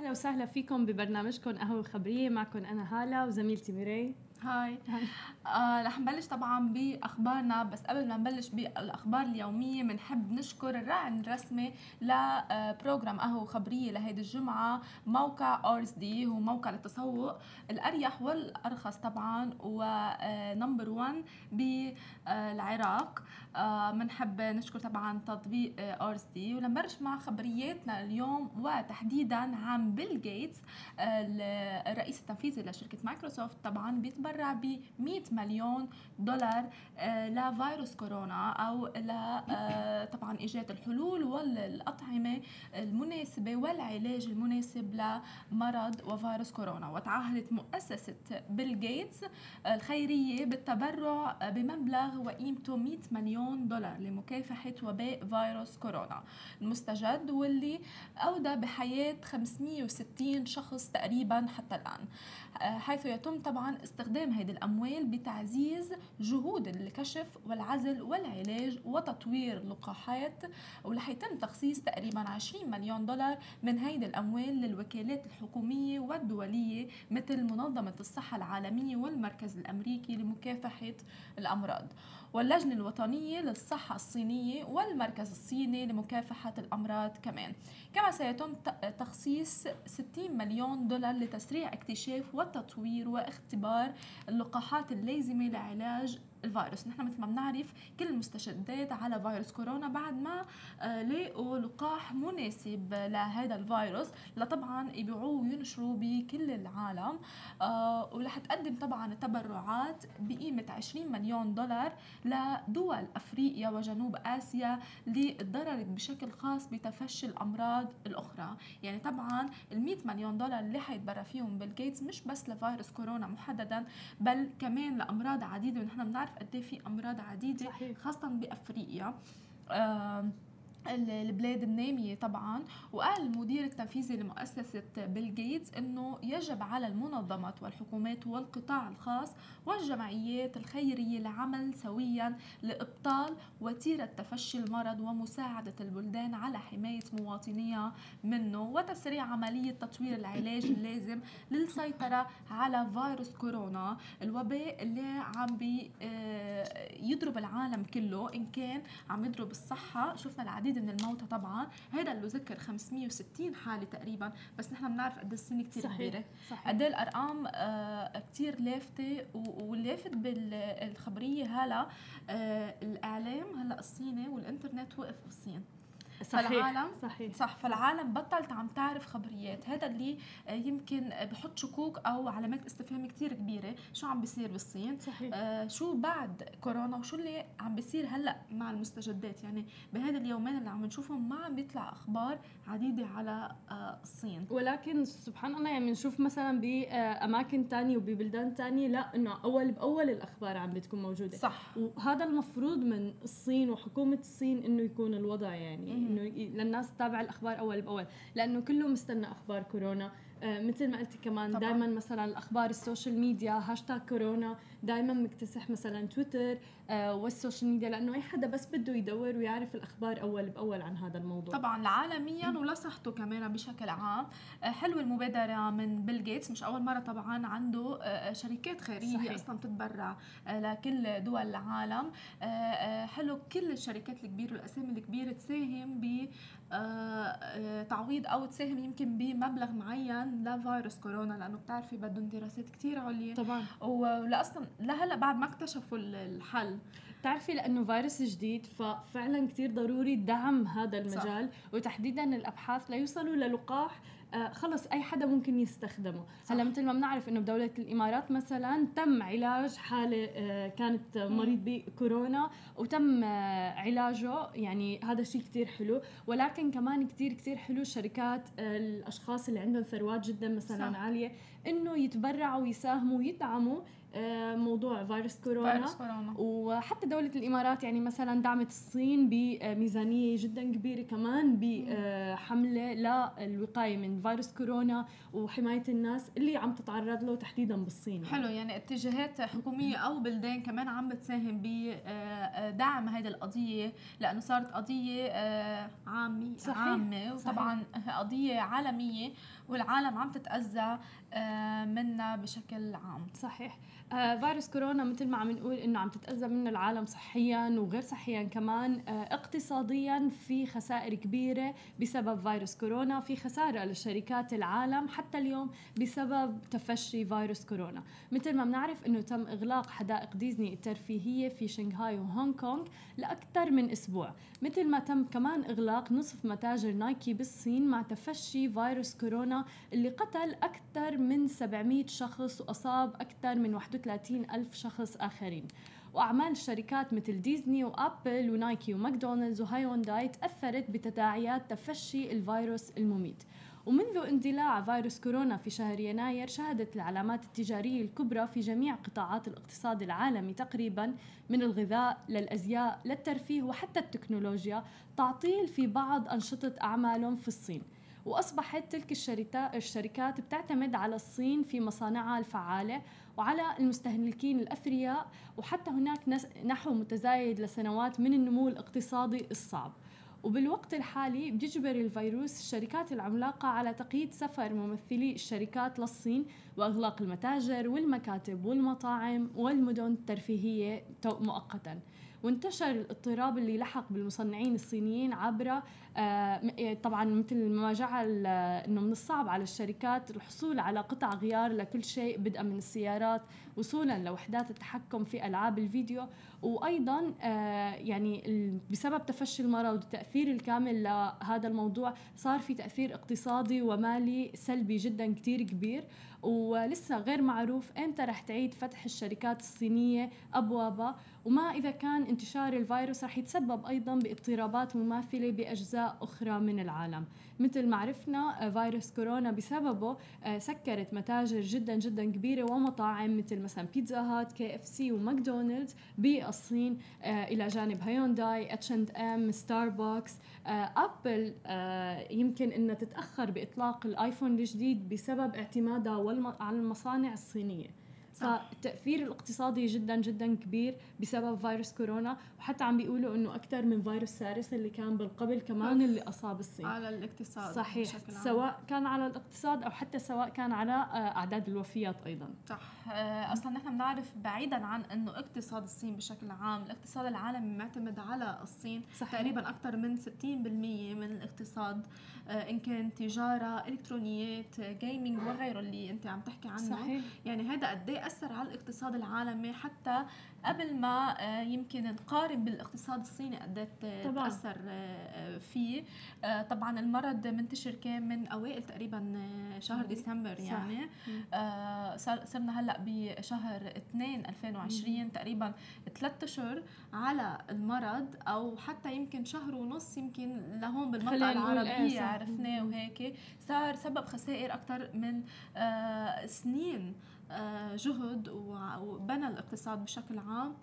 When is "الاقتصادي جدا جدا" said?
439.22-440.54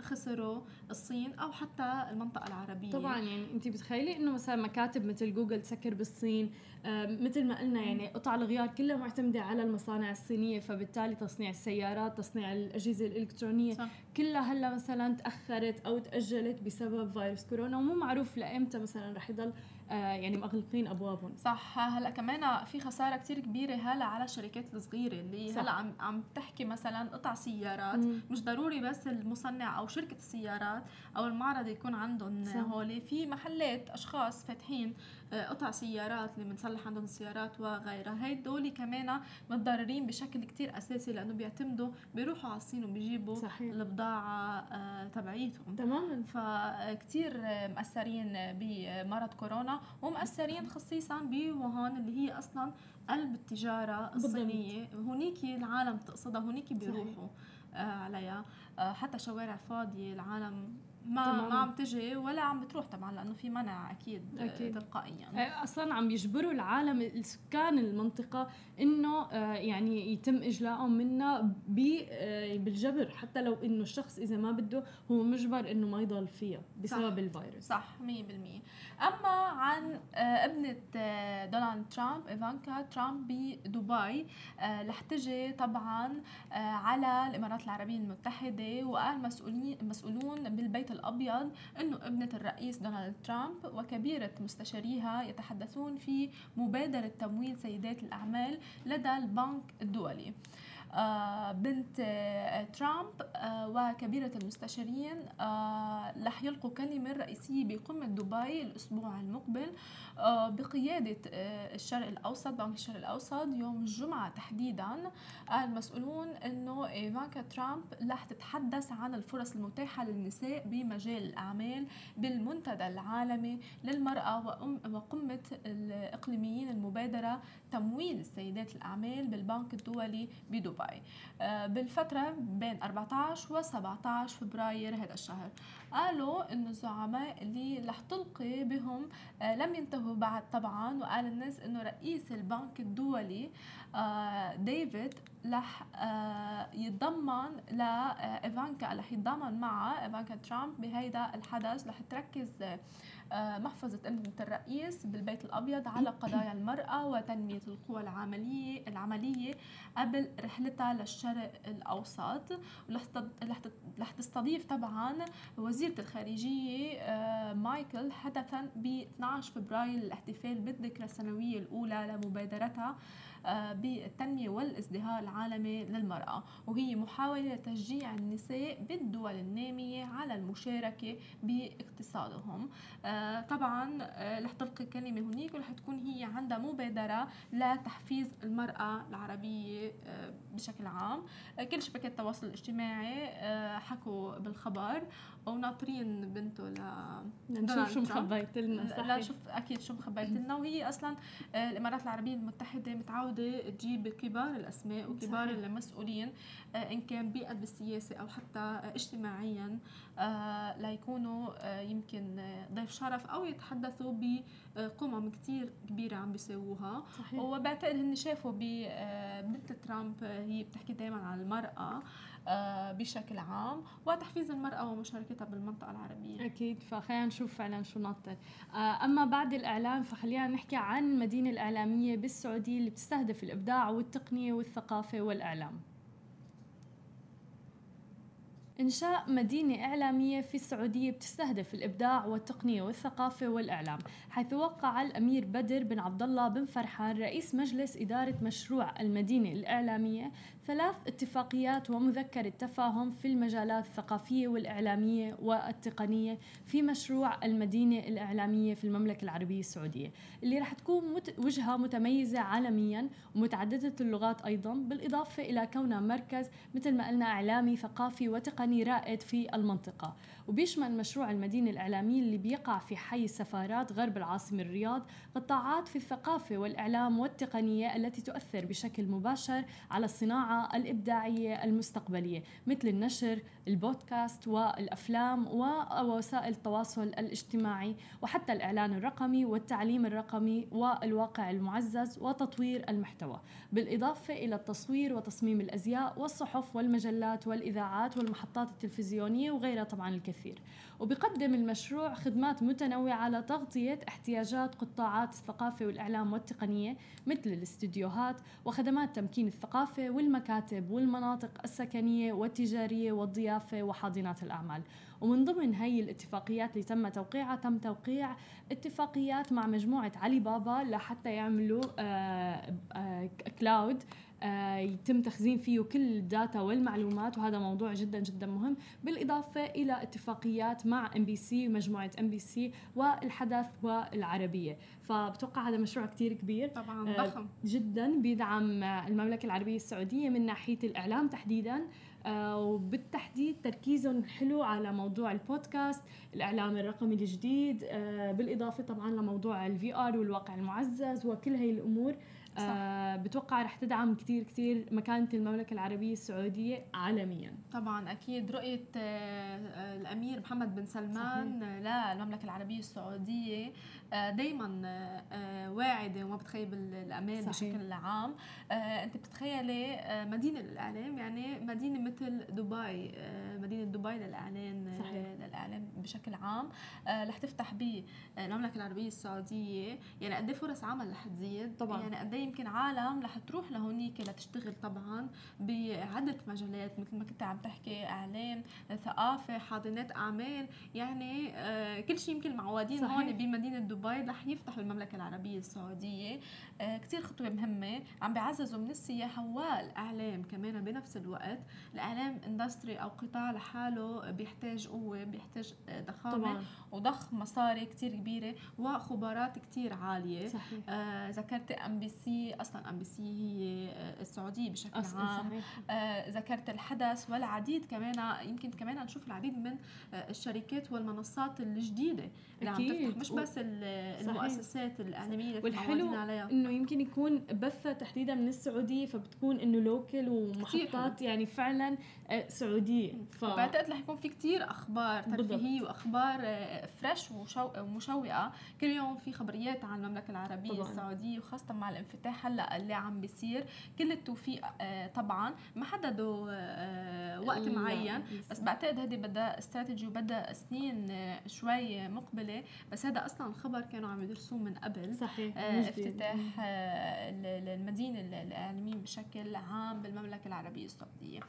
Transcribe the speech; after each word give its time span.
خسروا 0.00 0.60
الصين 0.90 1.32
أو 1.32 1.52
حتى 1.52 2.04
المنطقة 2.10 2.46
العربية 2.46 2.90
طبعا 2.90 3.18
يعني 3.18 3.52
انت 3.54 3.68
بتخيلي 3.68 4.16
إنه 4.16 4.32
مثلا 4.32 4.62
مكاتب 4.62 5.04
مثل 5.04 5.34
جوجل 5.34 5.62
تسكر 5.62 5.94
بالصين 5.94 6.50
آه 6.86 7.06
مثل 7.06 7.44
ما 7.44 7.60
قلنا 7.60 7.82
يعني 7.82 8.08
قطع 8.08 8.34
الغيار 8.34 8.66
كلها 8.66 8.96
معتمدة 8.96 9.40
على 9.40 9.62
المصانع 9.62 10.10
الصينية 10.10 10.60
فبالتالي 10.60 11.14
تصنيع 11.14 11.50
السيارات 11.50 12.18
تصنيع 12.18 12.52
الأجهزة 12.52 13.06
الإلكترونية 13.06 13.74
صح. 13.74 13.88
كلها 14.16 14.52
هلأ 14.52 14.74
مثلا 14.74 15.14
تأخرت 15.14 15.86
أو 15.86 15.98
تأجلت 15.98 16.62
بسبب 16.62 17.12
فيروس 17.12 17.44
كورونا 17.44 17.78
ومو 17.78 17.94
معروف 17.94 18.36
لايمتى 18.36 18.78
مثلا 18.78 19.16
رح 19.16 19.30
يضل 19.30 19.46
آه، 19.46 19.52
يعني 19.90 20.36
مغلقين 20.36 20.86
أبوابهم. 20.86 21.36
صح. 21.36 21.78
هلأ 21.78 22.10
كمان 22.10 22.64
في 22.64 22.80
خسارة 22.80 23.16
كتير 23.16 23.40
كبيرة 23.40 23.74
هلأ 23.74 24.04
على 24.04 24.24
الشركات 24.24 24.74
الصغيرة 24.74 25.14
اللي 25.14 25.52
صح. 25.52 25.60
هلأ 25.60 25.70
عم 25.70 25.92
عم 26.00 26.22
تحكي 26.34 26.64
مثلا 26.64 27.08
قطع 27.10 27.34
سيارات. 27.34 27.98
مم. 28.04 28.20
مش 28.30 28.44
ضروري 28.44 28.80
بس 28.80 29.06
المصنع 29.06 29.78
أو 29.78 29.86
شركة 29.86 30.16
السيارات 30.16 30.82
أو 31.16 31.26
المعرض 31.26 31.68
يكون 31.68 31.94
عندهم 31.94 32.48
هول 32.48 33.00
في 33.00 33.26
محلات 33.26 33.90
أشخاص 33.90 34.44
فاتحين 34.44 34.94
آه، 34.94 35.23
قطع 35.32 35.70
سيارات 35.70 36.38
اللي 36.38 36.50
بنصلح 36.50 36.86
عندهم 36.86 37.04
السيارات 37.04 37.60
وغيرها. 37.60 38.32
هدول 38.32 38.68
كمان 38.68 39.20
متضررين 39.50 40.06
بشكل 40.06 40.44
كتير 40.44 40.78
أساسي 40.78 41.12
لأنه 41.12 41.34
بيعتمدوا 41.34 41.90
بيروحوا 42.14 42.50
على 42.50 42.56
الصين 42.56 42.84
وبيجيبوا 42.84 43.34
صحيح. 43.34 43.60
البضاعة 43.74 44.58
آه، 44.58 45.08
تبعيتهم. 45.08 45.76
تماما. 45.76 46.22
فكتير 46.22 47.40
مأثرين 47.68 48.32
بمرض 48.34 49.34
كورونا 49.34 49.80
ومأثرين 50.02 50.66
خصيصا 50.66 51.18
بوهان 51.22 51.96
اللي 51.96 52.16
هي 52.18 52.38
أصلا 52.38 52.72
قلب 53.08 53.34
التجارة 53.34 54.14
الصينية. 54.14 54.88
هونيك 54.94 55.44
العالم 55.44 55.96
تقصدها 55.96 56.40
هونيك 56.40 56.72
بيروحوا 56.72 57.28
آه، 57.74 57.78
عليها. 57.78 58.44
حتى 58.78 59.18
شوارع 59.18 59.56
فاضية 59.56 60.12
العالم 60.12 60.74
ما 61.06 61.22
تمام. 61.24 61.48
ما 61.48 61.58
عم 61.58 61.70
تجي 61.70 62.16
ولا 62.16 62.42
عم 62.42 62.60
بتروح 62.60 62.86
طبعا 62.86 63.12
لأنه 63.12 63.34
في 63.34 63.50
منع 63.50 63.90
أكيد, 63.90 64.22
أكيد. 64.38 64.74
تلقائيا. 64.78 65.62
أصلا 65.64 65.94
عم 65.94 66.10
يجبروا 66.10 66.52
العالم 66.52 67.02
السكان 67.02 67.78
المنطقة 67.78 68.48
إنه 68.80 69.32
آه، 69.32 69.54
يعني 69.54 70.12
يتم 70.12 70.36
اجلاءهم 70.36 70.92
منها 70.92 71.50
بالجبر 72.58 73.08
حتى 73.10 73.42
لو 73.42 73.54
إنه 73.54 73.82
الشخص 73.82 74.18
إذا 74.18 74.36
ما 74.36 74.52
بده 74.52 74.84
هو 75.10 75.22
مجبر 75.22 75.70
إنه 75.70 75.86
ما 75.86 76.00
يضل 76.00 76.28
فيها 76.28 76.60
بسبب 76.82 77.10
صح. 77.10 77.18
الفيروس 77.18 77.64
صح 77.64 77.96
100% 78.00 78.02
أما 79.02 79.28
عن 79.28 80.00
ابنة 80.14 80.76
دونالد 81.46 81.88
ترامب 81.88 82.26
إيفانكا 82.28 82.82
ترامب 82.82 83.26
بدبي 83.26 84.26
رح 84.62 85.00
تجي 85.00 85.52
طبعا 85.52 86.22
على 86.52 87.26
الإمارات 87.30 87.64
العربية 87.64 87.96
المتحدة 87.96 88.84
وقال 88.84 89.22
مسؤولين 89.22 89.78
مسؤولون 89.82 90.56
بالبيت 90.56 90.90
الأبيض 90.90 91.52
أنه 91.80 91.96
ابنة 92.02 92.28
الرئيس 92.34 92.78
دونالد 92.78 93.14
ترامب 93.24 93.56
وكبيرة 93.74 94.30
مستشاريها 94.40 95.22
يتحدثون 95.22 95.96
في 95.96 96.30
مبادرة 96.56 97.12
تمويل 97.18 97.58
سيدات 97.58 98.02
الأعمال 98.02 98.58
لدى 98.86 99.12
البنك 99.12 99.62
الدولي. 99.82 100.32
بنت 101.52 102.00
آه، 102.00 102.64
ترامب 102.64 103.22
آه، 103.36 103.68
وكبيرة 103.68 104.30
المستشارين 104.42 105.16
رح 106.26 106.42
يلقوا 106.44 106.70
كلمة 106.70 107.12
رئيسية 107.12 107.64
بقمة 107.64 108.06
دبي 108.06 108.62
الأسبوع 108.62 109.20
المقبل 109.20 109.66
بقيادة 110.48 111.16
الشرق 111.74 112.06
الأوسط 112.06 112.48
بنك 112.48 112.74
الشرق 112.74 112.96
الأوسط 112.96 113.46
يوم 113.46 113.76
الجمعة 113.80 114.28
تحديدا 114.30 115.10
المسؤولون 115.64 116.28
أنه 116.28 116.88
إيفانكا 116.88 117.42
ترامب 117.42 117.84
رح 118.10 118.24
تتحدث 118.24 118.92
عن 118.92 119.14
الفرص 119.14 119.52
المتاحة 119.52 120.04
للنساء 120.04 120.66
بمجال 120.66 121.22
الأعمال 121.22 121.86
بالمنتدى 122.16 122.86
العالمي 122.86 123.60
للمرأة 123.84 124.38
وقمة 124.92 125.40
الإقليميين 125.66 126.68
المبادرة 126.68 127.40
تمويل 127.72 128.20
السيدات 128.20 128.76
الأعمال 128.76 129.26
بالبنك 129.26 129.74
الدولي 129.74 130.28
بدبي. 130.50 130.83
آه، 131.40 131.66
بالفترة 131.66 132.34
بين 132.38 132.82
14 132.82 133.54
و 133.54 133.62
17 133.62 134.36
فبراير 134.36 134.94
هذا 134.94 135.14
الشهر. 135.14 135.50
قالوا 135.92 136.52
إنه 136.52 136.70
الزعماء 136.70 137.42
اللي 137.42 137.78
رح 137.88 138.00
تلقي 138.00 138.64
بهم 138.64 139.08
آه، 139.42 139.56
لم 139.56 139.74
ينتهوا 139.74 140.14
بعد 140.14 140.50
طبعا 140.50 140.98
وقال 140.98 141.26
الناس 141.26 141.60
إنه 141.60 141.82
رئيس 141.82 142.32
البنك 142.32 142.80
الدولي 142.80 143.50
آه، 143.94 144.56
ديفيد 144.56 145.14
رح 145.46 145.82
يتضمن 146.74 147.60
لايفانكا 147.70 148.94
رح 148.94 149.12
يتضامن 149.12 149.60
مع 149.60 150.04
إيفانكا 150.04 150.36
ترامب 150.36 150.80
بهيدا 150.80 151.34
الحدث 151.34 151.86
رح 151.88 152.00
تركز 152.10 152.50
محفظة 153.34 153.98
ابنة 154.06 154.32
الرئيس 154.40 155.06
بالبيت 155.06 155.44
الأبيض 155.44 155.88
على 155.88 156.10
قضايا 156.22 156.52
المرأة 156.52 157.06
وتنمية 157.06 157.60
القوى 157.68 158.00
العملية 158.00 158.84
العملية 158.88 159.54
قبل 159.96 160.30
رحلتها 160.44 160.92
للشرق 160.92 161.52
الأوسط. 161.66 162.60
رح 163.98 164.10
تستضيف 164.10 164.64
طبعا 164.64 165.14
وزيرة 165.58 166.00
الخارجية 166.00 166.98
آه، 167.00 167.52
مايكل 167.52 168.12
حدثا 168.12 168.70
ب 168.76 168.86
12 168.86 169.52
فبراير 169.52 170.00
للاحتفال 170.00 170.54
بالذكرى 170.54 171.04
السنوية 171.04 171.58
الأولى 171.58 172.18
لمبادرتها. 172.24 172.88
آه، 172.88 172.96
بالتنمية 173.72 174.48
والازدهار 174.48 175.22
العالمي 175.22 175.84
للمرأة. 175.84 176.42
وهي 176.66 176.96
محاولة 176.96 177.54
لتشجيع 177.54 178.14
النساء 178.14 178.82
بالدول 178.88 179.34
النامية 179.34 180.04
على 180.04 180.34
المشاركة 180.34 181.16
باقتصادهم. 181.42 182.70
آه، 183.04 183.40
طبعا 183.40 183.98
آه، 184.02 184.40
رح 184.40 184.52
تلقي 184.52 184.86
كلمة 184.86 185.20
هنيك 185.20 185.54
ورح 185.54 185.72
تكون 185.72 185.98
هي 185.98 186.24
عندها 186.24 186.58
مبادرة 186.58 187.28
لتحفيز 187.52 188.30
المرأة 188.42 189.08
العربية 189.08 189.92
بشكل 190.54 190.86
عام. 190.86 191.22
كل 191.70 191.82
شبكات 191.82 192.04
التواصل 192.10 192.46
الاجتماعي 192.46 193.26
حكوا 193.80 194.38
بالخبر. 194.38 195.02
وناطرين 195.46 196.32
بنته 196.34 196.68
ل 196.68 196.80
نشوف 197.50 197.92
شو 197.94 198.00
مخبيت 198.00 198.58
لنا 198.58 198.82
لا 198.82 199.20
شوف 199.20 199.36
أكيد 199.48 199.80
شو 199.80 199.94
مخبيت 199.94 200.30
لنا. 200.30 200.54
وهي 200.54 200.88
أصلا 200.88 201.16
الإمارات 201.54 202.02
العربية 202.02 202.34
المتحدة 202.34 202.94
متعودة 202.94 203.70
تجيب 203.70 204.08
كبار 204.08 204.56
الأسماء 204.56 205.10
وكبار 205.10 205.46
صحيح. 205.48 205.64
المسؤولين 205.64 206.32
آه، 206.74 206.92
إن 206.92 207.00
كان 207.00 207.32
بقلب 207.32 207.62
السياسة 207.62 208.16
أو 208.16 208.28
حتى 208.28 208.80
اجتماعيا 208.94 209.78
آه، 210.18 210.78
ليكونوا 210.78 211.50
آه، 211.58 211.80
يمكن 211.80 212.40
ضيف 212.74 212.90
شرف 212.90 213.26
أو 213.26 213.44
يتحدثوا 213.44 214.12
بقمم 214.76 215.30
كتير 215.30 215.72
كبيرة 215.88 216.16
عم 216.16 216.32
بيسووها 216.32 217.02
صحيح. 217.18 217.40
وبعتقد 217.40 217.96
هن 217.96 218.14
شافوا 218.14 218.52
ببنت 218.54 219.72
ترامب 219.72 220.24
هي 220.24 220.62
بتحكي 220.62 220.92
دائما 220.92 221.16
عن 221.16 221.40
المرأة. 221.40 221.70
آه، 221.78 222.02
بشكل 222.92 223.38
عام 223.38 223.82
وتحفيز 224.06 224.50
المرأة 224.50 224.90
ومشاركتها 224.92 225.44
بالمنطقة 225.44 225.90
العربية. 225.90 226.46
أكيد 226.46 226.82
فخلينا 226.82 227.26
نشوف 227.26 227.54
فعلا 227.54 227.82
شو 227.82 228.00
ناطر. 228.00 228.36
آه، 228.74 229.04
أما 229.04 229.24
بعد 229.24 229.54
الإعلام 229.54 230.02
فخلينا 230.02 230.46
نحكي 230.46 230.76
عن 230.76 231.04
المدينة 231.04 231.50
الإعلامية 231.50 232.16
بالسعودية 232.16 232.78
اللي 232.78 232.90
بتستهدف 232.90 233.42
الإبداع 233.44 233.88
والتقنية 233.90 234.52
والثقافة 234.52 235.20
والإعلام. 235.20 235.80
إنشاء 238.80 239.24
مدينة 239.28 239.84
إعلامية 239.84 240.40
في 240.40 240.54
السعودية 240.54 241.10
بتستهدف 241.10 241.74
الإبداع 241.74 242.26
والتقنية 242.26 242.82
والثقافة 242.82 243.48
والإعلام 243.48 243.98
حيث 244.30 244.52
وقع 244.52 245.02
الأمير 245.02 245.44
بدر 245.44 245.84
بن 245.84 245.98
عبد 245.98 246.22
الله 246.22 246.48
بن 246.48 246.64
فرحان 246.64 247.18
رئيس 247.18 247.54
مجلس 247.54 247.96
إدارة 247.96 248.34
مشروع 248.42 249.00
المدينة 249.00 249.52
الإعلامية 249.52 250.32
ثلاث 250.66 250.94
اتفاقيات 251.06 251.90
ومذكرة 251.90 252.48
تفاهم 252.58 253.10
في 253.10 253.28
المجالات 253.28 253.86
الثقافية 253.86 254.48
والإعلامية 254.48 255.36
والتقنية 255.42 256.38
في 256.66 256.82
مشروع 256.82 257.44
المدينة 257.44 257.98
الإعلامية 257.98 258.74
في 258.74 258.84
المملكة 258.84 259.24
العربية 259.24 259.60
السعودية 259.60 260.10
اللي 260.42 260.58
رح 260.58 260.72
تكون 260.72 261.14
مت 261.14 261.34
وجهة 261.38 261.76
متميزة 261.76 262.40
عالميا 262.40 263.08
ومتعددة 263.36 263.94
اللغات 264.00 264.42
أيضا 264.42 264.74
بالإضافة 264.74 265.42
إلى 265.42 265.68
كونها 265.72 266.00
مركز 266.00 266.46
مثل 266.74 266.94
ما 266.94 267.08
قلنا 267.08 267.24
إعلامي 267.24 267.76
ثقافي 267.76 268.28
وتقني 268.28 268.63
رائد 268.72 269.22
في 269.22 269.54
المنطقة. 269.54 270.14
وبيشمل 270.48 270.96
مشروع 270.96 271.30
المدينة 271.30 271.70
الإعلامية 271.70 272.20
اللي 272.20 272.38
بيقع 272.38 272.78
في 272.78 272.96
حي 272.96 273.24
السفارات 273.24 273.92
غرب 273.92 274.16
العاصمة 274.16 274.62
الرياض 274.62 275.02
قطاعات 275.34 275.88
في 275.88 275.96
الثقافة 275.96 276.58
والإعلام 276.58 277.18
والتقنية 277.18 277.96
التي 277.96 278.22
تؤثر 278.22 278.64
بشكل 278.64 279.06
مباشر 279.06 279.64
على 279.90 280.04
الصناعة 280.04 280.76
الإبداعية 280.76 281.64
المستقبلية 281.64 282.42
مثل 282.66 282.88
النشر 282.88 283.38
البودكاست 283.68 284.48
والأفلام 284.48 285.46
ووسائل 285.46 286.52
التواصل 286.52 287.02
الاجتماعي 287.02 287.96
وحتى 288.22 288.52
الإعلان 288.52 288.92
الرقمي 288.94 289.44
والتعليم 289.44 290.06
الرقمي 290.06 290.68
والواقع 290.72 291.50
المعزز 291.50 292.18
وتطوير 292.18 292.84
المحتوى. 292.88 293.40
بالإضافة 293.72 294.34
إلى 294.34 294.54
التصوير 294.54 295.16
وتصميم 295.16 295.60
الأزياء 295.60 296.20
والصحف 296.20 296.76
والمجلات 296.76 297.46
والإذاعات 297.46 298.16
والمحطات. 298.16 298.53
التلفزيونية 298.62 299.50
وغيرها 299.50 299.84
طبعا 299.84 300.14
الكثير. 300.14 300.58
وبقدم 301.00 301.54
المشروع 301.54 302.14
خدمات 302.14 302.62
متنوعة 302.62 303.28
لتغطية 303.28 304.00
احتياجات 304.08 304.74
قطاعات 304.74 305.28
الثقافة 305.32 305.86
والإعلام 305.86 306.32
والتقنية 306.32 306.96
مثل 307.26 307.46
الاستديوهات 307.52 308.36
وخدمات 308.64 309.16
تمكين 309.16 309.46
الثقافة 309.46 310.10
والمكاتب 310.10 310.90
والمناطق 310.90 311.50
السكنية 311.64 312.32
والتجارية 312.32 313.12
والضيافة 313.12 313.82
وحاضنات 313.82 314.42
الأعمال. 314.42 314.82
ومن 315.20 315.44
ضمن 315.44 315.74
هي 315.74 316.00
الاتفاقيات 316.00 316.70
اللي 316.72 316.82
تم 316.84 317.08
توقيعها 317.08 317.56
تم 317.56 317.78
توقيع 317.78 318.36
اتفاقيات 318.72 319.52
مع 319.52 319.66
مجموعة 319.66 320.12
علي 320.16 320.40
بابا 320.40 320.84
لحتى 320.90 321.30
يعملوا 321.30 321.82
آه 321.98 322.74
آه 322.92 323.30
cloud 323.58 324.02
يتم 324.78 325.22
تخزين 325.22 325.58
فيه 325.58 325.80
كل 325.80 326.16
ال 326.16 326.25
data 326.25 326.60
والمعلومات 326.60 327.38
وهذا 327.38 327.58
موضوع 327.58 327.92
جدا 327.92 328.18
جدا 328.20 328.46
مهم. 328.46 328.76
بالإضافة 329.04 329.64
إلى 329.64 330.02
اتفاقيات 330.02 330.86
مع 330.86 331.10
ام 331.16 331.24
بي 331.24 331.36
سي 331.36 331.68
مجموعة 331.68 332.10
ام 332.20 332.30
بي 332.30 332.38
سي 332.38 332.72
والحدث 332.96 333.66
والعربية. 333.82 334.76
فبتوقع 335.02 335.68
هذا 335.68 335.76
مشروع 335.76 336.06
كتير 336.06 336.32
كبير. 336.32 336.68
طبعا 336.68 337.08
آه، 337.08 337.26
ضخم. 337.26 337.46
جدا 337.64 338.20
بيدعم 338.20 338.82
المملكة 338.82 339.46
العربية 339.46 339.76
السعودية 339.76 340.30
من 340.30 340.46
ناحية 340.46 340.78
الإعلام 340.84 341.28
تحديدا. 341.28 341.80
آه، 342.26 342.58
وبالتحديد 342.60 343.56
تركيزهم 343.62 344.24
حلو 344.24 344.62
على 344.62 344.92
موضوع 344.92 345.32
البودكاست 345.32 346.02
الإعلام 346.34 346.76
الرقمي 346.76 347.14
الجديد. 347.14 347.84
بالإضافة 348.38 348.82
طبعا 348.82 349.10
لموضوع 349.10 349.66
ال 349.66 349.94
VR 349.94 350.18
والواقع 350.18 350.54
المعزز 350.54 351.26
وكل 351.26 351.54
هي 351.54 351.70
الأمور. 351.70 352.14
آه 352.58 353.16
بتوقع 353.16 353.62
رح 353.62 353.76
تدعم 353.76 354.14
كثير 354.14 354.42
كثير 354.42 354.86
مكانة 354.90 355.28
المملكة 355.34 355.74
العربية 355.74 356.12
السعودية 356.12 356.84
عالميا. 356.94 357.52
طبعا 357.72 358.12
أكيد. 358.12 358.50
رؤية 358.50 358.84
آه 358.96 359.96
الأمير 359.96 360.40
محمد 360.40 360.74
بن 360.74 360.86
سلمان 360.86 361.60
صحيح. 361.60 362.14
للمملكه 362.14 362.44
العربية 362.44 362.78
السعودية 362.78 363.72
آه 364.12 364.30
دائما 364.30 364.82
آه 365.32 365.72
واعدة 365.72 366.24
وما 366.24 366.36
بتخيب 366.36 366.74
الآمال 366.74 367.52
صحيح. 367.52 367.74
بشكل 367.76 367.92
عام. 367.92 368.34
آه 368.70 368.74
أنت 368.74 369.16
بتتخيلي 369.16 369.94
آه 369.94 370.24
مدينة 370.24 370.60
للاعلام 370.60 371.18
يعني 371.18 371.60
مدينة 371.60 372.00
مثل 372.00 372.46
دبي 372.50 373.12
آه 373.16 373.58
مدينة 373.58 373.84
دبي 373.84 374.08
للإعلان 374.14 374.86
آه،. 374.88 375.46
للإعلام 375.46 375.88
بشكل 375.96 376.34
عام. 376.34 376.68
آه 377.08 377.24
رح 377.24 377.38
تفتح 377.38 377.74
بالمملكه 377.74 378.76
العربية 378.76 379.06
السعودية. 379.06 379.98
يعني 380.20 380.34
قد 380.34 380.48
إيه 380.48 380.56
فرص 380.56 380.84
عمل 380.84 381.10
رح 381.10 381.26
تزيد؟ 381.26 381.76
طبعا. 381.76 382.02
يعني 382.02 382.16
قد 382.16 382.34
يمكن 382.44 382.66
عالم 382.66 383.20
رح 383.22 383.38
تروح 383.38 383.70
لهونيك 383.70 384.20
لتشتغل 384.20 384.74
طبعا 384.82 385.28
بعدة 385.60 386.36
مجالات 386.48 386.98
مثل 387.00 387.16
ما 387.16 387.24
كنت 387.24 387.42
عم 387.42 387.58
تحكي 387.58 388.06
إعلام 388.06 388.62
ثقافة 389.04 389.58
حاضنات 389.58 390.16
أعمال. 390.16 390.66
يعني 390.94 391.56
آه 391.56 392.00
كل 392.00 392.18
شيء 392.18 392.34
يمكن 392.34 392.56
معودين 392.56 393.04
هون 393.04 393.32
بمدينة 393.32 393.78
دبي 393.78 394.08
رح 394.08 394.46
يفتحوا 394.46 394.82
المملكة 394.82 395.16
العربية 395.16 395.58
السعودية. 395.58 396.40
آه 396.80 396.96
كثير 396.98 397.22
خطوة 397.22 397.48
مهمة. 397.48 398.00
عم 398.22 398.32
بيعززوا 398.32 398.78
من 398.78 398.90
السياحة 398.90 399.46
والاعلام 399.46 400.42
كمان 400.42 400.84
بنفس 400.84 401.16
الوقت. 401.16 401.60
الإعلام 401.94 402.40
اندستري 402.46 402.96
أو 402.96 403.08
قطاع 403.08 403.50
لحاله 403.52 404.30
بيحتاج 404.30 404.88
قوة 404.88 405.24
بيحتاج 405.24 405.74
آه، 405.88 406.00
ضخامة 406.00 406.36
طبعا. 406.36 406.64
وضخ 406.92 407.32
مصاري 407.32 407.86
كثير 407.86 408.10
كبيرة 408.14 408.54
وخبرات 408.78 409.58
كثير 409.58 409.92
عالية. 409.92 410.48
صحيح. 410.48 410.78
آه 410.88 411.30
ذكرت 411.30 411.72
إم 411.72 411.98
بي 411.98 412.08
سي 412.08 412.33
أصلا 412.60 412.90
أم 412.90 412.98
بي 412.98 413.04
سي 413.04 413.22
هي 413.22 413.88
آه، 413.88 414.20
السعودية 414.22 414.70
بشكل 414.70 415.00
عام. 415.16 415.50
آه 415.90 416.30
ذكرت 416.30 416.70
الحدث 416.70 417.30
والعديد 417.30 417.84
كمان 417.84 418.14
يمكن 418.48 418.70
كمان 418.70 418.96
نشوف 419.04 419.26
العديد 419.26 419.58
من 419.58 419.76
آه 420.14 420.30
الشركات 420.30 420.92
والمنصات 420.92 421.60
الجديدة 421.60 422.30
اللي 422.58 422.70
عم 422.70 422.88
تفتح 422.88 423.16
مش 423.18 423.30
بس 423.32 423.54
المؤسسات 423.58 425.00
الإعلامية 425.00 425.48
اللي 425.48 425.60
والحلو 425.60 426.14
عليها 426.14 426.50
إنه 426.50 426.70
يمكن 426.70 427.00
يكون 427.00 427.38
بثها 427.38 427.92
تحديدا 427.92 428.34
من 428.34 428.48
السعودية 428.48 429.06
فبتكون 429.06 429.60
إنه 429.60 429.78
local 429.78 430.28
ومحطات 430.28 431.22
يعني 431.22 431.46
فعلا 431.46 431.96
آه، 432.30 432.48
سعودية. 432.48 433.12
ف... 433.30 433.44
بعتقد 433.44 433.90
رح 433.90 433.98
يكون 433.98 434.16
في 434.16 434.28
كتير 434.28 434.70
أخبار 434.70 435.22
ترفيهية 435.22 435.82
وأخبار 435.82 436.38
فريش 437.02 437.30
ومشوقة. 437.30 438.52
كل 438.80 438.86
يوم 438.86 439.16
في 439.16 439.32
خبريات 439.32 439.84
عن 439.84 440.04
المملكة 440.04 440.30
العربية 440.30 440.70
طبعاً. 440.72 440.90
السعودية 440.90 441.38
وخاصة 441.38 441.74
مع 441.74 441.90
الإنفتاح 441.90 442.23
هلأ 442.30 442.76
اللي 442.76 442.94
عم 442.94 443.20
بيصير 443.20 443.66
كل 443.98 444.12
التوفيق 444.12 444.66
آه، 444.80 445.06
طبعا. 445.06 445.54
ما 445.76 445.84
حددوا 445.84 446.46
آه، 446.50 447.40
وقت 447.40 447.68
معين. 447.68 448.22
بس 448.50 448.60
بعتقد 448.60 448.98
هذه 448.98 449.16
بدها 449.16 449.58
استراتيجي 449.58 450.06
وبدها 450.06 450.52
سنين 450.52 451.12
شوي 451.46 452.08
مقبلة. 452.08 452.64
بس 452.92 453.06
هذا 453.06 453.26
أصلا 453.26 453.46
الخبر 453.46 453.80
كانوا 453.80 454.08
عم 454.08 454.22
يدرسوه 454.22 454.58
من 454.58 454.74
قبل. 454.74 455.14
صحيح 455.14 455.58
افتتاح 455.58 456.36
المدينة 456.58 458.20
الإعلامية 458.20 458.94
بشكل 458.94 459.56
عام 459.56 460.02
بالمملكة 460.02 460.46
العربية 460.48 460.84
السعودية. 460.84 461.40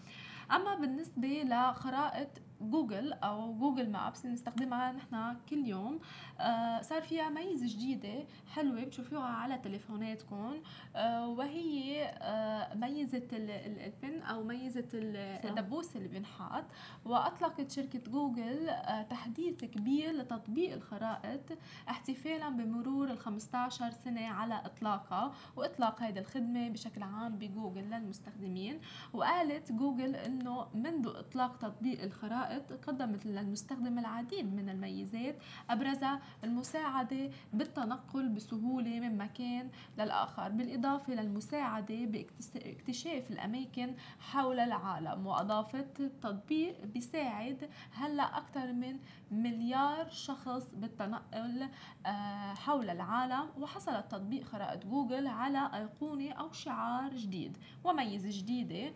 أما 0.52 0.76
بالنسبة 0.76 1.28
لخرائط 1.28 2.30
جوجل 2.62 3.14
أو 3.14 3.54
Google 3.54 3.90
Maps 3.90 4.22
اللي 4.26 4.34
نستخدمها 4.34 4.92
نحن 4.92 5.36
كل 5.50 5.68
يوم. 5.68 6.00
آه 6.40 6.82
صار 6.82 7.02
فيها 7.02 7.30
ميزة 7.30 7.68
جديدة 7.68 8.26
حلوة 8.54 8.84
بتشوفوها 8.84 9.24
على 9.28 9.58
تليفوناتكم. 9.58 10.54
آه 10.96 11.28
وهي 11.28 12.06
آه 12.22 12.74
ميزة 12.76 13.28
ال 13.34 13.56
pin 13.56 14.22
أو 14.22 14.44
ميزة 14.44 14.90
الدبوس 14.94 15.96
اللي 15.96 16.08
بينحط 16.08 16.66
وأطلقت 17.06 17.72
شركة 17.72 18.12
جوجل 18.12 18.70
تحديث 19.10 19.66
كبير 19.66 20.12
لتطبيق 20.12 20.74
الخرائط 20.74 21.42
احتفالا 21.90 22.50
بمرور 22.50 23.12
ال 23.12 23.20
15 23.20 23.92
سنة 23.92 24.28
على 24.28 24.62
إطلاقها. 24.66 25.34
وإطلاق 25.56 26.02
هذه 26.02 26.20
الخدمة 26.20 26.70
بشكل 26.70 27.04
عام 27.04 27.36
بجوجل 27.38 27.82
للمستخدمين. 27.90 28.80
وقالت 29.14 29.72
جوجل 29.72 30.16
إنه 30.16 30.68
منذ 30.74 31.08
إطلاق 31.08 31.58
تطبيق 31.58 32.02
الخرائط 32.04 32.45
قدمت 32.88 33.26
للمستخدم 33.26 34.00
العديد 34.00 34.54
من 34.54 34.70
الميزات 34.70 35.36
ابرزها 35.70 36.22
المساعدة 36.44 37.30
بالتنقل 37.54 38.30
بسهولة 38.30 39.00
من 39.00 39.18
مكان 39.18 39.70
للآخر 39.98 40.50
بالإضافة 40.50 41.14
للمساعدة 41.14 42.06
باكتشاف 42.06 43.32
الأماكن 43.32 43.96
حول 44.20 44.60
العالم 44.60 45.28
وأضافت 45.28 46.00
التطبيق 46.00 46.86
بيساعد 46.86 47.70
هلأ 47.92 48.38
أكثر 48.38 48.74
من 48.74 49.00
مليار 49.32 50.10
شخص 50.10 50.72
بالتنقل 50.76 51.68
آه، 52.06 52.54
حول 52.54 52.90
العالم 52.90 53.50
وحصل 53.60 54.08
تطبيق 54.08 54.44
خرائط 54.44 54.86
جوجل 54.86 55.28
على 55.28 55.70
أيقونة 55.74 56.32
أو 56.32 56.52
شعار 56.52 57.16
جديد 57.16 57.58
وميزة 57.84 58.30
جديدة 58.40 58.88
آه، 58.88 58.94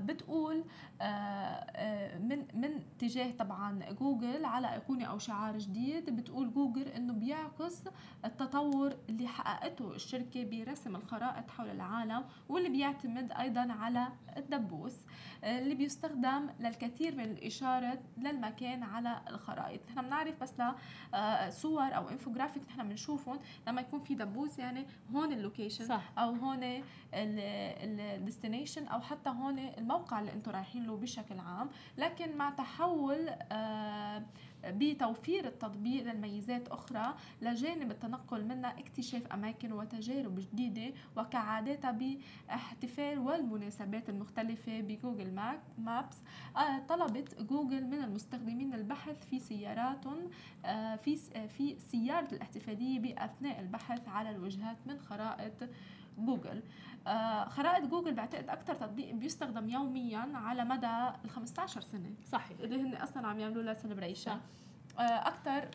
بتقول 0.00 0.64
آه، 1.00 1.04
آه، 1.04 2.18
من 2.18 2.44
من 2.54 2.70
تجاه 2.98 3.30
طبعا 3.30 3.80
جوجل 3.90 4.44
على 4.44 4.74
إيقونة 4.74 5.04
أو 5.04 5.18
شعار 5.18 5.58
جديد 5.58 6.10
بتقول 6.10 6.54
جوجل 6.54 6.88
إنه 6.88 7.12
بيعكس 7.12 7.82
التطور 8.24 8.96
اللي 9.08 9.28
حققته 9.28 9.94
الشركة 9.94 10.44
برسم 10.44 10.96
الخرائط 10.96 11.50
حول 11.50 11.70
العالم 11.70 12.24
واللي 12.48 12.68
بيعتمد 12.68 13.32
أيضا 13.32 13.72
على 13.72 14.08
الدبوس 14.36 14.96
اللي 15.44 15.74
بيستخدم 15.74 16.50
للكثير 16.60 17.16
من 17.16 17.24
الاشاره 17.24 17.98
للمكان 18.18 18.82
على 18.82 19.20
الخرائط. 19.28 19.80
نحن 19.90 20.06
بنعرف 20.06 20.42
بس 20.42 20.54
صور 21.54 21.96
أو 21.96 22.08
انفوجرافيك 22.08 22.62
نحن 22.68 22.88
بنشوفهم 22.88 23.38
لما 23.68 23.80
يكون 23.80 24.00
في 24.00 24.14
دبوس 24.14 24.58
يعني 24.58 24.86
هون 25.14 25.32
ال 25.32 25.39
location 25.39 25.98
أو 26.18 26.32
هون 26.32 26.82
ال 27.14 27.28
destination 27.28 28.86
أو 28.86 29.00
حتى 29.00 29.30
هون 29.30 29.45
هون 29.46 29.58
الموقع 29.58 30.20
اللي 30.20 30.32
أنتم 30.32 30.50
رايحين 30.50 30.86
له 30.86 30.96
بشكل 30.96 31.38
عام 31.38 31.68
لكن 31.98 32.36
مع 32.36 32.50
تحول 32.50 33.28
آه، 33.52 34.22
بتوفير 34.64 35.46
التطبيق 35.46 36.04
للميزات 36.04 36.68
أخرى 36.68 37.14
لجانب 37.42 37.90
التنقل 37.90 38.44
منها 38.44 38.78
اكتشاف 38.78 39.26
أماكن 39.26 39.72
وتجارب 39.72 40.40
جديدة 40.40 40.94
وكعادتها 41.16 41.90
باحتفال 41.90 43.18
والمناسبات 43.18 44.08
المختلفة 44.08 44.80
ب 44.80 44.88
Google 44.88 45.34
Maps. 45.78 46.16
آه، 46.56 46.78
طلبت 46.88 47.42
جوجل 47.42 47.84
من 47.84 48.04
المستخدمين 48.04 48.74
البحث 48.74 49.26
في 49.26 49.38
سياراتهم 49.38 50.30
آه، 50.64 50.96
في 50.96 51.16
في 51.48 51.76
سيارة 51.78 52.28
الاحتفالية 52.34 52.98
بأثناء 52.98 53.60
البحث 53.60 54.08
على 54.08 54.30
الوجهات 54.30 54.76
من 54.86 54.98
خرائط 54.98 55.68
جوجل. 56.18 56.62
خرائط 57.48 57.84
جوجل 57.84 58.14
بعتقد 58.14 58.48
أكثر 58.48 58.74
تطبيق 58.74 59.14
بيستخدم 59.14 59.68
يوميا 59.68 60.28
على 60.34 60.64
مدى 60.64 60.86
ال 61.24 61.30
15 61.30 61.80
سنة. 61.80 62.10
صحيح. 62.32 62.58
اللي 62.60 62.80
هن 62.82 62.94
أصلا 62.94 63.26
عم 63.26 63.40
يعملوا 63.40 63.62
لها 63.62 63.74
celebration 63.74 64.38
آه 64.98 65.02
أكثر 65.02 65.68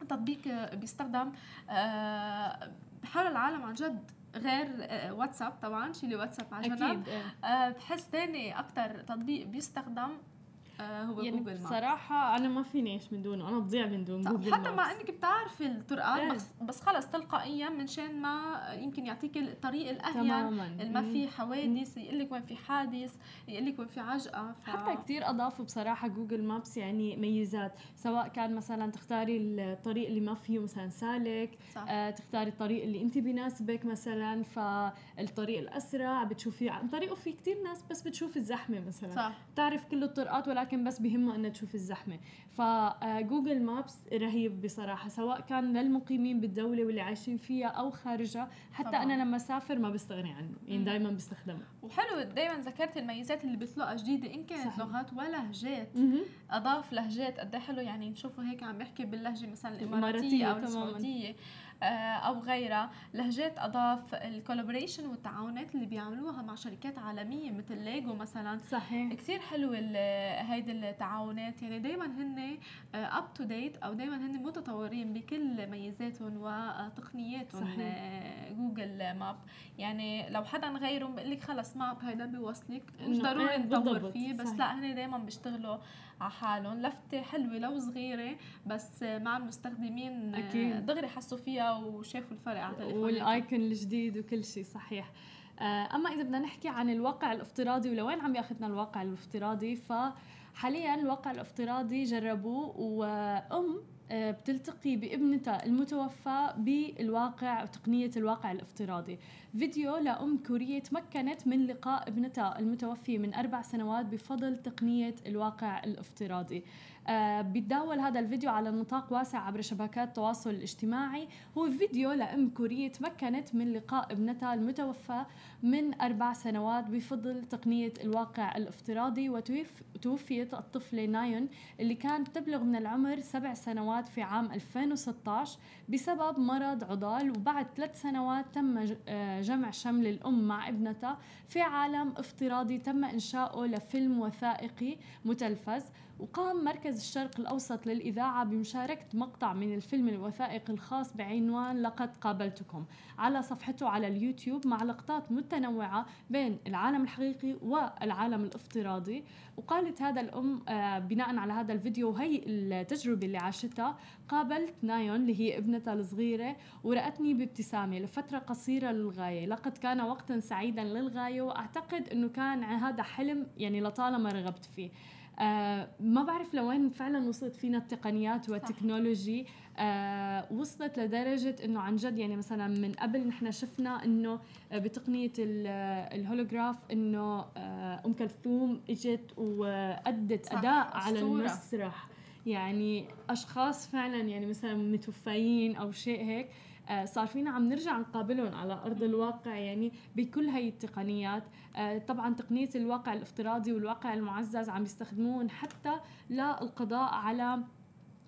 تطبيق 0.00 0.74
بيستخدم 0.74 1.32
آه 1.70 2.70
حول 3.04 3.26
العالم 3.26 3.62
عن 3.62 3.74
جد 3.74 4.10
غير 4.34 4.68
آه، 4.80 5.12
واتساب 5.12 5.52
طبعا 5.62 5.92
شيلي 5.92 6.16
واتساب 6.16 6.54
على 6.54 6.68
جنب 6.68 7.08
آه 7.44 7.68
بحس 7.68 8.00
ثاني 8.12 8.58
أكثر 8.58 9.00
تطبيق 9.02 9.46
بيستخدم 9.46 10.08
آه، 10.80 11.02
هو 11.02 11.20
يعني 11.22 11.38
Google 11.38 11.52
Maps 11.52 11.68
صراحة 11.68 12.36
أنا 12.36 12.48
ما 12.48 12.62
فيني 12.62 12.90
أعيش 12.90 13.12
من 13.12 13.22
دونه 13.22 13.48
أنا 13.48 13.58
بضيع 13.58 13.86
من 13.86 14.04
دون 14.04 14.22
جوجل 14.22 14.54
حتى 14.54 14.70
مع 14.70 14.92
إنك 14.92 15.10
بتعرفي 15.10 15.66
الطرقات 15.66 16.20
إيه. 16.20 16.66
بس, 16.66 16.80
خلص 16.82 17.06
تلقائيا 17.06 17.68
من 17.68 17.86
شان 17.86 18.20
ما 18.20 18.60
يمكن 18.78 19.06
يعطيك 19.06 19.36
الطريق 19.36 19.90
الأهين 19.90 20.92
ما 20.92 21.02
في 21.02 21.28
حوادث 21.28 21.96
يقول 21.96 22.18
لك 22.18 22.32
وين 22.32 22.42
في 22.42 22.56
حادث 22.56 23.16
يقول 23.48 23.66
لك 23.66 23.78
وين 23.78 23.88
في 23.88 24.00
عجقة 24.00 24.52
ف... 24.52 24.70
حتى 24.70 24.96
كثير 25.02 25.30
أضافوا 25.30 25.64
بصراحة 25.64 26.08
Google 26.08 26.42
Maps 26.44 26.76
يعني 26.76 27.16
ميزات 27.16 27.72
سواء 27.96 28.28
كان 28.28 28.54
مثلا 28.54 28.90
تختاري 28.92 29.36
الطريق 29.36 30.08
اللي 30.08 30.20
ما 30.20 30.34
فيه 30.34 30.58
مثلا 30.58 30.88
سالك 30.88 31.58
صح. 31.74 31.84
آه 31.88 32.10
تختاري 32.10 32.50
الطريق 32.50 32.82
اللي 32.82 33.02
أنت 33.02 33.18
بيناسبك 33.18 33.84
مثلا 33.84 34.42
فالطريق 34.42 35.58
الأسرع 35.58 36.24
بتشوفي 36.24 36.70
عن 36.70 36.88
طريقه 36.88 37.14
في 37.14 37.32
كثير 37.32 37.62
ناس 37.62 37.84
بس 37.90 38.02
بتشوف 38.02 38.36
الزحمة 38.36 38.80
مثلا 38.80 39.10
صح. 39.14 39.32
تعرف 39.56 39.84
كل 39.84 40.02
الطرقات 40.02 40.48
ولا 40.48 40.63
ولكن 40.64 40.84
بس 40.84 41.00
بهمها 41.00 41.36
انها 41.36 41.50
تشوف 41.50 41.74
الزحمة. 41.74 42.18
ف 42.50 42.66
Google 42.66 43.62
Maps 43.62 43.96
رهيب 44.12 44.62
بصراحة 44.62 45.08
سواء 45.08 45.40
كان 45.40 45.76
للمقيمين 45.76 46.40
بالدولة 46.40 46.84
واللي 46.84 47.00
عايشين 47.00 47.36
فيها 47.36 47.66
أو 47.66 47.90
خارجها 47.90 48.48
حتى 48.72 48.88
طبعا. 48.88 49.02
أنا 49.02 49.22
لما 49.22 49.36
أسافر 49.36 49.78
ما 49.78 49.90
بستغني 49.90 50.32
عنه 50.32 50.54
يعني 50.68 50.84
دائما 50.84 51.10
بستخدمه. 51.10 51.62
وحلو 51.82 52.22
دائما 52.22 52.60
ذكرت 52.60 52.96
الميزات 52.96 53.44
اللي 53.44 53.56
بيطلقها 53.56 53.94
جديدة 53.96 54.34
إن 54.34 54.44
كانت 54.44 54.64
صحيح. 54.64 54.78
لغات 54.78 55.12
ولهجات 55.12 55.88
أضاف 56.50 56.92
لهجات 56.92 57.40
قد 57.40 57.54
إيه 57.54 57.60
حلو 57.62 57.80
يعني 57.80 58.10
نشوفه 58.10 58.50
هيك 58.50 58.62
عم 58.62 58.80
يحكي 58.80 59.04
باللهجة 59.04 59.46
مثلا 59.46 59.74
الإماراتية 59.78 60.46
أو 60.46 60.56
السعودية. 60.58 61.34
أو 61.82 62.40
غيرها. 62.40 62.90
لهجات 63.14 63.58
أضاف 63.58 64.14
ال 64.14 64.21
collaboration 64.21 65.06
والتعاونات 65.06 65.74
اللي 65.74 65.86
بيعملوها 65.86 66.42
مع 66.42 66.54
شركات 66.54 66.98
عالمية 66.98 67.50
مثل 67.50 67.78
ليجو 67.78 68.14
مثلا. 68.14 68.58
صحيح. 68.58 69.12
كثير 69.12 69.40
حلوة 69.40 69.76
هيدي 70.38 70.72
التعاونات. 70.72 71.62
يعني 71.62 71.78
دائما 71.78 72.06
هن 72.06 72.58
up 72.94 73.34
to 73.34 73.44
date 73.44 73.76
أو 73.76 73.92
دائما 73.92 74.16
هن 74.16 74.42
متطورين 74.42 75.12
بكل 75.12 75.66
ميزاتهم 75.70 76.36
وتقنياتهم 76.36 77.68
Google 78.50 79.14
Map 79.14 79.36
يعني 79.78 80.30
لو 80.30 80.44
حدا 80.44 80.68
غيرهم 80.68 81.14
بقول 81.14 81.30
لك 81.30 81.42
خلص 81.42 81.76
map 81.76 81.96
هيدا 82.04 82.26
بيوصلك. 82.26 82.82
مش 83.00 83.18
ضروري 83.18 83.50
إيه، 83.50 83.58
نطور 83.58 84.10
فيه 84.12 84.32
بس 84.32 84.46
صحيح. 84.46 84.58
لا 84.58 84.74
هن 84.78 84.94
دائما 84.94 85.18
بيشتغلوا 85.18 85.76
على 86.24 86.32
حالهم. 86.32 86.82
لفتة 86.82 87.22
حلوة 87.22 87.58
لو 87.58 87.78
صغيرة 87.78 88.36
بس 88.66 89.02
مع 89.02 89.36
المستخدمين 89.36 90.34
أكيد. 90.34 90.86
دغري 90.86 91.08
حسوا 91.08 91.38
فيها 91.38 91.76
وشافوا 91.76 92.36
الفرق 92.36 92.60
على 92.60 92.84
وال 92.84 93.09
icon 93.09 93.60
الجديد 93.60 94.18
وكل 94.18 94.44
شيء 94.44 94.64
صحيح. 94.64 95.10
آه، 95.60 95.94
أما 95.94 96.10
إذا 96.10 96.22
بدنا 96.22 96.38
نحكي 96.38 96.68
عن 96.68 96.90
الواقع 96.90 97.32
الافتراضي 97.32 97.90
ولوين 97.90 98.20
عم 98.20 98.36
ياخذنا 98.36 98.66
الواقع 98.66 99.02
الافتراضي 99.02 99.76
فحاليا 99.76 100.94
الواقع 100.94 101.30
الافتراضي 101.30 102.04
جربوه 102.04 102.76
وأم 102.76 103.04
آه، 103.52 103.82
بتلتقي 104.12 104.96
بابنتها 104.96 105.66
المتوفى 105.66 106.54
بالواقع 106.56 107.62
وتقنية 107.62 108.10
الواقع 108.16 108.52
الافتراضي. 108.52 109.18
فيديو 109.58 109.96
لأم 109.96 110.38
كورية 110.46 110.78
تمكنت 110.78 111.46
من 111.46 111.66
لقاء 111.66 112.08
ابنتها 112.08 112.58
المتوفية 112.58 113.18
من 113.18 113.34
أربع 113.34 113.62
سنوات 113.62 114.06
بفضل 114.06 114.62
تقنية 114.62 115.14
الواقع 115.26 115.84
الافتراضي. 115.84 116.56
آه 116.56 116.64
بيتداول 117.42 118.00
هذا 118.00 118.20
الفيديو 118.20 118.50
على 118.50 118.70
نطاق 118.70 119.12
واسع 119.12 119.38
عبر 119.38 119.60
شبكات 119.60 120.08
التواصل 120.08 120.50
الاجتماعي. 120.50 121.28
هو 121.58 121.70
فيديو 121.70 122.12
لأم 122.12 122.50
كورية 122.50 122.92
تمكنت 122.92 123.54
من 123.54 123.72
لقاء 123.72 124.12
ابنتها 124.12 124.54
المتوفى 124.54 125.24
من 125.62 126.00
أربع 126.00 126.32
سنوات 126.32 126.84
بفضل 126.90 127.44
تقنية 127.44 127.92
الواقع 128.02 128.56
الافتراضي 128.56 129.28
وتوفيت 129.28 130.54
الطفلة 130.54 131.04
نايون 131.06 131.48
اللي 131.80 131.94
كانت 131.94 132.28
تبلغ 132.28 132.62
من 132.62 132.76
العمر 132.76 133.20
سبع 133.20 133.54
سنوات 133.54 134.08
في 134.08 134.22
عام 134.22 134.52
2016 134.52 135.58
بسبب 135.88 136.38
مرض 136.38 136.84
عضال. 136.84 137.30
وبعد 137.30 137.66
ثلاث 137.76 138.02
سنوات 138.02 138.44
تم 138.52 138.86
آه، 139.08 139.40
جمع 139.40 139.70
شمل 139.70 140.06
الأم 140.06 140.48
مع 140.48 140.68
ابنتها 140.68 141.18
في 141.48 141.60
عالم 141.60 142.14
افتراضي. 142.16 142.78
تم 142.78 143.04
إنشاؤه 143.04 143.66
لفيلم 143.66 144.20
وثائقي 144.20 144.96
متلفز. 145.24 145.82
وقام 146.18 146.64
مركز 146.64 146.96
الشرق 146.96 147.40
الأوسط 147.40 147.86
للإذاعة 147.86 148.44
بمشاركة 148.44 149.06
مقطع 149.14 149.52
من 149.52 149.74
الفيلم 149.74 150.08
الوثائقي 150.08 150.72
الخاص 150.72 151.16
بعنوان 151.16 151.82
لقد 151.82 152.16
قابلتكم 152.16 152.84
على 153.18 153.42
صفحته 153.42 153.88
على 153.88 154.08
اليوتيوب 154.08 154.66
مع 154.66 154.82
لقطات 154.82 155.32
متنوعة 155.32 156.06
بين 156.30 156.58
العالم 156.66 157.02
الحقيقي 157.02 157.56
والعالم 157.62 158.44
الافتراضي. 158.44 159.24
وقالت 159.56 160.02
هذا 160.02 160.20
الأم 160.20 160.62
آه، 160.68 160.98
بناء 160.98 161.36
على 161.36 161.52
هذا 161.52 161.72
الفيديو 161.72 162.10
وهي 162.10 162.42
التجربة 162.46 163.26
اللي 163.26 163.38
عاشتها 163.38 163.96
قابلت 164.28 164.74
نايون 164.82 165.16
اللي 165.16 165.40
هي 165.40 165.58
ابنتها 165.58 165.94
الصغيرة 165.94 166.56
ورأتني 166.84 167.34
بابتسامة 167.34 167.98
لفترة 167.98 168.38
قصيرة 168.38 168.90
للغاية. 168.90 169.46
لقد 169.46 169.78
كان 169.78 170.00
وقتا 170.00 170.40
سعيدا 170.40 170.84
للغاية 170.84 171.42
وأعتقد 171.42 172.08
أنه 172.08 172.28
كان 172.28 172.64
هذا 172.64 173.02
حلم 173.02 173.46
يعني 173.56 173.80
لطالما 173.80 174.30
رغبت 174.30 174.64
فيه. 174.64 174.90
آه 175.38 175.88
ما 176.00 176.22
بعرف 176.22 176.54
لوين 176.54 176.88
فعلا 176.90 177.28
وصلت 177.28 177.56
فينا 177.56 177.78
التقنيات 177.78 178.48
والتكنولوجي. 178.48 179.46
آه 179.78 180.52
وصلت 180.52 180.98
لدرجة 180.98 181.56
إنه 181.64 181.80
عن 181.80 181.96
جد 181.96 182.18
يعني 182.18 182.36
مثلا 182.36 182.68
من 182.68 182.92
قبل 182.92 183.26
نحن 183.28 183.50
شفنا 183.50 184.04
إنه 184.04 184.40
بتقنية 184.72 185.32
الهولوجراف 185.38 186.76
إنه 186.92 187.44
آه 187.56 188.02
أم 188.06 188.12
كلثوم 188.12 188.80
إجت 188.90 189.38
وأدت 189.38 190.52
أداء 190.52 190.90
على 190.96 191.18
المسرح. 191.42 192.08
يعني 192.46 193.04
أشخاص 193.30 193.88
فعلا 193.88 194.16
يعني 194.18 194.46
مثلا 194.46 194.74
متوفيين 194.74 195.76
أو 195.76 195.92
شيء 195.92 196.24
هيك. 196.24 196.46
آه، 196.46 196.50
صار 197.04 197.26
فينا 197.26 197.50
عم 197.50 197.68
نرجع 197.68 197.98
نقابلهم 197.98 198.54
على 198.54 198.72
أرض 198.72 199.02
الواقع 199.02 199.56
يعني 199.56 199.92
بكل 200.16 200.48
هي 200.48 200.68
التقنيات. 200.68 201.42
آه، 201.76 201.98
طبعا 201.98 202.34
تقنية 202.34 202.68
الواقع 202.74 203.12
الافتراضي 203.12 203.72
والواقع 203.72 204.14
المعزز 204.14 204.68
عم 204.68 204.82
يستخدمون 204.82 205.50
حتى 205.50 205.92
للقضاء 206.30 207.14
على 207.14 207.58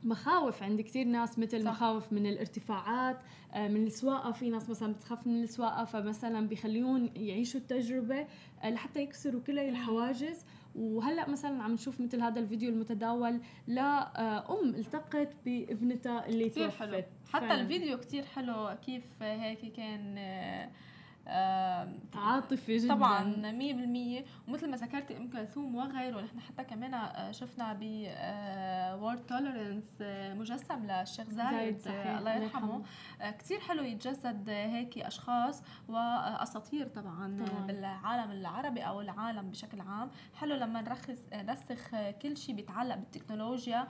مخاوف 0.05 0.62
عند 0.62 0.81
كثير 0.81 1.07
ناس 1.07 1.38
مثل 1.38 1.64
صح. 1.64 1.71
مخاوف 1.71 2.12
من 2.12 2.27
الارتفاعات 2.27 3.19
آه، 3.55 3.69
من 3.69 3.87
السواقة. 3.87 4.33
في 4.33 4.51
ناس 4.51 4.71
مثلا 4.71 4.92
بتخاف 4.92 5.27
من 5.27 5.42
السواقة 5.42 5.85
فمثلا 5.85 6.49
بيخليون 6.49 7.11
يعيشوا 7.16 7.61
التجربة 7.61 8.27
لحتى 8.64 9.01
يكسروا 9.03 9.40
كل 9.40 9.59
الحواجز. 9.59 10.45
وهلأ 10.77 11.31
مثلا 11.31 11.62
عم 11.62 11.73
نشوف 11.73 12.01
مثل 12.01 12.21
هذا 12.21 12.41
الفيديو 12.41 12.71
المتداول 12.71 13.41
لأم 13.67 14.75
التقت 14.75 15.29
بابنتها 15.45 16.27
اللي 16.27 16.49
توفت 16.51 16.79
حلو. 16.79 17.03
حتى 17.29 17.47
فعلا. 17.47 17.61
الفيديو 17.61 17.99
كتير 17.99 18.25
حلو 18.25 18.77
كيف 18.87 19.23
هيك 19.23 19.73
كان 19.73 20.19
عاطفي 22.15 22.77
جدا. 22.77 22.95
طبعا 22.95 23.23
100% 23.25 24.49
ومثل 24.49 24.71
ما 24.71 24.77
ذكرتي 24.77 25.17
أم 25.17 25.31
كلثوم 25.31 25.75
وغيره 25.75 26.21
نحن 26.21 26.41
حتى 26.41 26.65
كمان 26.65 26.95
آه، 26.95 27.31
شفنا 27.31 27.73
ب 27.81 27.83
وورد 29.03 29.27
توليرنس 29.27 29.85
مجسم 30.39 30.87
للشيخ 30.87 31.31
زايد, 31.31 31.79
زايد 31.79 31.97
آه، 31.97 32.19
الله 32.19 32.35
يرحمه. 32.35 32.83
آه، 33.21 33.31
كثير 33.31 33.61
حلو 33.61 33.83
يتجسد 33.83 34.49
هيك 34.49 34.99
أشخاص 34.99 35.62
وأساطير 35.89 36.89
طبعا, 36.89 37.45
طبعا. 37.47 37.67
بالعالم 37.67 38.31
العربي 38.31 38.81
أو 38.81 39.01
العالم 39.01 39.51
بشكل 39.51 39.81
عام. 39.81 40.11
حلو 40.35 40.55
لما 40.55 40.81
نرخص 40.81 41.19
نرسخ 41.33 41.91
كل 42.23 42.37
شيء 42.37 42.55
بيتعلق 42.55 42.95
بالتكنولوجيا. 42.95 43.89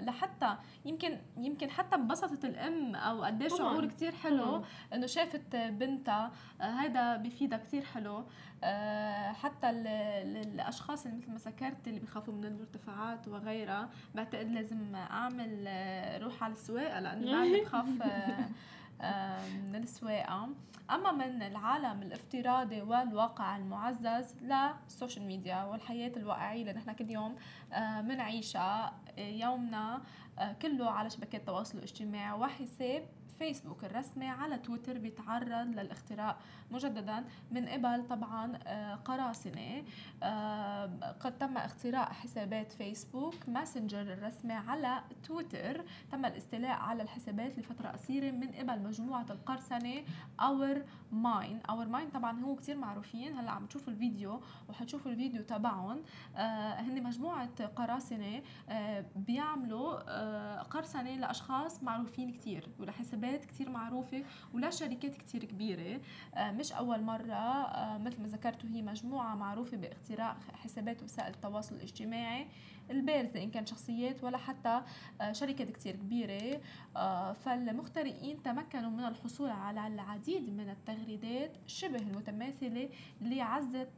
لحتى 0.00 0.56
يمكن 0.84 1.18
يمكن 1.36 1.70
حتى 1.70 1.96
انبسطت 1.96 2.44
الأم 2.44 2.94
أو 2.94 3.22
قديش 3.22 3.52
شعور 3.52 3.86
كثير 3.86 4.12
حلو 4.12 4.64
إنه 4.94 5.06
شافت 5.06 5.56
بنتها 5.56 6.29
هذا 6.58 7.16
بفيدها 7.16 7.58
كثير 7.58 7.84
حلو. 7.84 8.24
آه، 8.64 9.32
حتى 9.32 9.70
الأشخاص 9.70 11.06
اللي 11.06 11.16
مثل 11.18 11.30
ما 11.30 11.38
ذكرت 11.38 11.88
اللي 11.88 12.00
بخافوا 12.00 12.34
من 12.34 12.44
الارتفاعات 12.44 13.28
وغيرها 13.28 13.90
بعتقد 14.14 14.50
لازم 14.50 14.94
أعمل 14.94 15.64
آه، 15.68 16.18
روح 16.18 16.44
على 16.44 16.52
السواقة 16.52 17.00
لأنه 17.00 17.32
بعد 17.32 17.48
بخاف 17.64 17.86
آه، 19.00 19.48
من 19.72 19.82
السواقة. 19.82 20.48
أما 20.90 21.12
من 21.12 21.42
العالم 21.42 22.02
الافتراضي 22.02 22.82
والواقع 22.82 23.56
المعزز 23.56 24.34
للسوشيال 24.42 25.24
ميديا 25.26 25.64
والحياة 25.64 26.12
الواقعية 26.16 26.60
اللي 26.60 26.72
نحن 26.72 26.92
كل 26.92 27.10
يوم 27.10 27.36
بنعيشها 28.00 28.92
يومنا 29.18 30.02
كله 30.62 30.90
على 30.90 31.10
شبكات 31.10 31.40
التواصل 31.40 31.78
الاجتماعي 31.78 32.32
وحساب 32.32 33.02
فيسبوك 33.40 33.84
الرسمي 33.84 34.28
على 34.28 34.58
تويتر 34.58 34.98
بيتعرض 34.98 35.68
للاختراق 35.68 36.38
مجددا 36.70 37.24
من 37.50 37.68
قبل 37.68 38.08
طبعا 38.08 38.58
آه، 38.66 38.94
قراصنة 38.94 39.82
آه، 40.22 41.14
قد 41.20 41.38
تم 41.38 41.56
اختراق 41.56 42.12
حسابات 42.12 42.72
فيسبوك 42.72 43.34
ماسنجر 43.48 44.00
الرسمي 44.00 44.52
على 44.52 45.02
تويتر. 45.24 45.84
تم 46.12 46.24
الاستيلاء 46.26 46.78
على 46.78 47.02
الحسابات 47.02 47.58
لفترة 47.58 47.88
قصيرة 47.88 48.30
من 48.30 48.48
قبل 48.52 48.82
مجموعة 48.82 49.26
القرصنة 49.30 50.02
OurMine 50.40 51.60
OurMine 51.70 52.08
طبعا 52.10 52.40
هو 52.44 52.56
كتير 52.56 52.76
معروفين. 52.76 53.38
هلأ 53.38 53.50
عم 53.50 53.66
تشوفوا 53.66 53.92
الفيديو 53.92 54.40
وحتشوفوا 54.68 55.10
الفيديو 55.10 55.42
تبعهم. 55.42 56.02
آه 56.36 56.80
هن 56.80 57.02
مجموعة 57.02 57.66
قراصنة 57.66 58.42
بيعملوا 59.16 60.62
قرصنة 60.62 61.16
لأشخاص 61.16 61.82
معروفين 61.82 62.32
كتير 62.32 62.68
ولحسابات 62.78 63.29
كتير 63.36 63.70
معروفة 63.70 64.24
ولا 64.54 64.70
شركات 64.70 65.14
كتير 65.16 65.44
كبيرة. 65.44 66.00
آه 66.34 66.50
مش 66.50 66.72
أول 66.72 67.02
مرة 67.02 67.34
آه 67.34 67.98
مثل 67.98 68.22
ما 68.22 68.28
ذكرتوا 68.28 68.68
هي 68.70 68.82
مجموعة 68.82 69.34
معروفة 69.34 69.76
باختراق 69.76 70.36
حسابات 70.54 71.02
وسائل 71.02 71.34
التواصل 71.34 71.74
الاجتماعي 71.74 72.46
البارزة 72.90 73.42
إن 73.42 73.50
كان 73.50 73.66
شخصيات 73.66 74.24
ولا 74.24 74.38
حتى 74.38 74.82
آه، 75.20 75.32
شركات 75.32 75.70
كتير 75.70 75.96
كبيرة. 75.96 76.60
آه، 76.96 77.32
فالمخترقين 77.32 78.42
تمكنوا 78.42 78.90
من 78.90 79.04
الحصول 79.04 79.50
على 79.50 79.86
العديد 79.86 80.56
من 80.56 80.70
التغريدات 80.70 81.50
شبه 81.66 81.98
المتماثلة 81.98 82.88
اللي 83.20 83.40
عزت 83.40 83.88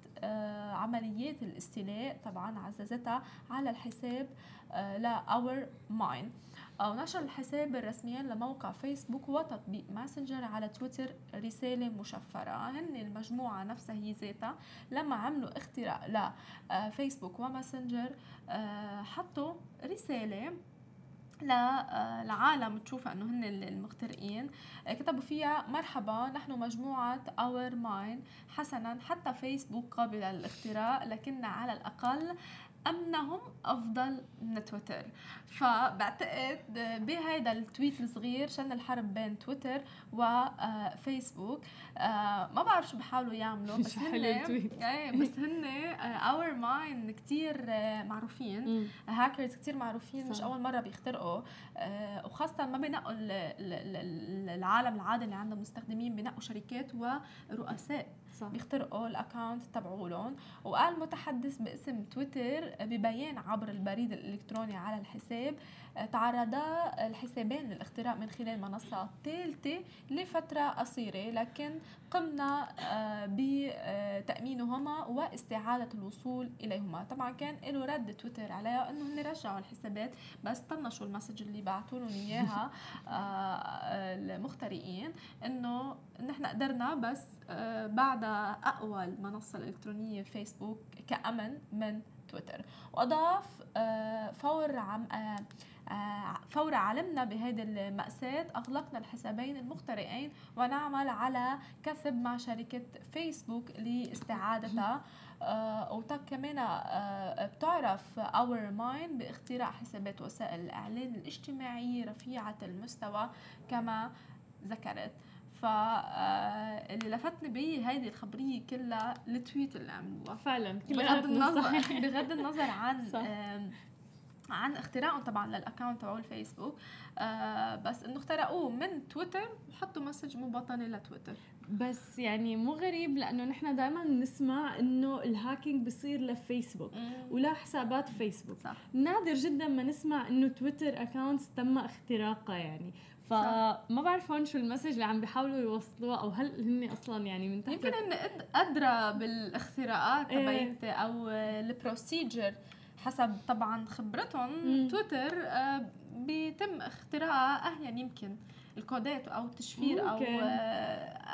عمليات 0.72 1.42
الاستيلاء 1.42 2.16
طبعا 2.24 2.58
عززتها 2.58 3.22
على 3.50 3.70
الحساب 3.70 4.28
ل 4.74 5.16
OurMine 5.16 6.30
ونشر 6.80 7.18
الحساب 7.18 7.76
الرسمي 7.76 8.22
لموقع 8.22 8.72
فيسبوك 8.72 9.28
وتطبيق 9.28 9.84
ماسنجر 9.90 10.44
على 10.44 10.68
تويتر 10.68 11.14
رسالة 11.34 11.88
مشفرة. 11.88 12.70
هن 12.70 12.96
المجموعة 12.96 13.64
نفسها 13.64 13.94
هي 13.94 14.12
ذاتها 14.12 14.54
لما 14.90 15.16
عملوا 15.16 15.58
اختراق 15.58 16.32
لفيسبوك 16.70 17.40
وماسنجر 17.40 18.16
حطوا 19.04 19.54
رسالة 19.84 20.52
لعالم 22.24 22.78
تشوفها 22.78 23.12
إنه 23.12 23.24
هن 23.24 23.44
المخترقين 23.44 24.50
كتبوا 24.88 25.20
فيها 25.20 25.66
مرحبا 25.68 26.30
نحن 26.34 26.58
مجموعة 26.58 27.20
OurMine 27.38 28.22
حسنا 28.48 28.98
حتى 29.00 29.34
فيسبوك 29.34 29.94
قابل 29.94 30.18
للاختراق 30.18 31.04
لكن 31.04 31.44
على 31.44 31.72
الأقل 31.72 32.36
امنهم 32.86 33.40
أفضل 33.64 34.20
من 34.42 34.64
تويتر. 34.64 35.04
فبعتقد 35.46 36.58
بهذا 37.06 37.52
ال 37.52 37.60
tweet 37.60 38.00
الصغير 38.00 38.48
شن 38.48 38.72
الحرب 38.72 39.14
بين 39.14 39.38
تويتر 39.38 39.82
وفيسبوك 40.12 41.64
آه، 41.98 42.00
آه، 42.00 42.52
ما 42.52 42.62
بعرف 42.62 42.88
شو 42.88 42.96
بحاولوا 42.96 43.34
يعملوا 43.34 43.76
بس 43.78 43.98
هن 43.98 44.24
إيه 44.24 45.12
بس 45.12 45.38
هن 45.38 45.64
OurMine 46.04 47.10
كثير 47.10 47.66
معروفين. 48.04 48.88
هاكرز 49.08 49.56
كثير 49.56 49.76
معروفين 49.76 50.28
مش 50.30 50.40
أول 50.40 50.60
مرة 50.60 50.80
بيخترقوا. 50.80 51.42
آه، 51.76 52.26
وخاصة 52.26 52.66
ما 52.66 52.78
بينقوا 52.78 53.12
العالم 54.54 54.94
العادي 54.94 55.24
اللي 55.24 55.36
عندهم 55.36 55.60
مستخدمين 55.60 56.16
بينقوا 56.16 56.40
شركات 56.40 56.92
ورؤساء. 56.94 58.06
صح. 58.32 58.46
بيخترقوا 58.48 59.06
ال 59.06 59.13
account 59.13 59.62
تبعولهم 59.74 60.36
وقال 60.64 61.00
متحدث 61.00 61.58
باسم 61.58 62.04
تويتر 62.04 62.70
ببيان 62.80 63.38
عبر 63.38 63.68
البريد 63.68 64.12
الإلكتروني 64.12 64.76
على 64.76 65.00
الحساب 65.00 65.54
تعرضا 66.12 66.92
الحسابين 67.06 67.70
للاختراق 67.70 68.16
من 68.16 68.30
خلال 68.30 68.60
منصة 68.60 69.08
ثالثة 69.24 69.84
لفترة 70.10 70.68
قصيرة 70.68 71.30
لكن 71.30 71.78
قمنا 72.10 72.68
آه، 72.80 73.28
بتأمينهما 73.30 75.06
واستعادة 75.06 75.88
الوصول 75.94 76.50
إليهما. 76.60 77.04
طبعا 77.04 77.30
كان 77.32 77.56
له 77.74 77.84
رد 77.84 78.14
تويتر 78.14 78.52
عليها 78.52 78.90
أنه 78.90 79.06
هن 79.06 79.18
رجعوا 79.18 79.58
الحسابات 79.58 80.14
بس 80.44 80.58
طنشوا 80.58 81.06
المسج 81.06 81.42
اللي 81.42 81.62
بعثوا 81.62 81.98
لهم 81.98 82.08
إياها 82.08 82.70
آه، 83.08 84.14
المخترقين 84.14 85.12
أنه 85.44 85.96
نحن 86.28 86.46
قدرنا 86.46 86.94
بس 86.94 87.26
آه، 87.50 87.86
بعد 87.86 88.24
أقوى 88.64 89.04
المنصة 89.04 89.58
الإلكترونية 89.58 90.22
فيسبوك 90.22 90.80
كأمن 91.06 91.58
من 91.72 92.00
تويتر. 92.28 92.64
وأضاف 92.92 93.62
فور 94.32 94.76
عم 94.78 95.06
آه، 95.12 95.36
فور 96.50 96.74
علمنا 96.74 97.24
بهذه 97.24 97.62
المأساة 97.62 98.46
أغلقنا 98.56 98.98
الحسابين 98.98 99.56
المخترقين 99.56 100.30
ونعمل 100.56 101.08
عن 101.08 101.58
كثب 101.82 102.14
مع 102.14 102.36
شركة 102.36 102.82
فيسبوك 103.12 103.70
لاستعادتها 103.78 105.02
آه 105.42 105.92
وطب 105.92 106.20
كمان 106.26 106.58
آه 106.58 107.46
بتعرف 107.46 108.18
OurMine 108.18 109.18
باختراق 109.18 109.70
حسابات 109.70 110.20
وسائل 110.20 110.60
الإعلام 110.60 111.14
الاجتماعية 111.14 112.04
رفيعة 112.04 112.56
المستوى 112.62 113.30
كما 113.68 114.10
ذكرت. 114.64 115.12
فاللي 115.62 117.06
آه، 117.06 117.16
لفتني 117.16 117.48
به 117.48 117.90
هيدي 117.90 118.08
الخبرية 118.08 118.66
كلها 118.66 119.14
ال 119.28 119.36
tweet 119.36 119.76
اللي 119.76 119.92
عملوها. 119.92 120.36
فعلا 120.36 120.72
بغض 120.90 121.24
النظر 121.24 121.60
بغض 122.02 122.32
النظر 122.32 122.70
عن 122.70 123.08
عن 124.50 124.76
اختراقهم 124.76 125.22
طبعا 125.22 125.46
لل 125.46 125.58
account 125.58 126.00
تبعوا 126.00 126.18
الفيسبوك. 126.18 126.78
آه 127.18 127.76
بس 127.76 128.04
إنه 128.04 128.16
اخترقوه 128.16 128.70
من 128.70 129.08
تويتر 129.08 129.48
وحطوا 129.68 130.02
message 130.02 130.36
مبطنه 130.36 130.86
لتويتر. 130.86 131.34
بس 131.70 132.18
يعني 132.18 132.56
مو 132.56 132.72
غريب 132.72 133.16
لأنه 133.16 133.44
نحن 133.44 133.76
دائما 133.76 134.04
نسمع 134.04 134.78
إنه 134.78 135.22
ال 135.22 135.30
hacking 135.30 135.86
بصير 135.86 136.20
لفيسبوك 136.20 136.92
ولا 137.30 137.52
حسابات 137.52 138.08
فيسبوك. 138.08 138.58
صح. 138.58 138.76
نادر 138.92 139.34
جدا 139.34 139.68
ما 139.68 139.82
نسمع 139.82 140.28
إنه 140.28 140.48
تويتر 140.48 141.02
accounts 141.02 141.50
تم 141.54 141.78
اختراقها 141.78 142.56
يعني. 142.56 142.92
فما 143.30 144.02
بعرف 144.02 144.30
هون 144.30 144.44
شو 144.44 144.58
ال 144.58 144.62
message 144.63 144.92
اللي 144.92 145.04
عم 145.04 145.20
بيحاولوا 145.20 145.56
يوصلوها 145.56 146.16
أو 146.16 146.28
هل 146.28 146.46
هن 146.60 146.90
أصلا 146.90 147.26
يعني 147.26 147.48
من 147.48 147.64
تحت 147.64 147.74
يمكن 147.74 147.88
هن 147.88 148.12
أدرى 148.54 149.18
بالاختراقات. 149.18 150.30
تبعت 150.30 150.84
أو 150.84 151.28
ال 151.30 151.43
procedure 151.43 152.54
حسب 153.04 153.36
طبعا 153.48 153.84
خبرتهم. 153.84 154.88
تويتر 154.88 155.32
آه، 155.34 155.86
بيتم 156.16 156.80
اختراقها 156.80 157.72
أهين 157.72 157.98
يمكن 157.98 158.36
ال 158.78 158.87
codeات 158.87 159.28
أو 159.28 159.44
التشفير 159.44 160.10
أو 160.10 160.16
آه، 160.16 160.46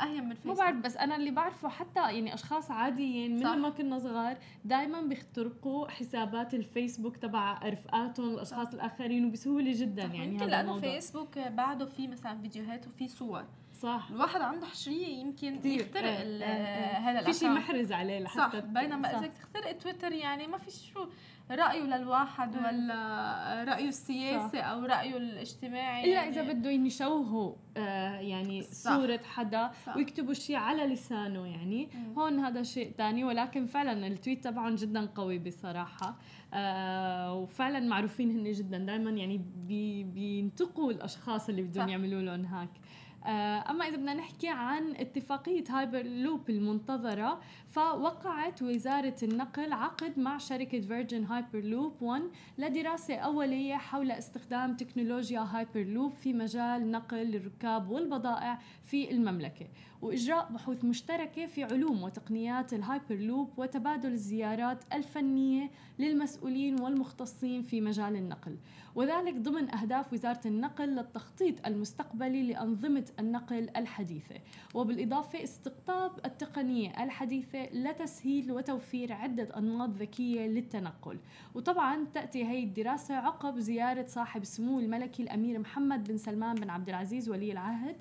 أهين 0.04 0.24
من 0.24 0.35
فيسبوك 0.35 0.59
ما 0.59 0.64
بعرف 0.64 0.76
بس 0.76 0.96
أنا 0.96 1.16
اللي 1.16 1.31
بعرفه 1.31 1.68
حتى 1.68 2.00
يعني 2.00 2.35
أشخاص 2.35 2.70
عاديين 2.70 3.37
من 3.37 3.42
لما 3.42 3.70
كنا 3.70 3.98
صغار 3.98 4.37
دائما 4.64 5.00
بيخترقوا 5.00 5.88
حسابات 5.88 6.54
الفيسبوك 6.54 7.16
تبع 7.16 7.59
رفقاتهم 7.64 8.35
الأشخاص 8.35 8.66
صح. 8.66 8.72
الآخرين 8.72 9.24
وبسهولة 9.24 9.72
جدا 9.74 10.09
صح. 10.09 10.14
يعني 10.14 10.37
هذا 10.37 10.46
لأنه 10.46 10.81
فيسبوك 10.81 11.38
بعده 11.38 11.87
في 11.87 12.07
مثلا 12.07 12.40
فيديوهات 12.40 12.87
وفي 12.87 13.09
صور 13.09 13.44
صح. 13.79 14.09
الواحد 14.11 14.41
عنده 14.41 14.67
حشرية 14.67 15.07
يمكن 15.07 15.61
يخترق 15.64 16.11
آه 16.11 16.43
آه 16.43 16.45
آه. 16.45 16.99
هذا 16.99 17.23
في 17.23 17.33
شيء 17.33 17.49
محرز 17.49 17.93
عليه 17.93 18.19
لحتى 18.19 18.38
صح 18.38 18.59
بينما 18.59 19.19
إذا 19.19 19.27
تخترق 19.27 19.73
تويتر 19.73 20.12
يعني 20.12 20.47
ما 20.47 20.59
في 20.59 20.71
شو 20.71 21.07
رأيه 21.51 21.83
للواحد 21.83 22.57
ولا 22.57 23.64
رأيه 23.69 23.88
السياسي 23.88 24.59
أو 24.61 24.85
رأيه 24.85 25.17
الاجتماعي 25.17 26.05
إلا 26.05 26.12
يعني. 26.12 26.29
إذا 26.29 26.53
بده 26.53 26.71
يشوهوا 26.71 27.55
آه 27.77 28.21
يعني 28.21 28.62
صح. 28.62 28.97
صورة 28.97 29.21
حدا 29.25 29.71
صح. 29.87 29.97
ويكتبوا 29.97 30.35
شيء 30.35 30.57
على 30.57 30.87
لسانه 30.87 31.47
يعني. 31.47 31.88
مم. 31.95 32.19
هون 32.19 32.38
هذا 32.38 32.62
شيء 32.62 32.93
ثاني 32.99 33.25
ولكن 33.25 33.67
فعلا 33.67 34.07
التويت 34.07 34.45
تبعهم 34.45 34.75
جدا 34.75 35.07
قوي 35.07 35.38
بصراحة. 35.38 36.17
آه 36.55 37.35
وفعلا 37.35 37.81
معروفين 37.81 38.31
هن 38.31 38.53
جدا. 38.53 38.79
دائما 38.79 39.11
يعني 39.11 39.45
بي 39.57 40.05
بينتقوا 40.05 40.93
الأشخاص 40.93 41.49
اللي 41.49 41.62
بدهم 41.62 41.88
يعملوا 41.88 42.23
لهم 42.23 42.45
هاك. 42.45 42.69
آه، 42.69 42.88
أما 43.26 43.88
إذا 43.88 43.96
بدنا 43.96 44.14
نحكي 44.14 44.48
عن 44.48 44.96
اتفاقية 44.96 45.64
هايبر 45.68 46.02
لوب 46.02 46.50
المنتظرة 46.50 47.40
فوقعت 47.70 48.62
وزارة 48.62 49.16
النقل 49.22 49.72
عقد 49.72 50.18
مع 50.18 50.38
شركة 50.38 50.81
Virgin 50.81 51.25
Hyperloop 51.25 52.03
1 52.02 52.22
لدراسة 52.59 53.14
أولية 53.14 53.74
حول 53.74 54.11
استخدام 54.11 54.76
تكنولوجيا 54.76 55.40
هايبر 55.40 55.83
لوب 55.83 56.12
في 56.12 56.33
مجال 56.33 56.90
نقل 56.90 57.35
الركاب 57.35 57.90
والبضائع 57.90 58.59
في 58.85 59.11
المملكة. 59.11 59.66
وإجراء 60.03 60.53
بحوث 60.53 60.85
مشتركة 60.85 61.47
في 61.47 61.65
علوم 61.65 62.03
وتقنيات 62.03 62.75
الهايبر 62.75 63.15
لوب 63.15 63.51
وتبادل 63.57 64.13
الزيارات 64.13 64.85
الفنية 64.93 65.71
للمسؤولين 65.99 66.81
والمختصين 66.81 67.63
في 67.63 67.81
مجال 67.81 68.17
النقل. 68.17 68.57
وذلك 68.95 69.35
ضمن 69.35 69.75
أهداف 69.75 70.13
وزارة 70.13 70.41
النقل 70.47 70.89
للتخطيط 70.89 71.67
المستقبلي 71.67 72.43
لأنظمة 72.43 73.05
النقل 73.19 73.71
الحديثة. 73.77 74.35
وبالإضافة 74.75 75.43
استقطاب 75.43 76.13
التقنية 76.25 77.03
الحديثة 77.05 77.65
لتسهيل 77.73 78.53
وتوفير 78.53 79.13
عدة 79.13 79.59
أنماط 79.59 79.91
ذكية 79.91 80.47
للتنقل. 80.47 81.19
وطبعا 81.55 82.07
تأتي 82.15 82.45
هي 82.45 82.65
الدراسة 82.65 83.15
عقب 83.15 83.59
زيارة 83.59 84.07
صاحب 84.07 84.43
السمو 84.43 84.81
الملكي 84.81 85.23
الأمير 85.23 85.59
محمد 85.59 86.09
بن 86.09 86.17
سلمان 86.17 86.55
بن 86.55 86.71
عبد 86.71 86.89
العزيز 86.89 87.29
ولي 87.29 87.53
العهد 87.53 87.97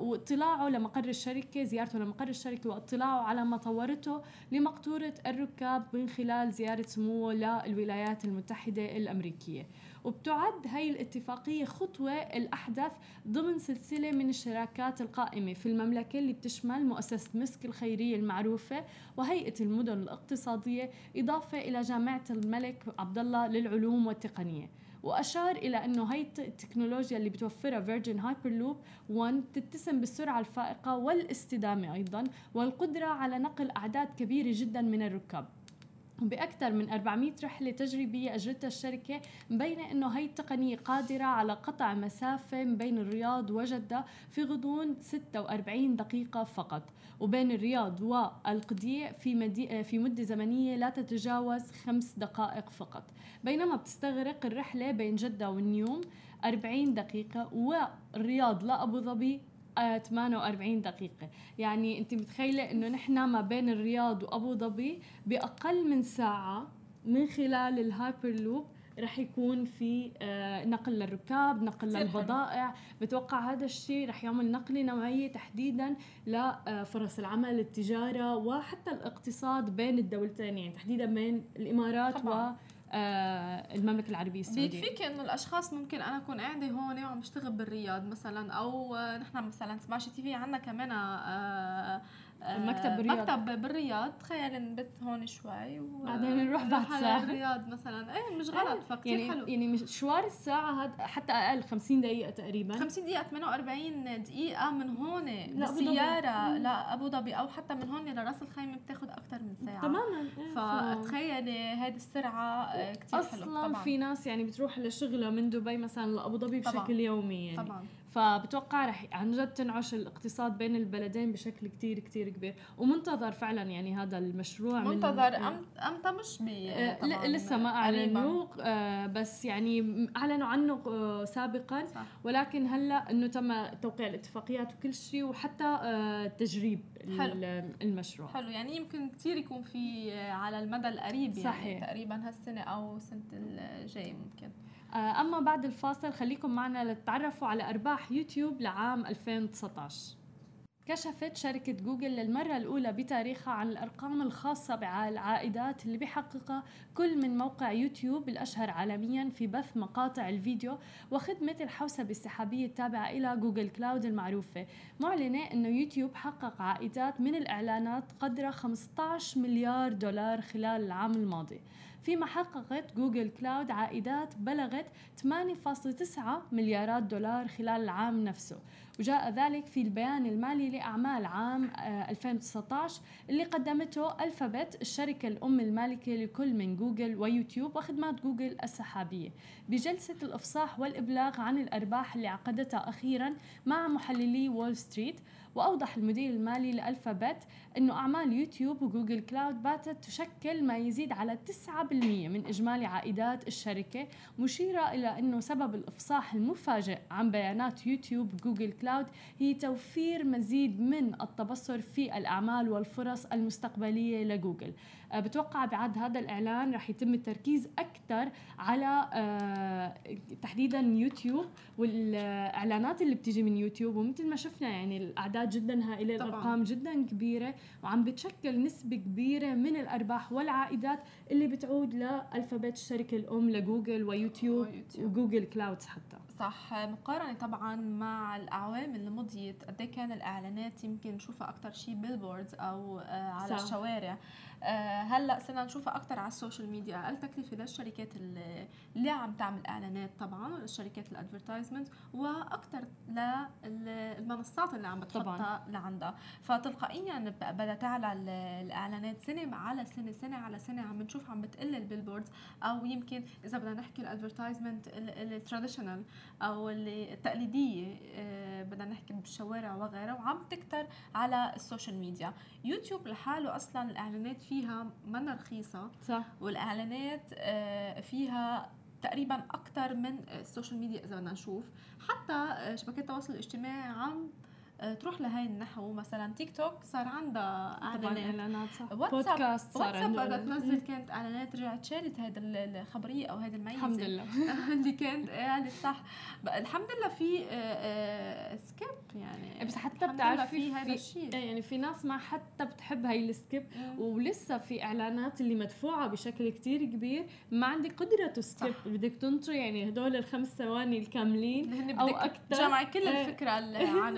واطلاعه 0.00 0.68
لمقر 0.68 1.04
الشركة 1.04 1.64
زيارته 1.64 1.98
لمقر 1.98 2.28
الشركة 2.28 2.70
واطلاعه 2.70 3.22
على 3.22 3.44
ما 3.44 3.56
طورته 3.56 4.22
لمقطورة 4.52 5.14
الركاب 5.26 5.86
من 5.92 6.08
خلال 6.08 6.52
زيارة 6.52 6.82
سموه 6.82 7.34
للولايات 7.34 8.24
المتحدة 8.24 8.96
الأمريكية. 8.96 9.66
وبتعد 10.04 10.66
هاي 10.66 10.90
الاتفاقية 10.90 11.64
خطوة 11.64 12.12
الأحدث 12.12 12.92
ضمن 13.28 13.58
سلسلة 13.58 14.10
من 14.10 14.28
الشراكات 14.28 15.00
القائمة 15.00 15.54
في 15.54 15.66
المملكة 15.66 16.18
اللي 16.18 16.32
بتشمل 16.32 16.86
مؤسسة 16.86 17.30
مسك 17.34 17.64
الخيرية 17.64 18.16
المعروفة 18.16 18.84
وهيئة 19.16 19.54
المدن 19.60 19.92
الاقتصادية 19.92 20.90
إضافة 21.16 21.58
إلى 21.58 21.80
جامعة 21.80 22.24
الملك 22.30 22.84
عبد 22.98 23.18
الله 23.18 23.46
للعلوم 23.46 24.06
والتقنية. 24.06 24.70
وأشار 25.04 25.56
إلى 25.56 25.84
أنه 25.84 26.14
هي 26.14 26.20
التكنولوجيا 26.38 27.16
اللي 27.18 27.28
بتوفرها 27.28 27.80
فيرجن 27.80 28.18
هايبرلوب 28.18 28.76
1 29.08 29.44
تتسم 29.54 30.00
بالسرعة 30.00 30.40
الفائقة 30.40 30.96
والإستدامة 30.96 31.94
أيضا 31.94 32.24
والقدرة 32.54 33.06
على 33.06 33.38
نقل 33.38 33.70
أعداد 33.70 34.08
كبيرة 34.18 34.50
جدا 34.50 34.82
من 34.82 35.02
الركاب. 35.02 35.46
بأكثر 36.22 36.72
من 36.72 36.90
400 36.90 37.32
رحلة 37.44 37.70
تجريبية 37.70 38.34
أجرتها 38.34 38.68
الشركة 38.68 39.20
مبينة 39.50 39.90
أنه 39.90 40.08
هي 40.08 40.24
التقنية 40.24 40.76
قادرة 40.76 41.24
على 41.24 41.52
قطع 41.52 41.94
مسافة 41.94 42.64
بين 42.64 42.98
الرياض 42.98 43.50
وجدة 43.50 44.04
في 44.30 44.42
غضون 44.42 44.96
46 45.00 45.96
دقيقة 45.96 46.44
فقط. 46.44 46.82
وبين 47.20 47.50
الرياض 47.52 48.02
والقديع 48.02 49.12
في, 49.12 49.34
مدي... 49.34 49.84
في 49.84 49.98
مدة 49.98 50.22
زمنية 50.22 50.76
لا 50.76 50.90
تتجاوز 50.90 51.70
خمس 51.72 52.14
دقائق 52.18 52.70
فقط. 52.70 53.04
بينما 53.44 53.76
بتستغرق 53.76 54.46
الرحلة 54.46 54.90
بين 54.90 55.14
جدة 55.16 55.50
والنيوم 55.50 56.00
40 56.44 56.94
دقيقة 56.94 57.48
والرياض 57.54 58.64
لأبو 58.64 59.00
ظبي 59.00 59.40
48 59.78 60.82
دقيقة. 60.82 61.28
يعني 61.58 61.98
أنت 61.98 62.14
متخيلة 62.14 62.70
إنه 62.70 62.88
نحن 62.88 63.24
ما 63.24 63.40
بين 63.40 63.68
الرياض 63.68 64.22
وأبو 64.22 64.54
ظبي 64.54 64.98
بأقل 65.26 65.90
من 65.90 66.02
ساعة 66.02 66.66
من 67.04 67.26
خلال 67.26 67.78
الهايبر 67.78 68.28
لوب 68.28 68.66
رح 68.98 69.18
يكون 69.18 69.64
في 69.64 70.10
آه، 70.22 70.64
نقل 70.64 70.92
للركاب 70.92 71.62
نقل 71.62 71.88
للبضائع. 71.88 72.74
بتوقع 73.00 73.52
هذا 73.52 73.64
الشيء 73.64 74.08
رح 74.08 74.24
يعمل 74.24 74.50
نقلة 74.50 74.82
نوعية 74.82 75.32
تحديدا 75.32 75.96
لفرص 76.26 77.18
العمل 77.18 77.60
التجارة 77.60 78.36
وحتى 78.36 78.90
الاقتصاد 78.90 79.76
بين 79.76 79.98
الدولتين 79.98 80.58
يعني 80.58 80.74
تحديدا 80.74 81.06
بين 81.06 81.44
الإمارات 81.56 82.18
طبعا. 82.18 82.34
و 82.34 82.38
آه، 82.38 82.56
المملكة 82.92 84.10
العربية 84.10 84.40
السعودية. 84.40 84.80
بيكفيك 84.80 85.02
إنه 85.02 85.22
الأشخاص 85.22 85.72
ممكن 85.72 86.02
أنا 86.02 86.16
أكون 86.16 86.40
قاعدة 86.40 86.66
هون 86.66 87.04
وعم 87.04 87.20
بشتغل 87.20 87.52
بالرياض 87.52 88.04
مثلا 88.04 88.52
أو 88.52 88.96
نحن 88.96 89.44
مثلا 89.44 89.78
سماشي 89.78 90.10
تي 90.10 90.22
في 90.22 90.34
عندنا 90.34 90.58
كمان 90.58 90.92
آه 92.44 92.58
مكتب 92.58 92.96
بالرياض. 92.96 93.18
مكتب 93.30 93.62
بالرياض. 93.62 94.12
تخيل 94.18 94.62
نبت 94.72 94.90
هون 95.02 95.26
شوي 95.26 95.80
وبعدين 95.80 96.36
نروح 96.36 96.62
بعد 96.64 96.86
ساعة. 97.00 97.22
الرياض 97.22 97.68
مثلا. 97.68 98.16
إيه 98.16 98.36
مش 98.36 98.50
غلط 98.50 98.82
فكتير 98.82 99.18
يعني 99.18 99.32
حلو. 99.32 99.46
يعني 99.46 99.68
مشوار 99.68 100.26
الساعة 100.26 100.84
هذا 100.84 101.06
حتى 101.06 101.32
أقل 101.32 101.62
50 101.62 102.00
دقيقة 102.00 102.30
تقريبا. 102.30 102.76
50 102.76 103.04
دقيقة 103.04 103.22
48 103.22 104.22
دقيقة 104.22 104.70
من 104.70 104.96
هون 104.96 105.24
بالسيارة 105.24 106.58
لأبو 106.58 107.08
ظبي. 107.08 107.32
أو 107.32 107.48
حتى 107.48 107.74
من 107.74 107.90
هون 107.90 108.04
لراس 108.04 108.42
الخيمة 108.42 108.76
بتاخذ 108.76 109.08
أكثر 109.10 109.42
من 109.42 109.54
ساعة. 109.54 109.82
تماما 109.82 110.28
فتخيلي 111.02 111.68
هذه 111.68 111.96
السرعة 111.96 112.64
آه، 112.64 112.92
كثير 112.92 113.22
حلو 113.22 113.42
أصلا 113.42 113.68
طبعا. 113.68 113.82
في 113.82 113.96
ناس 113.96 114.26
يعني 114.26 114.44
بتروح 114.44 114.78
لشغلها 114.78 115.30
من 115.30 115.50
دبي 115.50 115.76
مثلا 115.76 116.06
لأبو 116.10 116.38
ظبي 116.38 116.60
بشكل. 116.60 117.00
يومي 117.00 117.46
يعني. 117.46 117.68
طبعا. 117.68 117.84
فبتوقع 118.14 118.86
رح 118.86 119.06
عن 119.12 119.32
جد 119.32 119.52
تنعش 119.52 119.94
الاقتصاد 119.94 120.58
بين 120.58 120.76
البلدين 120.76 121.32
بشكل 121.32 121.66
كتير 121.66 121.98
كتير 121.98 122.28
كبير. 122.28 122.54
ومنتظر 122.78 123.32
فعلا 123.32 123.62
يعني 123.62 123.96
هذا 123.96 124.18
المشروع 124.18 124.80
منتظر. 124.80 125.36
إمتى 125.88 126.10
مش 126.20 126.42
بي 126.42 126.70
آه 126.70 127.26
لسه 127.26 127.56
ما 127.56 127.68
اعلنوا 127.68 128.46
آه 128.60 129.06
بس 129.06 129.44
يعني 129.44 130.06
أعلنوا 130.16 130.46
عنه 130.46 130.80
آه 130.86 131.24
سابقا. 131.24 131.86
صح. 131.86 132.04
ولكن 132.24 132.66
هلأ 132.66 133.10
إنه 133.10 133.26
تم 133.26 133.66
توقيع 133.82 134.06
الاتفاقيات 134.08 134.74
وكل 134.74 134.94
شيء 134.94 135.24
وحتى 135.24 135.64
آه 135.64 136.26
تجريب 136.26 136.80
حلو. 137.18 137.32
المشروع. 137.82 138.28
حلو. 138.28 138.48
يعني 138.48 138.76
يمكن 138.76 139.08
كثير 139.08 139.36
يكون 139.36 139.62
في 139.62 140.12
آه، 140.12 140.30
على 140.32 140.58
المدى 140.58 140.88
القريب 140.88 141.36
يعني 141.36 141.50
صحيح. 141.50 141.84
تقريبا 141.86 142.28
هالسنة 142.28 142.60
أو 142.60 142.98
سنة 142.98 143.22
الجاي 143.32 144.12
ممكن. 144.12 144.46
آه، 144.46 144.73
أما 144.96 145.40
بعد 145.40 145.64
الفاصل 145.64 146.12
خليكم 146.12 146.50
معنا 146.54 146.92
لتتعرفوا 146.92 147.48
على 147.48 147.70
أرباح 147.70 148.12
يوتيوب 148.12 148.60
لعام 148.60 149.06
2019 149.06 150.24
كشفت 150.86 151.36
شركة 151.36 151.72
جوجل 151.72 152.10
للمرة 152.10 152.56
الأولى 152.56 152.92
بتاريخها 152.92 153.54
عن 153.54 153.68
الأرقام 153.68 154.22
الخاصة 154.22 154.74
بالعائدات 154.74 155.86
اللي 155.86 155.96
بيحققها 155.98 156.62
كل 156.94 157.22
من 157.22 157.38
موقع 157.38 157.72
يوتيوب 157.72 158.28
الأشهر 158.28 158.70
عالميا 158.70 159.30
في 159.30 159.46
بث 159.46 159.76
مقاطع 159.76 160.28
الفيديو 160.28 160.78
وخدمة 161.10 161.56
الحوسبة 161.60 162.10
السحابية 162.10 162.66
التابعة 162.66 163.10
إلى 163.10 163.36
جوجل 163.36 163.68
كلاود 163.68 164.04
المعروفة. 164.04 164.66
معلنة 165.00 165.52
أنه 165.52 165.68
يوتيوب 165.68 166.14
حقق 166.14 166.62
عائدات 166.62 167.20
من 167.20 167.34
الإعلانات 167.34 168.04
قدرها 168.20 168.50
15 168.50 169.40
مليار 169.40 169.92
دولار 169.92 170.40
خلال 170.40 170.84
العام 170.84 171.12
الماضي. 171.12 171.60
فيما 172.04 172.26
حققت 172.26 172.96
جوجل 172.96 173.30
كلاود 173.40 173.70
عائدات 173.70 174.36
بلغت 174.36 174.86
8.9 175.22 176.20
مليارات 176.52 177.02
دولار 177.02 177.48
خلال 177.48 177.82
العام 177.82 178.24
نفسه. 178.24 178.58
وجاء 178.98 179.30
ذلك 179.30 179.66
في 179.66 179.82
البيان 179.82 180.26
المالي 180.26 180.70
لأعمال 180.70 181.26
عام 181.26 181.70
2019 182.08 183.00
آه، 183.00 183.30
اللي 183.30 183.44
قدمته 183.44 184.24
ألفابت 184.24 184.78
الشركة 184.82 185.28
الأم 185.28 185.60
المالكة 185.60 186.12
لكل 186.12 186.54
من 186.54 186.76
جوجل 186.76 187.16
ويوتيوب 187.16 187.76
وخدمات 187.76 188.22
جوجل 188.22 188.56
السحابية. 188.62 189.30
بجلسة 189.68 190.16
الإفصاح 190.22 190.80
والإبلاغ 190.80 191.40
عن 191.40 191.58
الأرباح 191.58 192.14
اللي 192.14 192.28
عقدتها 192.28 192.88
أخيرا 192.88 193.34
مع 193.66 193.88
محللي 193.88 194.48
وول 194.48 194.76
ستريت 194.76 195.20
وأوضح 195.54 195.96
المدير 195.96 196.30
المالي 196.30 196.72
لألفابت 196.72 197.36
أنه 197.76 197.92
أعمال 197.92 198.32
يوتيوب 198.32 198.82
وجوجل 198.82 199.20
كلاود 199.20 199.62
باتت 199.62 200.04
تشكل 200.04 200.64
ما 200.64 200.76
يزيد 200.76 201.12
على 201.12 201.38
9% 201.46 201.92
من 202.28 202.46
إجمالي 202.46 202.86
عائدات 202.86 203.48
الشركة 203.48 204.06
مشيرة 204.38 204.92
إلى 204.92 205.18
أنه 205.18 205.40
سبب 205.40 205.74
الإفصاح 205.74 206.34
المفاجئ 206.34 206.98
عن 207.10 207.30
بيانات 207.30 207.86
يوتيوب 207.86 208.34
وجوجل 208.34 208.72
كلاود 208.72 209.06
هي 209.38 209.54
توفير 209.54 210.24
مزيد 210.24 210.80
من 210.80 211.22
التبصر 211.22 211.80
في 211.80 212.18
الأعمال 212.18 212.68
والفرص 212.68 213.26
المستقبلية 213.26 214.24
لجوجل. 214.24 214.72
آه، 215.12 215.20
بتوقع 215.20 215.64
بعد 215.64 215.98
هذا 215.98 216.20
الإعلان 216.20 216.74
رح 216.74 216.90
يتم 216.90 217.14
التركيز 217.14 217.68
أكثر 217.78 218.32
على 218.58 219.08
آه، 219.12 219.94
تحديدا 220.42 220.80
يوتيوب 220.80 221.46
والإعلانات 221.78 223.02
اللي 223.02 223.14
بتيجي 223.14 223.42
من 223.42 223.56
يوتيوب 223.56 223.96
ومثل 223.96 224.26
ما 224.26 224.36
شفنا 224.36 224.68
يعني 224.68 224.96
الأعداد 224.96 225.50
جدا 225.50 225.92
هائلة 225.92 226.14
الأرقام 226.14 226.64
جدا 226.64 227.06
كبيرة. 227.06 227.54
وعم 227.82 228.04
بتشكل 228.04 228.64
نسبة 228.64 228.96
كبيرة 228.96 229.54
من 229.54 229.76
الأرباح 229.76 230.32
والعائدات 230.32 230.98
اللي 231.30 231.46
بتعود 231.46 231.94
لألفابت 231.94 232.72
الشركة 232.72 233.16
الأم 233.16 233.50
لجوجل 233.50 234.02
ويوتيوب, 234.04 234.66
ويوتيوب. 234.68 235.10
وجوجل 235.10 235.44
كلاود 235.44 235.86
حتى 235.86 236.16
صح 236.38 236.72
مقارنة 236.72 237.32
طبعا 237.32 237.76
مع 237.76 238.36
الأعوام 238.36 238.94
اللي 238.94 239.10
مضيت 239.10 239.64
قد 239.64 239.80
إيه 239.80 239.90
كان 239.90 240.12
الإعلانات 240.12 240.84
يمكن 240.84 241.14
نشوفها 241.14 241.48
أكثر 241.48 241.72
شيء 241.72 241.94
billboards 241.94 242.54
أو 242.54 242.98
آه، 242.98 243.30
على 243.32 243.56
صح. 243.58 243.62
الشوارع 243.64 244.18
هلا 245.08 245.38
صرنا 245.38 245.64
نشوفها 245.64 245.96
أكثر 245.96 246.18
على 246.18 246.28
ال 246.28 246.34
social 246.34 246.68
media. 246.68 247.04
أقل 247.04 247.16
تكلفة 247.16 247.56
للشركات 247.56 248.08
اللي 248.96 249.10
عم 249.10 249.32
تعمل 249.32 249.66
إعلانات؟ 249.66 250.10
طبعا 250.20 250.56
الشركات 250.56 251.12
ال 251.12 251.17
advertisement 251.17 251.88
وأكثر 252.14 252.84
للمنصات 253.64 254.74
اللي 254.74 254.88
عم 254.88 255.00
بتحطها 255.00 255.64
لعندها. 255.68 256.14
فتلقائيا 256.42 257.18
بدها 257.40 257.74
تعلى 257.74 258.12
الإعلانات 258.62 259.20
سنة 259.22 259.56
على 259.56 259.84
سنة 259.84 260.12
سنة 260.12 260.36
على 260.36 260.58
سنة. 260.58 260.82
عم 260.82 261.02
نشوف 261.02 261.30
عم 261.30 261.40
بتقل 261.40 261.74
ال 261.74 261.79
billboards 261.79 262.30
أو 262.62 262.86
يمكن 262.86 263.24
إذا 263.44 263.58
بدنا 263.58 263.74
نحكي 263.74 264.02
ال 264.02 264.08
advertisement 264.08 264.88
ال 264.88 264.98
traditional 264.98 266.04
أو 266.42 266.70
التقليدية 266.70 267.96
آه، 268.14 268.62
بدنا 268.62 268.84
نحكي 268.84 269.12
بالشوارع 269.12 269.74
وغيرها. 269.74 270.14
وعم 270.14 270.42
تكتر 270.50 270.86
على 271.14 271.52
ال 271.56 271.62
social 271.62 271.96
media. 271.96 272.32
يوتيوب 272.64 273.08
لحاله 273.08 273.56
أصلا 273.56 273.82
الإعلانات 273.90 274.42
فيه 274.42 274.53
فيها 274.54 274.86
منا 275.06 275.34
رخيصة. 275.34 275.90
صح. 276.02 276.24
والإعلانات 276.40 277.32
آه، 277.34 278.00
فيها 278.00 278.70
تقريبا 279.02 279.34
أكثر 279.34 279.94
من 279.94 280.28
ال 280.28 280.35
social 280.35 280.80
media 280.80 281.04
إذا 281.04 281.16
بدنا 281.16 281.32
نشوف. 281.32 281.64
حتى 282.08 282.32
آه، 282.32 282.74
شبكات 282.74 282.98
التواصل 282.98 283.32
الاجتماعي 283.32 283.88
عم 283.88 284.12
آه، 284.12 284.43
تروح 285.00 285.20
لهي 285.20 285.46
النحو 285.46 285.92
مثلا 285.92 286.32
تيك 286.34 286.56
توك 286.56 286.84
صار 286.84 287.08
عندها 287.08 287.78
إعلانات 287.82 288.24
إعلانات 288.24 288.68
صح. 288.70 288.92
واتساب 288.92 289.10
بودكاست 289.10 289.72
صار 289.72 289.86
واتساب 289.86 290.12
بدها 290.12 290.36
تنزل 290.36 290.78
كانت 290.78 291.10
إعلانات 291.10 291.56
رجعت 291.56 291.84
شالت 291.84 292.20
هيدا 292.20 292.40
الخبرية 292.80 293.26
أو 293.26 293.36
هيدا 293.36 293.56
الميزة 293.56 293.76
الحمد 293.76 294.00
لله. 294.00 294.24
اللي 294.72 294.92
كانت 294.92 295.30
قالت 295.30 295.72
صح. 295.72 296.02
الحمد 296.56 296.86
لله 296.98 297.08
في 297.08 297.38
skip 298.66 298.88
آه، 298.88 299.16
آه، 299.16 299.18
يعني. 299.18 299.60
إيه، 299.60 299.64
بس 299.64 299.76
حتى 299.76 300.06
بتعرفي 300.06 300.50
في 300.50 300.72
هذا 300.72 300.92
الشيء. 300.92 301.34
يعني 301.34 301.62
في 301.62 301.78
ناس 301.78 302.04
ما 302.04 302.18
حتى 302.18 302.64
بتحب 302.64 303.06
هاي 303.06 303.30
ال 303.30 303.37
skip 303.37 303.66
ولسه 303.98 304.58
في 304.58 304.82
إعلانات 304.82 305.40
اللي 305.40 305.54
مدفوعة 305.54 306.06
بشكل 306.06 306.48
كتير 306.48 306.84
كبير. 306.84 307.26
ما 307.50 307.66
عندك 307.66 308.02
قدرة 308.02 308.26
ت 308.26 308.36
skip 308.36 308.74
بدك 308.86 309.14
تنطري 309.14 309.56
يعني 309.56 309.88
هدول 309.88 310.16
الخمس 310.16 310.48
ثواني 310.48 310.98
الكاملين 310.98 311.98
أو 312.00 312.08
أكثر 312.08 312.56
جمع 312.56 312.82
كل 312.82 313.08
الفكرة 313.08 313.50
عن 314.04 314.16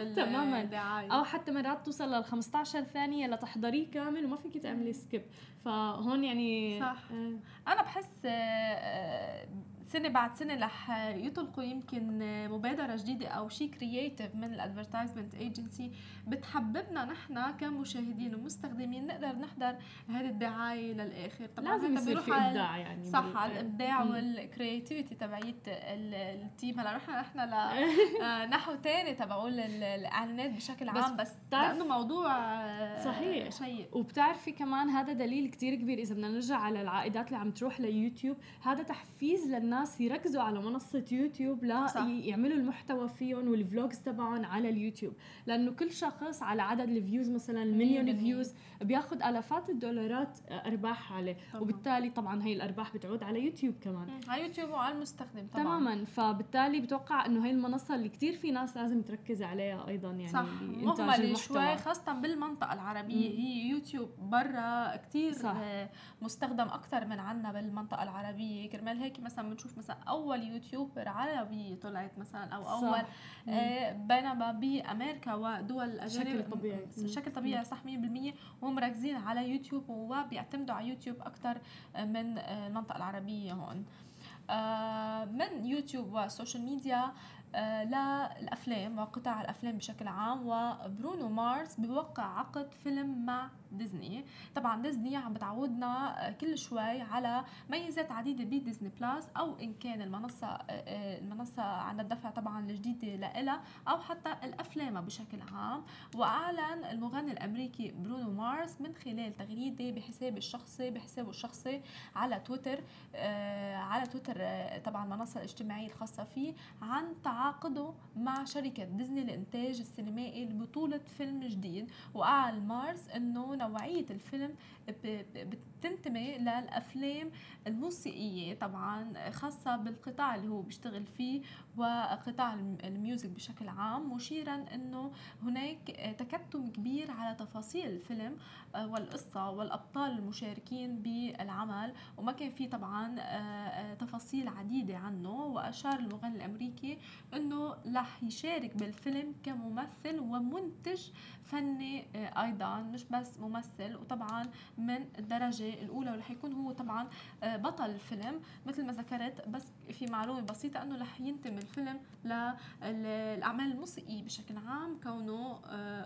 دعاية. 0.65 1.13
أو 1.13 1.25
حتى 1.25 1.53
مرات 1.53 1.87
توصل 1.87 2.15
لل 2.15 2.25
15 2.25 2.83
ثانية 2.83 3.27
لتحضريه 3.27 3.91
كامل 3.91 4.25
وما 4.25 4.37
فيك 4.37 4.59
تعملي 4.59 4.93
skip 4.93 5.23
فهون 5.65 6.25
يعني 6.25 6.81
صح 6.81 7.03
آه. 7.13 7.39
أنا 7.73 7.83
بحس 7.83 8.25
آه, 8.25 8.29
آه، 8.29 9.49
سنه 9.87 10.09
بعد 10.09 10.35
سنه 10.35 10.55
رح 10.55 10.91
يطلقوا 11.01 11.65
يمكن 11.65 12.19
مبادرة 12.49 12.97
جديدة 12.97 13.29
أو 13.29 13.49
شيء 13.49 13.71
creative 13.71 14.35
من 14.35 14.55
ال 14.55 14.60
advertisement 14.60 15.35
agency 15.35 15.93
بتحببنا 16.27 17.05
نحن 17.05 17.51
كمشاهدين 17.51 18.35
ومستخدمين 18.35 19.07
نقدر 19.07 19.37
نحضر 19.37 19.77
هذه 20.09 20.29
الدعاية 20.29 20.93
للآخر. 20.93 21.47
طبعا 21.47 21.69
لازم 21.69 21.95
يصير 21.95 22.21
في 22.21 22.33
إبداع 22.33 22.79
يعني 22.79 23.05
صح 23.05 23.37
على 23.37 23.53
الإبداع 23.53 24.03
وال 24.03 24.21
creativity 24.21 25.15
تبعيت 25.15 25.69
ال 25.69 25.91
team 25.91 26.81
هلا 26.81 26.97
رحنا 26.97 27.21
نحن 27.21 27.39
لنحو 27.39 28.73
آه، 28.73 28.77
ثاني 28.77 29.15
تبعول 29.15 29.61
الإعلانات 29.61 30.51
بشكل 30.51 30.89
عام 30.89 31.17
بس, 31.17 31.31
بس 31.31 31.37
لأنه 31.53 31.85
موضوع 31.85 32.37
آه، 32.37 33.05
صحيح. 33.05 33.51
شيق. 33.51 33.97
وبتعرفي 33.97 34.53
كمان 34.53 34.89
هذا 34.89 35.13
دليل 35.13 35.51
كتير 35.51 35.75
كبير 35.75 35.99
إذا 35.99 36.15
بدنا 36.15 36.29
نرجع 36.29 36.57
على 36.57 36.83
العائدات 36.83 37.27
اللي 37.27 37.39
عم 37.39 37.51
تروح 37.51 37.81
ليوتيوب. 37.81 38.37
هذا 38.63 38.83
تحفيز 38.83 39.51
للناس 39.51 39.76
الناس 39.77 40.01
يركزوا 40.01 40.43
على 40.43 40.61
منصة 40.61 41.05
يوتيوب 41.13 41.65
لا 41.65 41.87
صح. 41.87 42.07
يعملوا 42.07 42.57
المحتوى 42.57 43.09
فيهم 43.09 43.49
وال 43.49 43.63
vlogs 43.63 43.99
تبعهم 43.99 44.45
على 44.45 44.69
اليوتيوب. 44.69 45.13
لأنه 45.47 45.73
كل 45.73 45.93
شخص 45.93 46.43
على 46.43 46.63
عدد 46.63 46.89
ال 46.89 46.96
views 46.96 47.31
مثلا 47.31 47.63
المليون 47.63 48.17
views 48.17 48.55
بياخذ 48.81 49.23
آلافات 49.23 49.71
الدولارات 49.71 50.39
أرباح 50.51 51.13
عليه. 51.13 51.37
طبعا. 51.53 51.63
وبالتالي 51.63 52.11
طبعا 52.11 52.43
هي 52.43 52.53
الأرباح 52.53 52.95
بتعود 52.95 53.23
على 53.23 53.45
يوتيوب 53.45 53.75
كمان. 53.81 54.09
على 54.29 54.43
يوتيوب 54.43 54.71
وعلى 54.71 54.95
المستخدم 54.95 55.47
طبعا. 55.47 55.65
تماما. 55.65 56.05
فبالتالي 56.05 56.81
بتوقع 56.81 57.27
إنه 57.27 57.47
هي 57.47 57.51
المنصة 57.51 57.95
اللي 57.95 58.09
كثير 58.09 58.37
في 58.37 58.51
ناس 58.51 58.77
لازم 58.77 59.03
تركز 59.03 59.43
عليها 59.43 59.89
أيضا 59.89 60.11
يعني 60.11 60.29
صح. 60.29 60.63
مهمله 60.63 61.35
شوي 61.35 61.77
خاصة 61.77 62.13
بالمنطقة 62.13 62.73
العربية. 62.73 63.31
مم. 63.31 63.37
هي 63.37 63.69
يوتيوب 63.69 64.09
برا 64.19 64.97
كثير 64.97 65.35
مستخدم 66.23 66.69
أكثر 66.69 67.05
من 67.05 67.21
عنا 67.21 67.53
بالمنطقة 67.53 68.03
العربية. 68.03 68.71
كرمال 68.71 68.99
هيك 68.99 69.21
مثلا 69.21 69.51
بنشوف 69.51 69.66
مثلا 69.79 69.97
أول 70.09 70.43
YouTuber 70.43 71.09
عربي 71.09 71.77
طلعت 71.77 72.19
مثلا 72.19 72.55
أو 72.55 72.63
أول 72.69 73.03
آه 73.49 73.93
بينما 73.93 74.53
بأمريكا 74.53 75.35
ودول 75.35 75.85
الاجانب 75.85 76.27
بشكل 76.37 76.51
طبيعي. 76.51 76.87
بشكل 76.99 77.33
طبيعي 77.33 77.65
صح 77.65 77.83
100% 77.85 78.35
وهم 78.63 78.75
مركزين 78.75 79.17
على 79.17 79.49
يوتيوب 79.51 79.89
وبيعتمدوا 79.89 80.75
على 80.75 80.89
يوتيوب 80.89 81.17
أكثر 81.21 81.59
من 81.97 82.39
المنطقة 82.39 82.97
العربية 82.97 83.53
هون. 83.53 83.85
آه، 84.51 85.25
من 85.25 85.67
يوتيوب 85.67 86.13
وال 86.13 86.25
social 86.25 86.63
media 86.65 87.13
آه، 87.55 87.85
للافلام 87.85 88.99
وقطاع 88.99 89.41
الأفلام 89.41 89.77
بشكل 89.77 90.09
عام. 90.09 90.47
وبرونو 90.47 91.29
مارس 91.29 91.81
بوقع 91.81 92.39
عقد 92.39 92.73
فيلم 92.75 93.27
مع 93.27 93.51
ديزني. 93.73 94.25
طبعا 94.55 94.83
ديزني 94.83 95.17
عم 95.17 95.33
بتعودنا 95.33 96.17
كل 96.41 96.59
شوي 96.59 97.01
على 97.01 97.45
ميزات 97.71 98.13
عديدة 98.13 98.45
بديزني 98.45 98.89
بلاس 98.89 99.29
أو 99.37 99.59
إن 99.59 99.75
كان 99.75 100.03
المنصة 100.03 100.47
آه، 100.47 101.19
المنصة 101.19 101.63
عندها 101.63 102.05
الدفع 102.05 102.31
طبعا 102.31 102.71
الجديده 102.71 103.41
لها 103.41 103.63
أو 103.89 103.99
حتى 103.99 104.33
الأفلام 104.45 105.01
بشكل 105.01 105.39
عام. 105.53 105.83
واعلن 106.15 106.85
المغني 106.91 107.33
الأمريكي 107.33 107.93
برونو 107.93 108.31
مارس 108.31 108.81
من 108.81 108.95
خلال 108.95 109.37
تغريدة 109.37 109.91
بحسابه 109.91 110.37
الشخصي 110.37 110.91
بحسابه 110.91 111.31
الشخصي 111.31 111.81
على 112.17 112.41
تويتر 112.41 112.81
على 113.75 114.07
تويتر 114.07 114.35
طبعا 114.85 115.05
المنصه 115.05 115.39
الاجتماعيه 115.39 115.87
الخاصه 115.87 116.25
فيه 116.25 116.55
عن 116.83 117.05
تعاقده 117.25 117.95
مع 118.17 118.45
شركة 118.45 118.85
ديزني 118.85 119.25
لإنتاج 119.25 119.81
السينمائي 119.81 120.45
لبطولة 120.45 120.99
فيلم 120.99 121.41
جديد. 121.41 121.91
وأعلن 122.15 122.67
مارس 122.67 123.09
أنه 123.09 123.55
نوعية 123.59 124.07
الفيلم 124.11 124.55
بتنتمي 125.35 126.39
للأفلام 126.39 127.31
الموسيقية 127.67 128.55
طبعا 128.55 129.31
خاصة 129.31 129.77
بالقطاع 129.77 130.35
اللي 130.35 130.49
هو 130.49 130.63
بيشتغل 130.63 131.07
فيه 131.07 131.41
وقطاع 131.77 132.55
الميوزك 132.85 133.29
بشكل 133.29 133.69
عام 133.69 134.13
مشيرا 134.13 134.65
أنه 134.75 135.13
هناك 135.43 136.15
تكتم 136.19 136.71
كبير 136.71 137.11
على 137.11 137.35
تفاصيل 137.35 137.87
الفيلم 137.87 138.37
آه، 138.75 138.87
والقصة 138.87 139.51
والأبطال 139.51 140.11
المشاركين 140.11 140.99
بالعمل. 140.99 141.93
وما 142.17 142.33
كان 142.33 142.51
في 142.51 142.67
طبعا 142.67 143.19
آه، 143.19 143.23
آه، 143.23 143.95
تفاصيل 143.95 144.49
عديدة 144.49 144.97
عنه. 144.97 145.31
وأشار 145.31 145.99
المغني 145.99 146.37
الأمريكي 146.37 146.99
أنه 147.35 147.77
رح 147.95 148.23
يشارك 148.23 148.77
بالفيلم 148.77 149.35
كممثل 149.43 150.19
ومنتج 150.19 151.01
فني 151.45 152.07
أيضا. 152.15 152.81
مش 152.81 153.05
بس 153.05 153.39
ممثل 153.39 153.97
وطبعا 153.97 154.49
من 154.79 155.05
الدرجة 155.19 155.83
الأولى. 155.83 156.11
ورح 156.11 156.31
يكون 156.31 156.53
هو 156.53 156.73
طبعا 156.73 157.09
بطل 157.43 157.91
الفيلم. 157.91 158.41
مثل 158.67 158.87
ما 158.87 158.93
ذكرت 158.93 159.49
بس 159.49 159.65
في 159.93 160.07
معلومة 160.07 160.41
بسيطة 160.41 160.83
أنه 160.83 160.99
رح 160.99 161.21
ينتمي 161.21 161.61
الفيلم 161.67 162.01
للأعمال 162.83 163.73
الموسيقية 163.73 164.23
بشكل 164.23 164.57
عام 164.57 165.01
كونه 165.03 165.61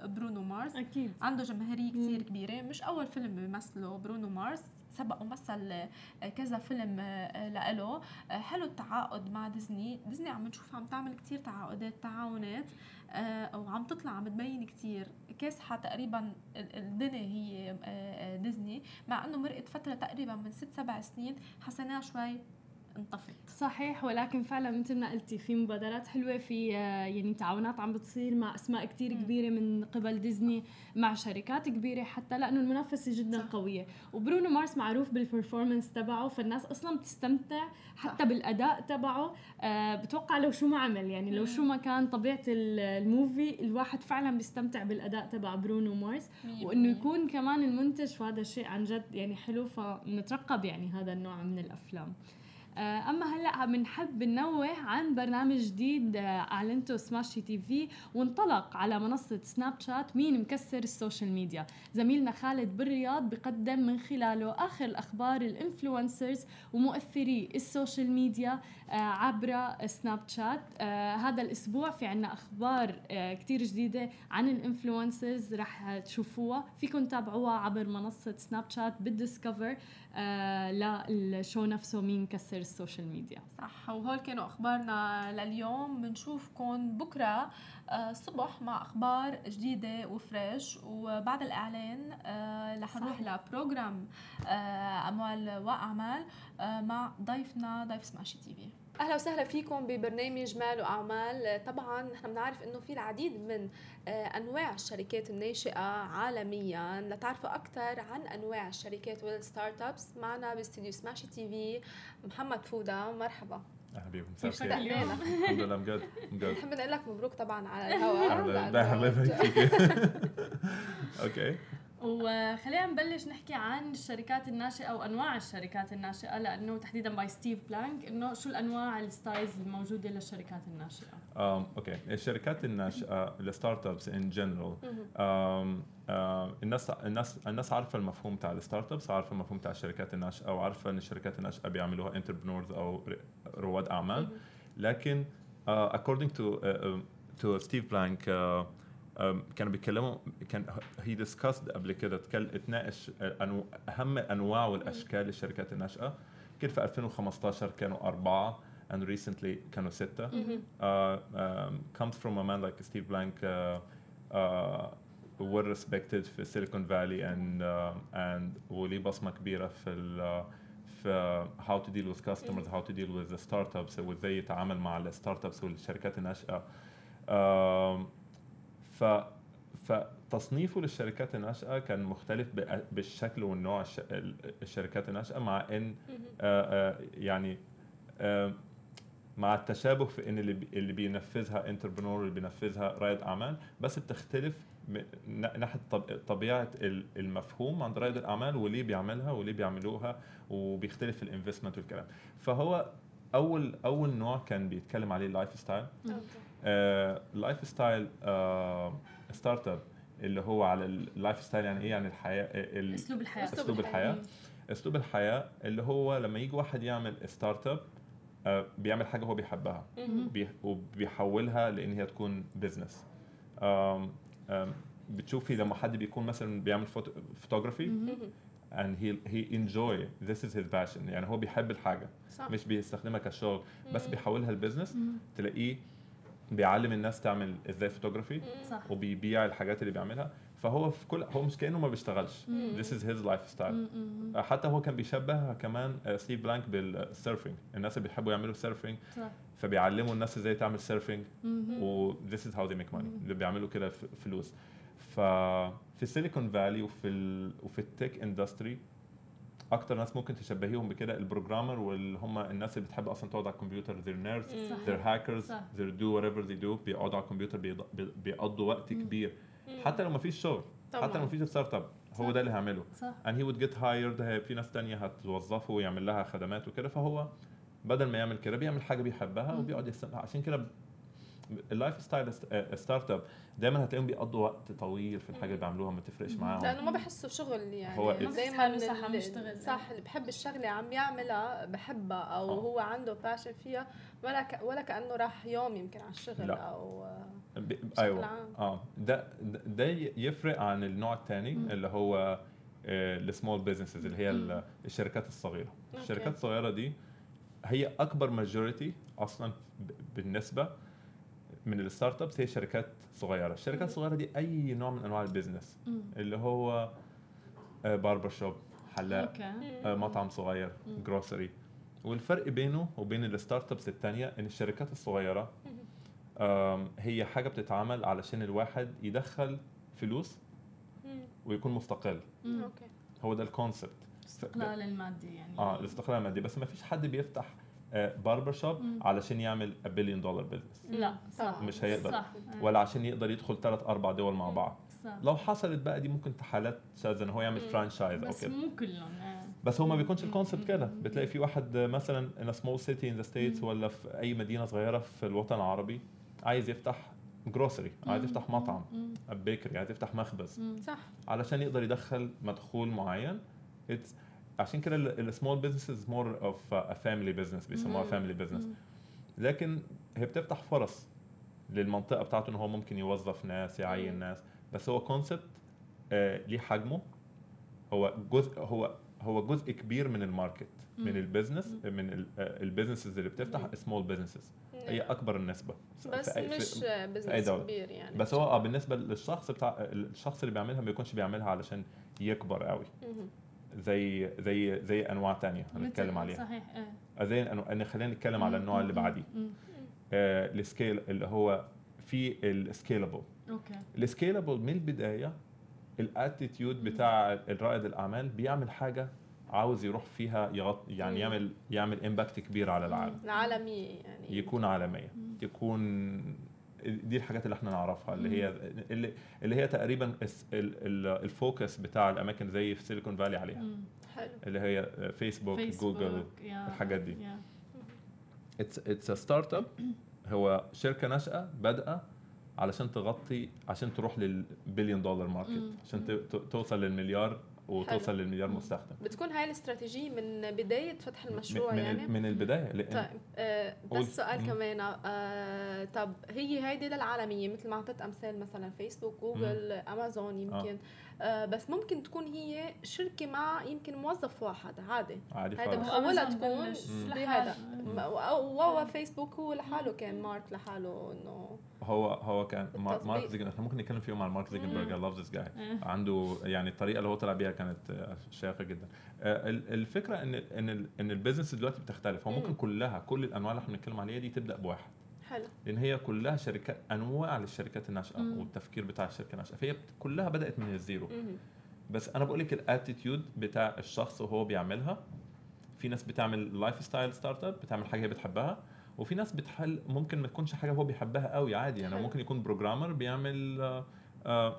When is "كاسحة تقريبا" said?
15.38-16.32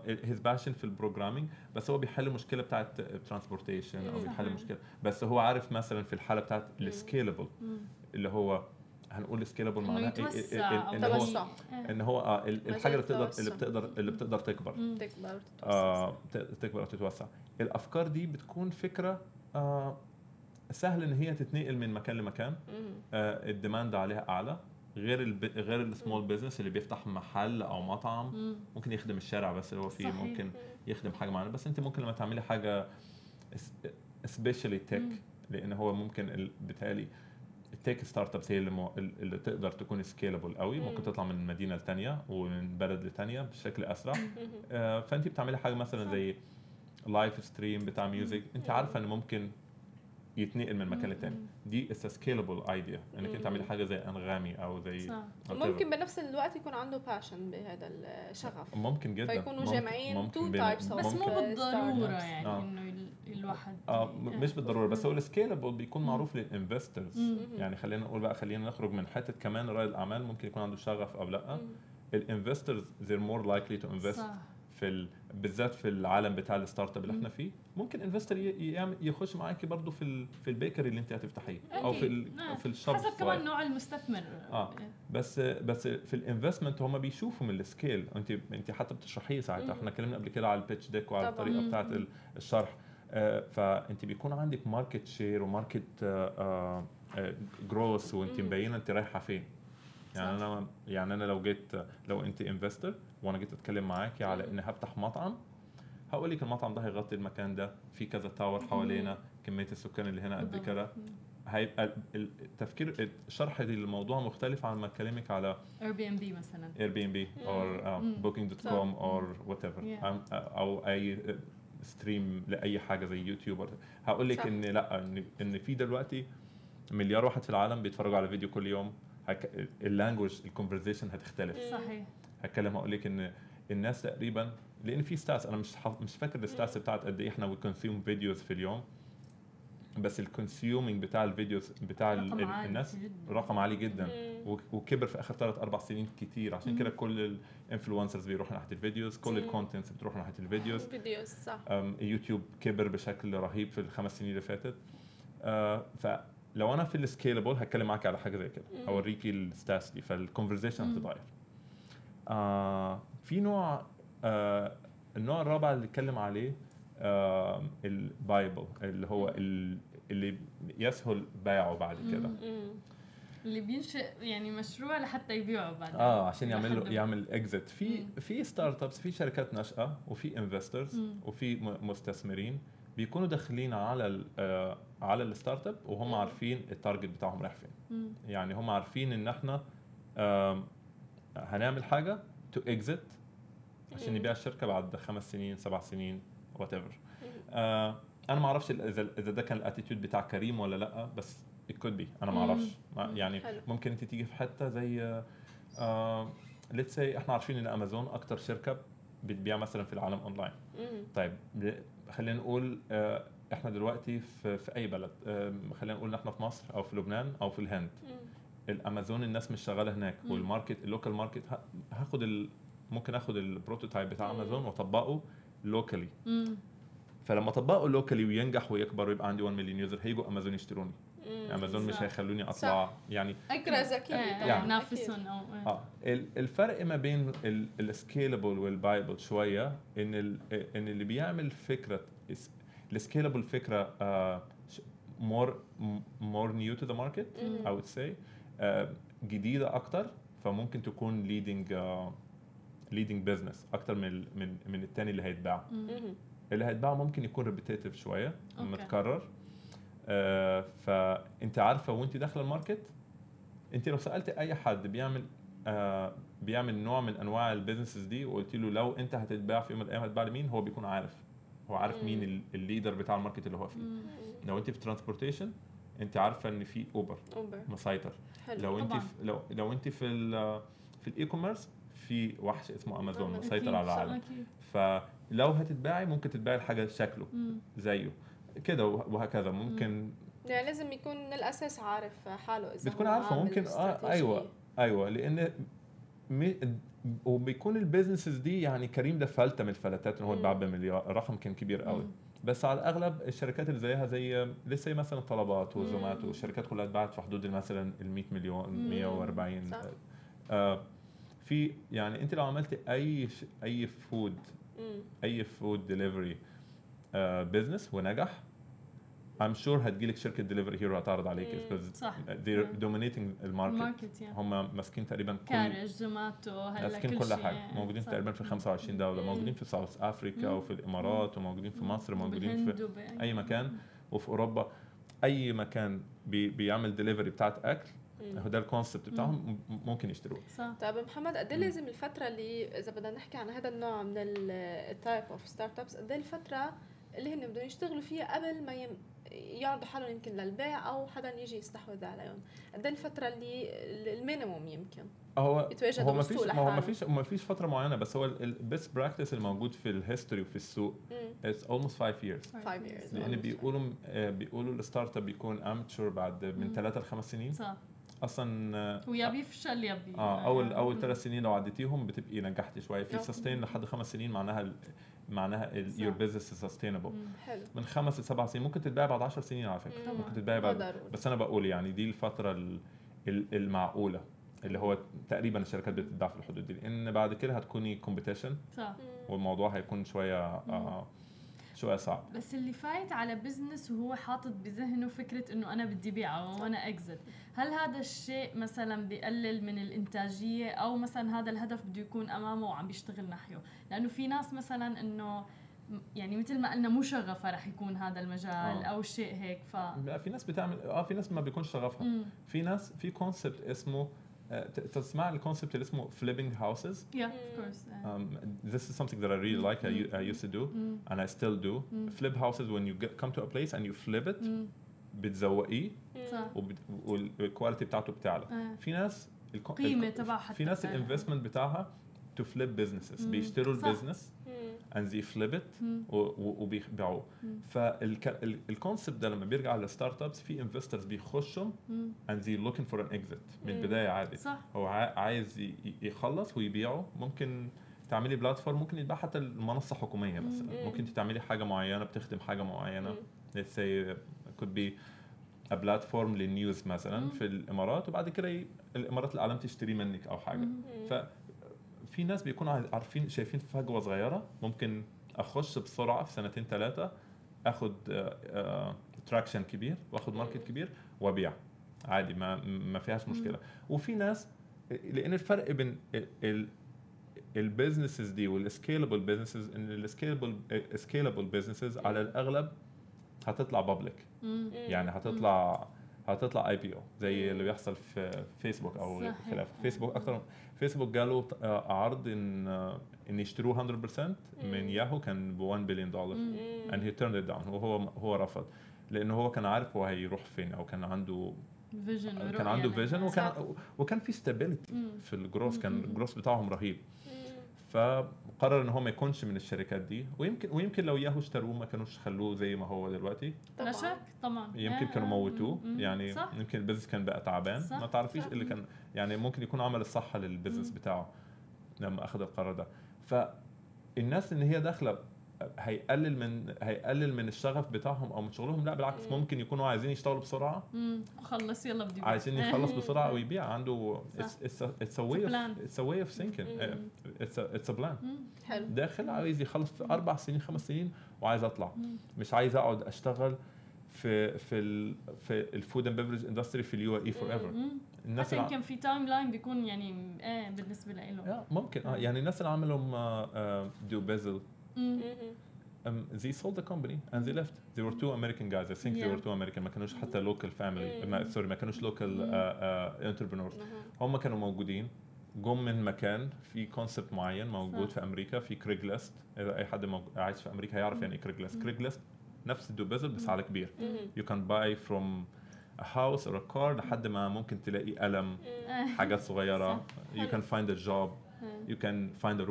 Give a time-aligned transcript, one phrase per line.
[0.07, 4.77] his uh, passion في ال programming بس هو بيحل مشكلة بتاعت transportation أو بيحل مشكلة.
[5.03, 7.47] بس هو عارف مثلا في الحالة بتاعت ال scalable
[8.15, 8.63] اللي هو
[9.11, 10.13] هنقول scalable معناه
[10.93, 11.45] إن هو
[11.89, 14.95] إن هو آه الحاجة اللي بتقدر اللي بتقدر اللي بتقدر تكبر.
[14.99, 15.39] تكبر
[16.61, 17.25] تكبر وتتوسع.
[17.61, 19.21] الأفكار دي بتكون فكرة
[19.55, 19.97] آه
[20.71, 22.55] سهل إن هي تتنقل من مكان لمكان.
[23.13, 24.59] آه ال demand عليها أعلى.
[24.97, 25.45] غير الب...
[25.45, 28.55] غير ال small business اللي بيفتح محل أو مطعم مم.
[28.75, 30.23] ممكن يخدم الشارع بس اللي هو فيه صحيح.
[30.23, 30.51] ممكن
[30.87, 31.51] يخدم حاجة معينة.
[31.51, 32.87] بس أنت ممكن لما تعملي حاجة
[34.25, 35.03] specially tech
[35.49, 37.07] لأن هو ممكن بالتالي
[37.73, 38.91] ال tech startups هي اللي, مو...
[38.97, 40.79] اللي تقدر تكون scalable قوي.
[40.79, 44.13] ممكن تطلع من مدينة لثانيه ومن بلد لثانيه بشكل أسرع.
[44.71, 46.35] آه فأنت بتعملي حاجة مثلا زي
[47.07, 49.51] live stream بتاع music أنت عارفة إن ممكن
[50.41, 51.35] يتنقل من مكان لتاني
[51.65, 55.23] دي it's scalable idea إنك أنت تعملي حاجة زي أنغامي أو زي صح.
[55.49, 57.87] ممكن بنفس الوقت يكون عنده passion بهذا
[58.29, 58.75] الشغف.
[58.75, 59.33] ممكن جدا.
[59.33, 62.59] فيكونوا جامعين two types بس مو بالضرورة يعني آه.
[62.63, 62.91] إنه
[63.27, 67.19] الواحد آه مش بالضرورة بس هو ال scalable بيكون معروف لل investors
[67.57, 71.15] يعني خلينا نقول بقى خلينا نخرج من حتة كمان رائد الأعمال ممكن يكون عنده شغف
[71.15, 71.59] أو لأ.
[72.13, 74.33] ال investors they're more likely to invest صح.
[74.81, 75.07] في ال...
[75.33, 78.37] بالذات في العالم بتاع ال startup اللي إحنا فيه ممكن investor
[79.01, 80.27] يخش معاكي برضه في ال...
[80.43, 82.39] في ال bakery اللي انت هتفتحيه أو في ال...
[82.39, 82.55] آه.
[82.55, 84.23] في ال shop حسب كمان نوع المستثمر.
[84.51, 84.69] آه.
[85.11, 89.71] بس بس في ال investment هم بيشوفوا من ال scale انت انت حتى بتشرحيه ساعتها.
[89.71, 91.87] إحنا اتكلمنا قبل كده على ال pitch deck وعلى الطريقة بتاعت
[92.37, 92.75] الشرح.
[93.11, 96.85] آه فانت بيكون عندك market share و market آه
[97.17, 97.33] آه
[97.69, 99.43] growth وانت مبينة انت رايحة فين.
[100.15, 101.71] يعني أنا يعني أنا لو جيت
[102.07, 102.93] لو أنت investor
[103.23, 105.35] وأنا جيت أتكلم معاكي على إني هفتح مطعم.
[106.11, 107.71] هقول لك المطعم ده هيغطي المكان ده.
[107.93, 110.89] في كذا tower حوالينا كمية السكان اللي هنا قد كده.
[111.47, 117.27] هيبقى التفكير الشرح للموضوع مختلف عن ما أكلمك على Airbnb مثلا Air بي ام بي
[117.47, 119.83] اور بوكينج دوت كوم اور وات ايفر
[120.33, 121.17] أو أي
[121.81, 123.69] stream لأي حاجة زي يوتيوب
[124.05, 126.25] هقول لك إن لأ إن إن في دلوقتي
[126.91, 128.93] مليار واحد في العالم بيتفرجوا على فيديو كل يوم.
[129.81, 131.57] ال language ال conversation هتختلف.
[131.57, 132.05] صحيح.
[132.43, 133.31] هتكلم هقول لك إن
[133.71, 134.51] الناس تقريبا
[134.83, 138.01] لأن في stats أنا مش مش فاكر ال stats بتاعت قد إيه إحنا we consume
[138.01, 138.83] videos في اليوم.
[139.97, 142.97] بس ال consuming بتاع ال videos بتاع رقم الناس
[143.29, 144.09] رقم عالي جدا.
[144.71, 146.55] وكبر في آخر ثلاث أربع سنين كتير.
[146.55, 147.37] عشان كده كل
[147.69, 151.59] ال influencers بيروحوا ناحية ال videos كل ال contents بتروح ناحية ال videos videos صح.
[152.01, 154.75] يوتيوب كبر بشكل رهيب في الخمس سنين اللي فاتت.
[155.43, 158.65] آه فلو أنا في ال scalable هتكلم معاك على حاجة زي كده.
[158.87, 160.01] اوريكي ال stats دي.
[160.01, 161.17] فال conversation هتتغير.
[162.31, 163.81] آه في نوع
[164.23, 164.75] آه
[165.17, 166.55] النوع الرابع اللي اتكلم عليه
[166.99, 169.29] آه ال buyable اللي هو
[170.11, 170.37] اللي
[170.77, 172.29] يسهل بيعه بعد كده.
[173.45, 178.43] اللي بينشئ يعني مشروع لحتى يبيعه بعد آه عشان يعمل له يعمل exit في في
[178.43, 182.59] startups في شركات ناشئة وفي investors وفي مستثمرين
[182.97, 188.13] بيكونوا داخلين على آه على ال startup وهم عارفين ال target بتاعهم رايح فين.
[188.27, 189.61] يعني هم عارفين إن إحنا
[191.37, 192.17] هنعمل حاجة
[192.51, 193.03] to exit
[193.95, 196.21] عشان نبيع الشركة بعد خمس سنين سبع سنين
[196.55, 196.99] whatever
[197.49, 197.95] آه
[198.29, 201.39] أنا ما أعرفش اذا اذا ده كان ال attitude بتاع كريم ولا لأ بس
[201.71, 202.23] it could be.
[202.23, 202.77] أنا ما أعرفش.
[203.17, 203.61] يعني حلو.
[203.67, 205.23] ممكن أنت تيجي في حتة زي
[205.79, 206.29] آه
[206.71, 208.77] let's say إحنا عارفين إن أمازون أكتر شركة
[209.23, 210.51] بتبيع مثلا في العالم اونلاين
[211.15, 211.33] طيب
[212.09, 213.23] خلينا نقول آه
[213.53, 216.95] إحنا دلوقتي في, في أي بلد؟ آه خلينا نقول إن إحنا في مصر أو في
[216.95, 217.89] لبنان أو في الهند.
[218.69, 221.43] الامازون الناس مش شغاله هناك وال market ال local market
[221.91, 222.49] هاخد ال...
[222.91, 225.21] ممكن آخد ال prototype بتاع امازون واطبقه
[225.63, 226.07] locally
[227.25, 230.91] فلما اطبقه لوكالي وينجح ويكبر ويبقى عندي 1 مليون user هيجوا امازون يشتروني.
[231.53, 232.53] امازون مش هيخلوني أطلع
[232.85, 232.93] صح.
[233.09, 235.27] يعني فكره ذكيه يعني ينافسون.
[235.27, 235.81] أو آه.
[236.37, 237.31] الفرق ما بين
[237.79, 240.15] ال scalable وال buyable شوية إن
[240.75, 241.99] إن اللي بيعمل فكرة
[242.93, 243.93] ال scalable فكرة
[245.19, 245.59] more
[246.21, 247.27] more new to the market
[247.65, 248.09] I would say.
[249.27, 250.05] جديدة أكتر
[250.43, 251.73] فممكن تكون leading
[252.91, 255.63] leading business أكتر من من من الثاني اللي هيتباع.
[256.51, 258.35] اللي هيتباع ممكن يكون repetitive شوية
[258.71, 259.27] متكرر.
[260.07, 262.79] آه فأنت عارفة وأنت داخلة ال market
[263.73, 265.23] أنت لو سألت أي حد بيعمل
[265.67, 269.79] آه بيعمل نوع من أنواع ال businesses دي وقلت له لو أنت هتتباع في يوم
[269.79, 271.15] من الأيام هتتباع لمين هو بيكون عارف.
[271.69, 273.79] هو عارف مين ال- ال leader بتاع ال market اللي هو فيه.
[274.47, 275.51] لو أنت في transportation
[276.01, 278.11] انت عارفة ان في اوبر اوبر مسيطر
[278.47, 278.93] حلو لو انت.
[278.93, 280.61] في لو لو انت في ال
[281.01, 283.45] في ال e-commerce في وحش اسمه امازون أمازون.
[283.47, 284.21] مسيطر على العالم.
[284.73, 287.55] فلو هتتباعي ممكن تتباعي الحاجة شكله مم.
[287.77, 288.11] زيه
[288.63, 290.09] كده وهكذا ممكن
[290.45, 294.11] يعني لازم يكون من الأساس عارف حاله إذا بتكون عارفة ممكن آه.
[294.11, 294.45] أيوه
[294.79, 295.51] أيوه لأن
[297.25, 300.33] وبيكون ال businesses دي يعني كريم ده فلتة من الفلتات إن هو.
[300.33, 302.11] اتباع بمليار رقم كان كبير قوي مم.
[302.43, 306.29] بس على الأغلب الشركات اللي زيها زي لسه مثلا طلبات وزوماتو مم.
[306.29, 308.89] الشركات كلها اتباعت في حدود مثلا ال 100 مليون مم.
[308.89, 309.81] 140 صح.
[310.51, 310.81] آه
[311.45, 314.35] في يعني أنت لو عملتي أي ش- أي food.
[315.23, 316.37] أي food delivery
[317.43, 318.41] business ونجح
[319.41, 322.15] I'm sure هتجيلك شركة ديليفري هيرو هتعرض عليك because صح.
[322.27, 327.73] they're dominating ال market هم ماسكين تقريبا كل حاجة زوماتو هلا ماسكين كل حاجة.
[327.75, 328.11] موجودين صح.
[328.11, 329.27] تقريبا في 25 دولة مم.
[329.27, 330.49] موجودين في South Africa.
[330.49, 333.77] وفي الإمارات وموجودين في مصر موجودين بالهند في أي مكان.
[334.11, 334.71] وفي أوروبا
[335.23, 337.89] أي مكان بي بيعمل ديليفري بتاعت أكل
[338.21, 338.37] مم.
[338.37, 340.41] هو ده ال concept بتاعهم م- ممكن يشتروه.
[340.57, 340.69] صح.
[340.81, 341.57] طيب محمد قد إيه.
[341.57, 346.11] لازم الفترة اللي إذا بدنا نحكي عن هذا النوع من ال type of startups قد
[346.11, 346.73] إيه الفترة
[347.17, 348.89] اللي هن بدهم يشتغلوا فيها قبل ما يم...
[349.31, 352.39] يعرضوا حالهم يمكن للبيع أو حدا يجي يستحوذ عليهم.
[352.73, 353.69] قد إيه الفترة اللي
[354.13, 355.03] ال minimum يمكن.
[355.37, 356.81] هو يتواجدوا هو ما بالسوق فيش ما هو ما.
[356.81, 360.55] فيش ما فيش فترة معينة بس هو ال best practice الموجود في ال history وفي
[360.55, 360.95] السوق
[361.45, 362.47] it's almost five years.
[362.65, 363.13] Five years.
[363.13, 366.73] لأن بيقولوا آه، بيقولوا ال startup بيكون mature بعد من مم.
[366.75, 367.53] ثلاثة لخمس سنين.
[367.53, 367.75] صح.
[368.23, 372.81] أصلا آه، ويا بيفشل يا بي آه اول أول ثلاث سنين لو عديتيهم بتبقي نجحتي
[372.81, 373.03] شوية.
[373.03, 373.19] في.
[373.19, 374.71] sustain لحد خمس سنين معناها
[375.29, 375.71] معناها.
[375.97, 377.11] your business sustainable
[377.75, 380.17] من خمس لسبع سنين ممكن تتباع بعد 10 سنين على فكرة مم.
[380.17, 382.79] ممكن تتباع بعد بس أنا بقول يعني دي الفترة ال-
[383.27, 384.21] ال- المعقولة
[384.63, 384.97] اللي هو
[385.29, 388.95] تقريبا الشركات بتتباع في الحدود دي لأن بعد كده هتكوني competition صح.
[389.29, 391.07] والموضوع هيكون شوية آه
[391.81, 392.23] شوية صعب.
[392.35, 397.19] بس اللي فايت على business وهو حاطط بذهنه فكرة إنه أنا بدي بيعه وأنا exit
[397.53, 402.87] هل هذا الشيء مثلا بيقلل من الإنتاجية؟ أو مثلا هذا الهدف بده يكون أمامه وعم
[402.87, 403.61] بيشتغل نحيه
[403.91, 405.45] لأنه في ناس مثلا إنه
[406.15, 408.83] يعني مثل ما قلنا مو شغفها رح يكون هذا المجال آه.
[408.83, 409.75] أو شيء هيك ف
[410.23, 412.07] في ناس بتعمل آه في ناس ما بيكونش شغفها.
[412.07, 412.25] مم.
[412.47, 414.07] في ناس في concept اسمه
[414.93, 418.07] تسمع ال concept اللي اسمه flipping houses yeah of course yeah.
[418.07, 418.37] um,
[418.73, 420.63] this is something that I really like I, I used to do
[421.11, 421.73] and I still do
[422.19, 424.43] flip houses when you get, come to a place and you flip it.
[425.15, 425.91] بتزوقيه
[427.05, 428.75] وال quality بتاعته بتعلى آه.
[428.75, 429.73] في ناس ال qua-
[430.15, 430.85] تبعها في ناس.
[430.85, 431.93] ال investment بتاعها
[432.39, 433.31] to flip businesses مم.
[433.31, 433.73] بيشتروا.
[433.73, 434.31] ال business.
[434.95, 435.83] And they flip it
[436.13, 437.25] وبيبيعوه.
[437.69, 441.71] فال concept ده لما بيرجع لل startups في investors بيخشوا
[442.29, 443.69] and they looking for an exit من مم.
[443.69, 445.71] البداية عادي صح هو عا- عايز
[446.01, 447.69] يخلص ويبيعه ممكن
[448.09, 450.85] تعملي platform ممكن يتباع حتى المنصة حكومية مثلا مم.
[450.85, 453.15] ممكن انت تعملي حاجة معينة بتخدم حاجة معينة مم.
[453.61, 454.15] let's say
[454.61, 454.91] could be
[455.73, 457.29] a platform لل news مثلا.
[457.29, 458.63] في الإمارات وبعد كده
[458.95, 460.81] الإمارات العالم تشتري منك أو حاجة مم.
[462.11, 465.03] ففي ناس بيكونوا عارفين شايفين فجوة صغيرة ممكن
[465.35, 467.11] أخش بسرعة في سنتين ثلاثة
[467.65, 467.93] آخد
[469.25, 470.67] traction كبير وآخد market.
[470.67, 470.89] كبير
[471.19, 471.53] وأبيع.
[472.05, 473.59] عادي ما ما فيهاش مشكلة.
[473.89, 474.47] وفي ناس
[475.03, 475.97] لأن الفرق بين
[477.57, 480.59] ال businesses دي وال scalable businesses إن ال scalable
[480.95, 482.71] scalable businesses على الأغلب
[483.47, 484.25] هتطلع public.
[484.73, 485.87] يعني هتطلع
[486.33, 489.31] هتطلع IPO زي اللي بيحصل في فيسبوك أو.
[489.51, 489.67] خلاف.
[489.81, 490.41] فيسبوك أكتر
[490.75, 496.11] فيسبوك جاله آه، عرض إن آه، إن يشتروه 100% من ياهو كان ب 1 بليون
[496.11, 496.37] دولار
[496.91, 497.67] he turned it down.
[497.67, 498.65] وهو هو رفض.
[499.11, 501.53] لأنه هو كان عارف هو هيروح فين أو كان عنده
[502.05, 503.51] vision كان عنده vision وكان
[503.97, 505.09] وكان في stability مم.
[505.23, 506.03] في الجروس كان مم.
[506.03, 506.97] الجروس بتاعهم رهيب.
[507.91, 512.17] فقرر إن هو ما يكونش من الشركات دي ويمكن ويمكن لو ياهو اشتروه ما كانوش
[512.19, 513.91] خلوه زي ما هو دلوقتي لا طبعاً.
[513.93, 515.79] شك طبعا يمكن كانوا موتوه.
[515.85, 518.51] يعني صح يمكن ال business كان بقى تعبان صح، ما تعرفيش صح.
[518.51, 518.85] اللي كان
[519.15, 520.91] يعني ممكن يكون عمل الصح لل business.
[520.91, 521.29] بتاعه
[521.99, 522.87] لما أخذ القرار ده
[523.25, 525.17] فالناس إن هي داخلة
[525.79, 529.39] هيقلل من هيقلل من الشغف بتاعهم أو من شغلهم لا بالعكس مم.
[529.39, 530.83] ممكن يكونوا عايزين يشتغلوا بسرعة.
[531.43, 532.21] خلص يلا بدي.
[532.21, 534.19] عايزين يخلص بسرعة ويبيع عنده مم.
[534.39, 534.41] uh,
[537.43, 538.35] it's a, it's a plan مم.
[538.65, 541.91] حلو داخل عايز يخلص في أربع سنين خمس سنين وعايز أطلع.
[542.37, 543.55] مش عايز أقعد أشتغل
[544.09, 547.71] في في ال في ال food and beverage industry في ال UAE forever.
[548.25, 552.69] الناس حتى يمكن في timeline بيكون يعني إيه بالنسبة له ممكن آه يعني الناس اللي
[552.69, 553.11] عملهم
[554.09, 554.61] Dubizzle.
[554.97, 557.73] Um, they sold the company and they left.
[557.95, 558.87] They were two American guys.
[558.89, 559.31] I think they Yeah.
[559.35, 559.79] were two American.
[559.83, 561.23] ما كانوش حتى local family.
[561.23, 561.27] Mm.
[561.27, 562.39] ما, sorry ما كانوش local Mm.
[562.39, 563.75] uh, uh, entrepreneurs.
[564.21, 565.07] هم كانوا موجودين.
[565.55, 568.13] جم من مكان في concept معين موجود صح.
[568.15, 571.81] في أمريكا في Craigslist إذا أي حد موجود عايش في أمريكا هيعرف يعني إيه Craigslist
[571.81, 572.21] Craigslist
[572.65, 573.89] نفس ال Dubizzle بس على كبير.
[574.39, 575.45] You can buy from
[575.99, 578.57] a house or a car لحد ما ممكن تلاقي قلم
[579.17, 580.05] حاجات صغيرة.
[580.35, 581.29] you can find a job.
[581.87, 582.65] You can find a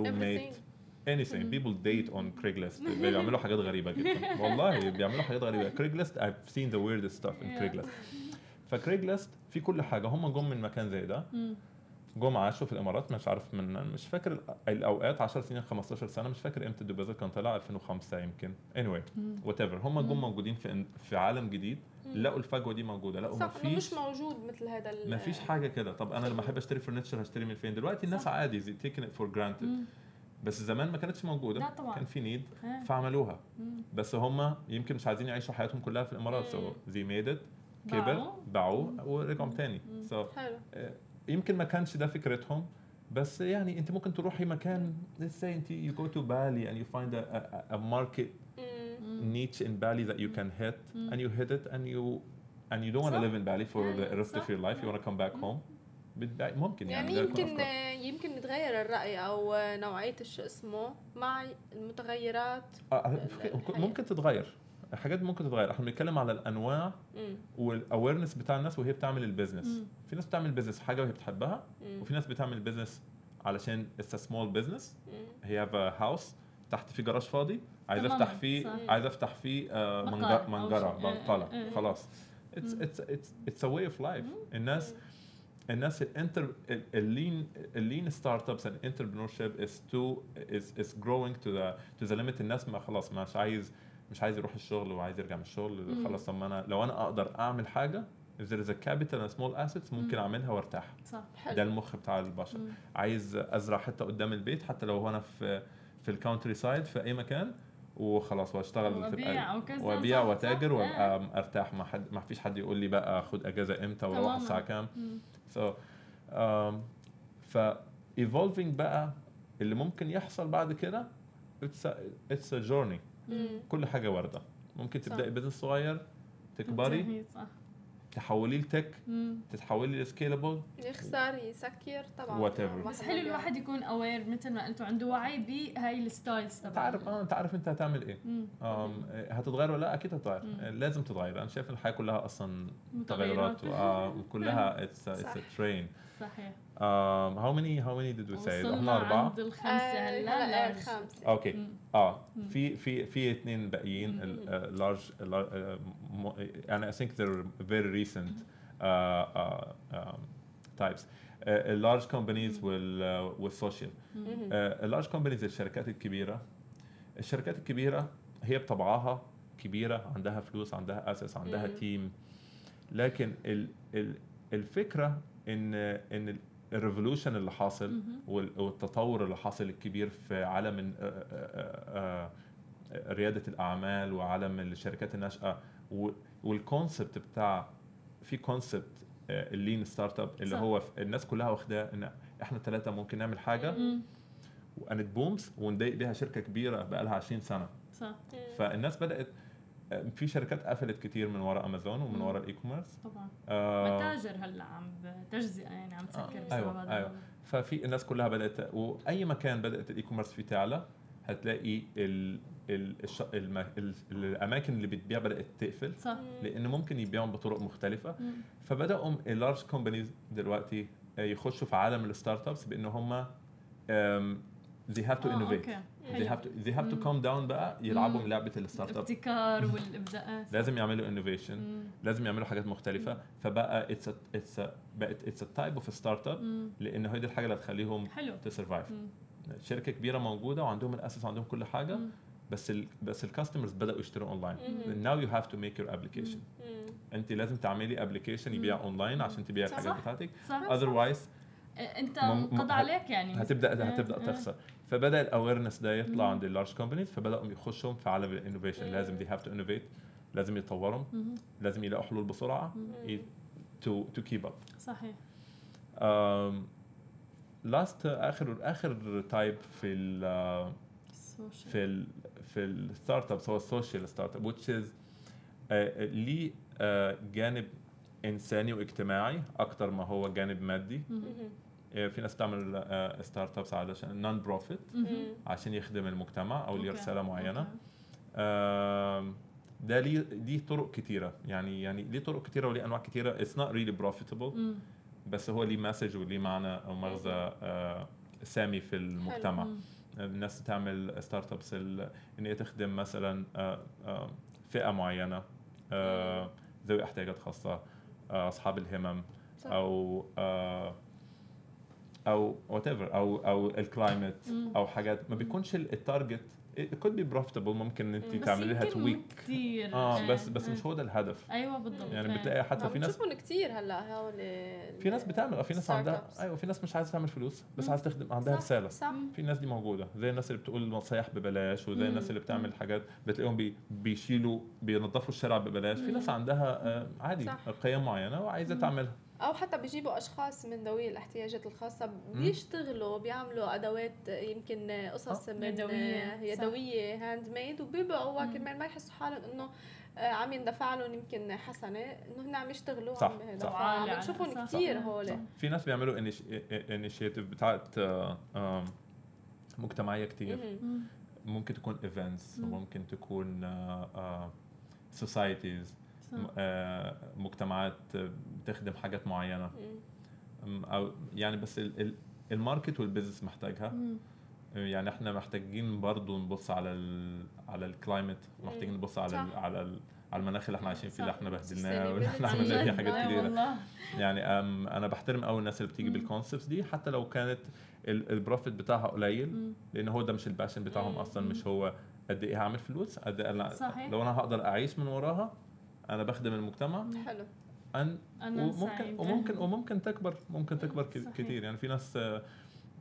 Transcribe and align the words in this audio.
roommate 1.07 1.19
anything 1.19 1.51
people 1.51 1.73
date 1.73 2.09
on 2.13 2.33
Craigslist. 2.43 2.81
بيعملوا 3.03 3.39
حاجات 3.39 3.59
غريبة 3.59 3.93
جدا. 3.93 4.21
والله 4.43 4.91
بيعملوا 4.91 5.23
حاجات 5.23 5.43
غريبة. 5.43 5.71
Craigslist 5.71 6.19
I've 6.19 6.51
seen 6.53 6.71
the 6.71 6.79
weirdest 6.79 7.17
stuff 7.23 7.35
in. 7.43 7.61
Craigslist. 7.61 7.89
ف 8.71 8.76
Craigslist 8.76 9.31
في 9.51 9.61
كل 9.61 9.83
حاجة. 9.83 10.09
هم 10.09 10.29
جم 10.33 10.51
من 10.51 10.61
مكان 10.61 10.89
زي 10.89 11.07
ده. 11.07 11.25
جم 12.17 12.37
عاشوا 12.37 12.67
في 12.67 12.73
الإمارات 12.73 13.13
مش 13.13 13.29
عارف 13.29 13.55
من 13.55 13.73
مش 13.73 14.07
فاكر 14.07 14.41
الأوقات 14.69 15.21
10 15.21 15.41
سنين 15.41 15.63
15 15.63 16.07
سنة. 16.07 16.29
مش 16.29 16.39
فاكر 16.39 16.67
إمتى 16.67 16.81
ال 16.81 16.84
Dubizzle 16.84 17.13
كان 17.13 17.29
طلع 17.29 17.57
2005 17.57 18.19
يمكن. 18.19 18.53
Anyway 18.77 19.21
whatever 19.45 19.77
هم 19.77 20.01
جم 20.01 20.21
موجودين 20.21 20.55
في 20.55 20.85
في 21.03 21.17
عالم 21.17 21.49
جديد. 21.49 21.79
لقوا 22.15 22.39
الفجوة 22.39 22.75
دي 22.75 22.83
موجودة. 22.83 23.21
لقوا 23.21 23.39
صح 23.39 23.53
مفيش 23.57 23.93
مش 23.93 23.93
موجود 23.93 24.37
مثل 24.49 24.69
هذا 24.69 24.93
ما 25.07 25.17
فيش 25.17 25.39
حاجة 25.39 25.67
كده. 25.67 25.93
طب 25.93 26.13
أنا 26.13 26.27
لما 26.27 26.41
أحب 26.41 26.57
أشتري 26.57 26.79
furniture 26.79 27.23
هشتري 27.23 27.45
من 27.45 27.55
فين؟ 27.55 27.75
دلوقتي 27.75 28.07
الناس 28.07 28.23
صح. 28.23 28.33
عادي 28.33 28.61
زي 28.61 28.75
taken 28.85 29.01
it 29.03 29.21
for 29.21 29.27
granted. 29.37 29.69
بس 30.45 30.63
زمان 30.63 30.91
ما 30.91 30.99
كانتش 30.99 31.25
موجودة. 31.25 31.61
لا 31.61 31.71
طبعاً. 31.71 31.95
كان 31.95 32.05
في 32.05 32.21
need 32.21 32.43
إيه. 32.65 32.83
فعملوها. 32.85 33.39
بس 33.95 34.15
هم 34.15 34.55
يمكن 34.69 34.95
مش 34.95 35.07
عايزين 35.07 35.27
يعيشوا 35.27 35.55
حياتهم 35.55 35.81
كلها 35.81 36.05
في 36.05 36.13
الإمارات. 36.13 36.49
so 36.49 36.73
they 36.89 37.05
made 37.05 37.39
كبر 37.89 38.33
باعوه. 38.47 39.09
ورجعوا 39.09 39.51
تاني. 39.51 39.81
so 40.05 40.27
حلو. 40.37 40.57
يمكن 41.29 41.57
ما 41.57 41.65
كانش 41.65 41.97
ده 41.97 42.07
فكرتهم. 42.07 42.67
بس 43.13 43.41
يعني 43.41 43.79
انت 43.79 43.91
ممكن 43.91 44.15
تروحي 44.15 44.45
مكان 44.45 44.95
let's 45.21 45.41
say 45.41 45.45
انت 45.45 45.69
you 45.69 45.99
go 46.01 46.15
to 46.15 46.21
Bali 46.21 46.67
and 46.67 46.77
you 46.77 46.97
find 46.97 47.15
a, 47.15 47.37
a, 47.37 47.75
a 47.75 47.79
market 47.79 48.61
مم. 49.01 49.33
niche 49.33 49.61
in 49.61 49.81
Bali 49.83 50.05
that 50.05 50.19
you 50.19 50.29
can 50.39 50.51
hit 50.63 50.77
and 51.13 51.17
you 51.21 51.29
hit 51.39 51.51
it 51.51 51.73
and 51.73 51.89
you 51.89 52.21
and 52.73 52.85
you 52.85 52.93
don't 52.93 53.05
want 53.07 53.15
to 53.15 53.23
live 53.27 53.35
in 53.35 53.45
Bali 53.45 53.65
for 53.75 53.83
the 53.99 54.17
rest 54.21 54.35
of 54.39 54.49
your 54.51 54.61
life. 54.67 54.77
You 54.81 54.87
want 54.91 54.99
to 55.01 55.05
come 55.09 55.19
back 55.25 55.35
home. 55.45 55.59
بتبقى- 56.19 56.57
ممكن 56.57 56.91
يعني, 56.91 57.15
يعني 57.15 57.29
يمكن. 57.29 57.61
يمكن 58.05 58.31
يتغير 58.31 58.81
الرأي 58.81 59.19
أو 59.19 59.55
نوعية 59.81 60.17
شو 60.23 60.43
اسمه 60.43 60.95
مع 61.17 61.45
المتغيرات 61.73 62.63
آه، 62.93 63.07
الحياة. 63.33 63.61
ممكن 63.77 64.05
تتغير 64.07 64.55
الحاجات 64.93 65.23
ممكن 65.23 65.45
تتغير 65.45 65.71
إحنا 65.71 65.85
بنتكلم 65.85 66.19
على 66.19 66.33
الأنواع 66.33 66.93
مم. 67.17 67.37
وال 67.59 67.73
awareness 67.73 68.35
بتاع 68.35 68.57
الناس 68.57 68.79
وهي 68.79 68.93
بتعمل 68.93 69.25
ال 69.25 69.30
business 69.30 69.67
مم. 69.67 69.85
في 70.07 70.17
ناس 70.17 70.27
بتعمل 70.27 70.51
business 70.51 70.81
حاجة 70.81 71.03
وهي 71.03 71.11
بتحبها 71.13 71.63
مم. 71.83 72.03
وفي 72.03 72.15
ناس 72.15 72.27
بتعمل 72.27 72.61
business 72.61 73.03
علشان 73.45 73.87
it's 74.01 74.17
small 74.17 74.49
business 74.51 74.97
مم. 75.07 75.13
he 75.45 75.59
have 75.59 75.75
house 75.75 76.35
تحت 76.71 76.91
في 76.91 77.03
جراج 77.03 77.23
فاضي 77.23 77.61
عايز 77.89 78.05
أفتح 78.05 78.31
فيه. 78.35 78.67
عايز 78.89 79.05
أفتح 79.05 79.35
فيه 79.35 79.63
منجرة 80.49 81.49
إيه. 81.53 81.71
خلاص 81.71 82.09
it's 82.57 82.75
it's 82.75 83.01
it's 83.49 83.65
a 83.65 83.69
way 83.69 83.85
of 83.85 84.01
life 84.01 84.25
الناس 84.55 84.95
الناس 85.71 86.03
ال 86.03 86.10
entre- 86.10 86.55
ال 86.95 87.06
lean 87.06 87.49
ال 87.77 87.84
lean 87.84 88.11
startups 88.11 88.67
and 88.67 88.71
entrepreneurship 88.71 89.61
is 89.63 89.71
to 89.93 90.17
is 90.37 90.83
is 90.83 90.95
growing 91.05 91.35
to 91.45 91.49
the 91.49 91.75
to 92.03 92.07
the 92.09 92.17
limit. 92.17 92.41
الناس 92.41 92.69
ما 92.69 92.79
خلاص 92.79 93.13
مش 93.13 93.37
عايز 93.37 93.75
مش 94.11 94.23
عايز 94.23 94.39
يروح 94.39 94.55
الشغل 94.55 94.93
وعايز 94.93 95.21
يرجع 95.21 95.37
من 95.37 95.43
الشغل. 95.43 96.05
خلاص 96.05 96.27
طب 96.27 96.35
ما 96.35 96.47
أنا 96.47 96.65
لو 96.69 96.85
أنا 96.85 97.03
أقدر 97.03 97.39
أعمل 97.39 97.67
حاجة 97.67 98.05
if 98.41 98.43
there 98.43 98.65
is 98.65 98.69
a 98.69 98.75
capital 98.89 99.19
and 99.27 99.31
small 99.37 99.55
assets 99.67 99.93
ممكن 99.93 100.19
أعملها 100.19 100.51
وارتاح 100.51 100.95
صح 101.05 101.23
حلو. 101.37 101.55
ده 101.57 101.63
المخ 101.63 101.97
بتاع 101.97 102.19
البشر. 102.19 102.59
مم. 102.59 102.69
عايز 102.97 103.37
أزرع 103.37 103.79
حتة 103.79 104.05
قدام 104.05 104.33
البيت 104.33 104.63
حتى 104.63 104.87
لو 104.87 105.09
أنا 105.09 105.21
في 105.21 105.63
في 106.03 106.11
ال 106.11 106.55
countryside 106.55 106.85
في 106.85 107.05
أي 107.05 107.13
مكان 107.13 107.53
وخلاص 107.97 108.55
وأشتغل 108.55 108.93
وأبيع 109.81 110.21
وأتاجر 110.23 110.69
صح. 110.69 110.75
وأبقى 110.75 111.39
أرتاح. 111.39 111.75
ما 111.75 111.85
حد 111.85 112.13
ما 112.13 112.21
فيش 112.21 112.39
حد 112.41 112.59
يقول 112.59 112.77
لي 112.77 112.89
بقى 112.89 113.23
خد 113.23 113.47
أجازة 113.47 113.85
إمتى 113.85 114.07
وأروح. 114.07 114.35
الساعة 114.35 114.61
كام. 114.61 114.89
so 115.51 115.73
um, 116.31 116.75
ف 117.43 117.59
evolving 118.21 118.71
بقى 118.77 119.13
اللي 119.61 119.75
ممكن 119.75 120.11
يحصل 120.11 120.49
بعد 120.49 120.73
كده 120.73 121.07
it's 121.65 121.87
a, 121.87 121.91
it's 122.33 122.51
a 122.53 122.69
journey 122.69 122.99
مم. 123.29 123.47
كل 123.69 123.87
حاجة 123.87 124.09
واردة 124.11 124.43
ممكن. 124.77 125.01
تبداي 125.01 125.31
business 125.31 125.61
صغير 125.61 126.01
تكبري 126.57 127.25
صح 127.35 127.47
تحوليه 128.13 128.59
ل 128.59 128.65
tech. 128.65 128.95
تتحولي 129.51 130.03
ل 130.03 130.09
scalable 130.09 130.61
يخسر 130.79 131.35
يسكر 131.45 132.05
طبعا 132.19 132.51
Whatever. 132.51 132.89
بس 132.89 133.03
حلو 133.03 133.19
الواحد 133.21 133.57
يكون 133.57 133.83
aware 133.83 134.25
مثل 134.29 134.53
ما 134.53 134.67
قلتوا 134.67 134.87
عنده 134.87 135.07
وعي 135.07 135.39
بهاي 135.39 135.99
ال 136.07 136.15
styles 136.15 136.67
انت 136.67 136.79
عارف 136.79 137.09
آه 137.09 137.21
انت 137.21 137.33
عارف 137.33 137.55
انت 137.55 137.69
هتعمل 137.69 138.03
إيه 138.09 138.19
مم. 138.25 138.47
أم، 138.63 139.05
هتتغير 139.31 139.71
ولا 139.71 139.81
لا 139.81 139.95
أكيد 139.95 140.15
هتتغير 140.15 140.71
لازم 140.71 141.03
تتغير 141.03 141.39
أنا 141.39 141.47
شايف 141.49 141.71
الحياة 141.71 141.93
كلها 141.93 142.25
أصلا 142.25 142.71
متغيرات. 142.93 143.61
تغيرات 143.61 143.65
وآه، 143.65 144.09
وكلها 144.19 144.83
it's 144.83 145.09
it's 145.09 145.23
صح. 145.23 145.35
train 145.57 145.87
صحيح. 146.21 146.53
how 146.81 147.53
many 147.53 147.81
how 147.81 147.97
many 147.97 148.13
did 148.13 148.31
we 148.31 148.37
say 148.37 148.61
وصلنا 148.61 148.77
إحنا 148.79 148.97
أربعة؟ 148.97 149.25
عند 149.31 149.39
الخمسة. 149.41 149.69
آه، 149.69 150.21
هلا 150.21 150.47
هلا 150.47 150.51
large. 150.51 150.77
الخامسة 150.77 151.27
okay. 151.27 151.67
آه 151.95 152.21
في 152.51 152.77
في 152.77 153.07
في 153.07 153.31
اثنين 153.31 153.71
باقيين. 153.71 154.21
ال 154.23 154.38
large 154.38 155.13
أنا 156.69 156.87
I 156.87 156.93
think 156.93 157.13
they're 157.13 157.45
very 157.71 158.07
recent 158.07 158.31
uh, 158.31 158.85
uh, 158.85 159.97
um, 159.97 160.19
types. 160.83 161.03
ال 161.47 161.57
large 161.57 162.07
companies 162.07 162.65
وال 162.65 162.96
social 162.96 163.91
ال 164.83 164.87
large 164.87 165.07
companies 165.07 165.45
الشركات 165.45 165.89
الكبيرة. 165.89 166.43
الشركات 167.19 167.59
الكبيرة 167.59 168.09
هي 168.43 168.59
بطبعها 168.59 169.23
كبيرة 169.59 170.13
عندها 170.15 170.41
فلوس 170.41 170.75
عندها 170.75 171.11
اسس 171.11 171.37
عندها. 171.37 171.67
team 171.67 172.13
لكن 172.93 173.35
ال 173.45 173.69
ال 173.95 174.15
الفكرة 174.53 175.21
إن 175.55 175.75
إن 176.13 176.39
ال 176.73 176.79
revolution 176.79 177.37
اللي 177.37 177.51
حاصل 177.51 178.03
والتطور 178.29 179.25
اللي 179.25 179.37
حاصل 179.37 179.65
الكبير 179.65 180.09
في 180.11 180.45
عالم 180.45 180.79
ال- 180.79 180.95
آه، 181.01 181.25
آه، 181.33 182.31
آه، 182.93 183.13
ريادة 183.13 183.43
الأعمال 183.49 184.13
وعالم 184.13 184.61
الشركات 184.61 185.15
الناشئة 185.15 185.61
وال 186.45 186.61
concept 186.61 187.19
بتاع 187.19 187.69
في 188.23 188.37
concept 188.37 188.89
ال 189.31 189.85
lean 189.85 190.21
startup 190.21 190.31
اللي 190.41 190.55
صح. 190.57 190.61
هو 190.63 190.83
الناس 190.99 191.27
كلها 191.27 191.51
واخداه 191.51 191.91
إن 191.95 192.11
إحنا 192.43 192.59
ثلاثة 192.59 192.91
ممكن 192.91 193.19
نعمل 193.19 193.39
حاجة. 193.39 193.75
وانت 194.79 195.07
بومز 195.15 195.53
ونضايق 195.59 195.95
بيها 195.95 196.13
شركة 196.13 196.41
كبيرة 196.41 196.83
بقى 196.83 197.05
لها 197.05 197.15
20 197.15 197.41
سنة 197.41 197.69
صح 197.93 198.15
فالناس 198.59 198.97
بدأت 198.97 199.27
في 200.15 200.27
شركات 200.27 200.67
قفلت 200.67 201.03
كتير 201.03 201.29
من 201.29 201.41
وراء 201.41 201.67
امازون 201.67 202.03
ومن 202.03 202.19
مم. 202.19 202.23
وراء 202.25 202.43
الاي 202.43 202.53
كوميرس 202.53 202.99
طبعا 203.05 203.29
آه، 203.49 203.97
متاجر 203.97 204.37
هلأ 204.45 204.65
عم 204.65 204.91
بالتجزئة 205.05 205.69
يعني 205.71 205.95
عم 205.95 206.07
تسكر 206.07 206.39
آه، 206.39 206.41
بسبب 206.41 206.53
أيوة، 206.53 206.97
أيوة. 206.97 207.13
ففي 207.45 207.85
الناس 207.85 208.05
كلها 208.05 208.29
بدأت 208.29 208.75
وأي 208.75 209.25
مكان 209.25 209.63
بدأت 209.63 209.91
ال 209.91 210.03
e-commerce 210.03 210.33
فيه 210.33 210.43
تعلى 210.43 210.87
هتلاقي 211.25 211.83
ال 211.97 212.39
ال. 212.71 212.97
الأماكن 214.13 214.73
اللي 214.75 214.87
بتبيع 214.87 215.19
بدأت 215.19 215.47
تقفل 215.59 215.95
صح 215.99 216.19
لأن 216.43 216.67
ممكن 216.67 217.01
يبيعوا 217.01 217.27
بطرق 217.27 217.63
مختلفة 217.63 218.15
مم. 218.21 218.33
فبدأوا 218.65 219.15
ال 219.27 219.33
large 219.33 219.63
companies 219.63 220.15
دلوقتي 220.33 220.87
آه، 221.19 221.23
يخشوا 221.23 221.67
في 221.67 221.77
عالم 221.77 222.05
ال 222.05 222.49
startups 222.49 222.65
بان 222.65 222.85
هم 222.85 223.25
they 224.93 225.03
have 225.03 225.21
to 225.21 225.27
آه، 225.27 225.39
innovate 225.39 225.69
they 226.13 226.29
have 226.31 226.43
to 226.43 226.49
they 226.67 226.73
have 226.73 226.91
to 226.93 227.05
calm 227.05 227.23
down 227.25 227.47
بقى 227.49 227.79
يلعبوا. 227.83 228.21
من 228.23 228.29
لعبة 228.29 228.53
ال 228.57 228.91
startup 228.91 228.97
الابتكار 228.97 229.65
والابداعات 229.67 230.53
لازم 230.55 230.79
يعملوا 230.79 231.09
innovation. 231.09 231.85
لازم 232.05 232.27
يعملوا 232.27 232.47
حاجات 232.47 232.67
مختلفة 232.67 233.19
فبقى 233.43 233.93
it's 233.93 234.11
it's 234.35 234.61
بقت 234.99 235.25
it's 235.29 235.41
type 235.57 235.75
of 235.75 235.95
startup. 235.95 236.71
لأن 236.81 237.07
هي 237.07 237.19
دي 237.21 237.27
الحاجة 237.27 237.45
اللي 237.45 237.57
هتخليهم 237.57 238.09
ت 238.45 238.49
survive. 238.49 238.87
شركة 239.63 239.93
كبيرة 239.93 240.19
موجودة 240.19 240.63
وعندهم 240.63 240.95
الاسس 240.95 241.25
وعندهم 241.25 241.45
كل 241.45 241.65
حاجة 241.65 241.97
مم. 241.97 242.11
بس 242.51 242.71
ال 242.71 242.87
بس 243.03 243.25
ال 243.25 243.30
customers 243.30 243.73
بدأوا 243.73 244.01
يشتروا 244.01 244.29
online 244.29 244.57
you 245.27 245.31
have 245.31 245.47
to 245.47 245.55
make 245.57 245.83
your 245.83 245.91
application 245.95 246.37
مم. 246.61 246.87
انت 247.15 247.33
لازم 247.33 247.57
تعملي 247.57 248.03
application 248.03 248.55
يبيع. 248.55 248.81
اونلاين 248.81 249.21
عشان 249.21 249.45
تبيع. 249.45 249.67
الحاجات 249.67 250.01
بتاعتك 250.01 250.31
آه، 251.79 251.83
أنت 251.83 252.19
انقضى 252.19 252.73
عليك 252.73 253.11
يعني 253.11 253.43
هتبدأ 253.43 253.89
هتبدأ. 253.89 254.19
تخسر 254.19 254.55
فبدا 254.91 255.21
ال 255.21 255.27
awareness 255.27 255.79
ده 255.79 255.95
يطلع. 255.95 256.31
عند 256.31 256.45
ال 256.45 256.50
large 256.50 256.75
companies 256.75 257.11
فبدأوا 257.13 257.47
يخشوا 257.47 257.93
في 257.93 258.09
عالم 258.11 258.33
ال 258.33 258.38
innovation. 258.38 258.93
لازم 258.93 259.17
they 259.17 259.27
have 259.27 259.43
to 259.43 259.53
innovate 259.53 259.83
لازم 260.35 260.57
يطوروا 260.57 261.05
مهم. 261.13 261.35
لازم 261.61 261.85
يلاقوا 261.85 262.05
حلول 262.05 262.25
بسرعة 262.25 262.75
to 263.81 264.05
to 264.15 264.23
keep 264.23 264.47
up 264.47 264.53
صحيح 264.79 265.15
last 267.65 268.07
آخر 268.07 268.57
آخر 268.61 269.21
type 269.31 269.55
في 269.81 269.87
ال 269.87 270.25
ال 271.11 271.20
social 271.20 271.73
في 271.73 271.85
ال 271.85 272.07
في 272.45 272.65
ال 272.65 273.33
startups 273.33 273.49
هو 273.51 273.57
ال 273.57 274.09
social 274.09 274.37
startup 274.37 274.53
which 274.53 274.65
is 274.69 274.89
آه، 275.71 276.05
ليه 276.05 276.51
آه، 276.81 277.17
جانب 277.35 277.67
إنساني 278.25 278.73
واجتماعي 278.73 279.43
أكتر 279.59 279.91
ما 279.91 280.05
هو 280.05 280.29
جانب 280.33 280.63
مادي. 280.63 280.97
آه، 281.11 281.49
في 281.93 282.21
ناس 282.21 282.35
بتعمل 282.35 282.85
startups 283.21 283.75
علشان 283.75 284.23
non-profit 284.23 284.81
عشان 285.47 285.75
يخدم 285.75 286.07
المجتمع 286.07 286.69
أو 286.69 286.77
لرساله 286.77 287.23
معينة. 287.23 287.69
ده 289.81 290.01
ليه 290.01 290.27
ليه 290.33 290.59
طرق 290.69 290.91
كتيرة. 290.91 291.33
يعني 291.47 291.83
يعني 291.83 292.03
ليه 292.03 292.19
طرق 292.19 292.43
كتيرة 292.43 292.69
وليه 292.69 292.85
أنواع 292.85 293.01
كتيرة. 293.01 293.31
it's 293.31 293.59
not 293.59 293.71
really 293.71 293.91
profitable. 293.91 294.75
بس 295.27 295.51
هو 295.51 295.65
ليه 295.65 295.77
message 295.77 296.17
وليه 296.17 296.39
معنى 296.39 296.75
أو 296.77 296.95
مغزى 296.95 297.53
آه، 297.63 298.09
سامي 298.43 298.81
في 298.81 298.97
المجتمع. 298.97 299.65
مم. 299.65 299.79
الناس 300.19 300.63
تعمل 300.63 301.23
startups 301.23 301.75
إن 301.75 302.47
هي 302.47 302.55
تخدم 302.55 302.97
مثلا 302.97 303.45
آه، 303.57 303.79
آه، 304.07 304.31
فئة 304.69 304.91
معينة 304.91 305.43
آه، 305.93 306.51
ذوي 306.87 307.05
احتياجات 307.05 307.39
خاصة 307.39 307.81
آه، 308.31 308.49
أصحاب 308.49 308.79
الهمم 308.79 309.23
صح. 309.59 309.71
أو 309.71 310.25
آه، 310.39 310.95
أو 312.27 312.57
whatever 312.69 313.15
أو 313.15 313.37
أو 313.37 313.69
ال 313.71 313.80
climate. 313.80 314.53
أو 314.77 314.87
حاجات 314.87 315.31
ما 315.31 315.37
بيكونش 315.37 315.75
ال- 315.75 315.93
ال 315.93 316.00
target 316.00 316.41
it 316.79 316.83
could 317.05 317.13
be 317.21 317.35
profitable 317.37 317.59
ممكن 317.69 318.15
انت 318.15 318.35
بس 318.35 318.41
تعملي 318.45 318.73
لها 318.73 318.85
tweak 318.85 319.21
كتير 319.37 319.95
آه 319.95 320.27
بس 320.29 320.49
آه، 320.49 320.53
بس 320.53 320.69
آه. 320.69 320.73
مش 320.73 320.87
هو 320.87 320.95
ده 320.95 321.03
الهدف 321.03 321.51
أيوه 321.51 321.79
بالضبط 321.79 322.13
يعني 322.13 322.35
آه. 322.35 322.37
بتلاقي 322.37 322.65
حتى 322.65 322.89
في 322.89 322.99
ناس 322.99 323.11
بتشوفهم 323.17 323.33
كثير 323.33 323.73
هلأ 323.79 324.15
هول 324.15 324.33
في 325.01 325.11
ناس 325.11 325.25
بتعمل 325.25 325.55
آه 325.55 325.63
في 325.63 325.75
ناس 325.75 325.91
عندها. 325.91 326.29
أيوه 326.41 326.57
في 326.57 326.67
ناس 326.67 326.85
مش 326.85 326.97
عايزة 326.97 327.13
تعمل 327.13 327.29
فلوس 327.29 327.65
بس. 327.79 327.89
عايزة 327.91 328.05
تخدم 328.05 328.33
عندها 328.33 328.55
صح، 328.55 328.59
رسالة 328.61 328.89
صح 328.89 329.13
في 329.33 329.39
الناس 329.39 329.59
دي 329.59 329.67
موجودة 329.67 330.09
زي 330.17 330.31
الناس 330.31 330.51
اللي 330.51 330.63
بتقول 330.63 330.89
نصايح 330.89 331.31
ببلاش 331.35 331.89
وزي. 331.89 332.09
الناس 332.09 332.29
اللي 332.31 332.41
بتعمل 332.41 332.75
حاجات 332.75 333.03
بتلاقيهم 333.27 333.57
بي 333.57 333.75
بيشيلوا 333.91 334.61
بينظفوا 334.83 335.29
الشارع 335.29 335.59
ببلاش 335.59 335.99
في 336.01 336.13
ناس 336.13 336.29
عندها 336.29 336.81
آه، 336.87 337.07
عادي. 337.21 337.51
قيم 337.83 338.05
معينة 338.05 338.41
وعايزة 338.43 338.75
تعملها 338.75 339.13
أو 339.41 339.55
حتى 339.55 339.79
بيجيبوا 339.79 340.19
أشخاص 340.19 340.65
من 340.67 340.85
ذوي 340.85 341.09
الاحتياجات 341.09 341.67
الخاصة 341.67 342.11
بيشتغلوا 342.35 343.19
بيعملوا 343.19 343.75
أدوات 343.75 344.29
يمكن 344.29 344.91
قصص 345.13 345.49
آه. 345.49 345.53
من 345.53 345.63
يدوية، 345.63 346.37
صح. 346.37 346.43
يدوية 346.43 347.15
handmade 347.15 347.81
وبيبيعوها 347.81 348.45
مم. 348.45 348.53
كرمال 348.53 348.79
ما 348.79 348.85
يحسوا 348.85 349.13
حالهم 349.15 349.43
إنه 349.53 349.71
آه، 350.19 350.29
عم 350.33 350.53
يندفع 350.53 350.95
لهم 350.95 351.15
يمكن 351.15 351.53
حسنة 351.53 351.99
إنه 351.99 352.43
هن 352.43 352.55
عم 352.55 352.71
يشتغلوا 352.71 353.15
صح، 353.15 353.33
عم 353.33 353.59
صح. 353.59 353.81
عم 353.81 354.21
صح. 354.21 354.65
كثير. 354.65 354.99
هول. 354.99 355.39
في 355.57 355.69
ناس 355.69 355.85
بيعملوا 355.85 356.19
initiative 356.91 357.47
بتاعت 357.47 357.99
آه، 357.99 358.85
مجتمعية. 359.79 360.29
مم. 360.41 361.01
ممكن 361.45 361.75
تكون 361.75 361.99
events 362.05 362.59
مم. 362.59 362.73
وممكن 362.73 363.07
تكون 363.07 363.61
societies. 365.11 365.95
مجتمعات 367.37 367.97
آه، 368.17 368.31
بتخدم 368.63 368.93
حاجات 368.93 369.27
معينة 369.27 369.71
أو 370.67 371.11
يعني 371.35 371.57
بس 371.57 371.79
ال- 371.79 372.01
ال- 372.01 372.15
ال 372.53 372.60
market 372.60 373.01
وال 373.01 373.10
business 373.10 373.45
محتاجها 373.45 373.89
مم. 373.89 374.17
يعني 374.75 375.09
إحنا 375.11 375.33
محتاجين 375.33 376.01
برضو 376.01 376.39
نبص 376.39 376.71
على 376.71 376.93
ال 376.93 377.47
على 377.69 377.87
ال 377.87 377.93
climate 377.93 378.39
محتاجين. 378.65 378.95
نبص 378.95 379.19
على 379.19 379.41
ال 379.43 379.49
صح. 379.49 379.57
على 379.59 379.81
ال 379.83 380.01
على 380.33 380.41
المناخ 380.41 380.65
اللي 380.67 380.77
إحنا 380.77 380.89
عايشين 380.89 381.11
فيه 381.11 381.23
اللي. 381.23 381.31
إحنا 381.31 381.51
بهدلناه 381.51 382.13
واللي. 382.13 382.27
إحنا 382.27 382.49
عملنا 382.49 382.85
فيه 382.85 382.93
حاجات 382.93 383.15
آه 383.15 383.25
كتيرة 383.27 383.75
يعني 384.19 384.41
أنا 384.97 385.07
بحترم 385.07 385.45
قوي 385.45 385.59
الناس 385.59 385.81
اللي 385.81 385.93
بتيجي. 385.93 386.11
بال 386.11 386.22
concepts 386.22 386.67
دي 386.67 386.85
حتى 386.85 387.11
لو 387.11 387.29
كانت 387.29 387.59
ال- 388.09 388.33
ال 388.33 388.38
profit 388.38 388.73
بتاعها 388.73 389.07
قليل. 389.07 389.73
لأن 389.95 390.09
هو 390.09 390.23
ده 390.23 390.33
مش 390.33 390.47
ال 390.47 390.51
passion 390.52 390.85
بتاعهم. 390.85 391.15
أصلا 391.15 391.49
مش 391.49 391.67
هو 391.67 391.95
قد 392.31 392.45
إيه 392.45 392.57
هعمل 392.63 392.79
فلوس 392.79 393.19
قد 393.19 393.41
إيه. 393.41 394.09
لو 394.11 394.23
أنا 394.23 394.37
هقدر 394.37 394.65
أعيش 394.65 394.99
من 394.99 395.07
وراها 395.07 395.53
أنا 396.11 396.23
بخدم 396.23 396.55
المجتمع 396.55 397.05
حلو 397.27 397.45
أن 397.95 398.19
أنا 398.43 398.63
وممكن 398.63 398.87
سعيدة. 398.99 399.23
وممكن 399.23 399.59
وممكن 399.59 400.03
تكبر 400.03 400.35
ممكن 400.51 400.79
تكبر 400.79 401.05
صحيح. 401.11 401.33
كتير 401.35 401.65
يعني 401.65 401.77
في 401.77 401.89
ناس 401.89 402.19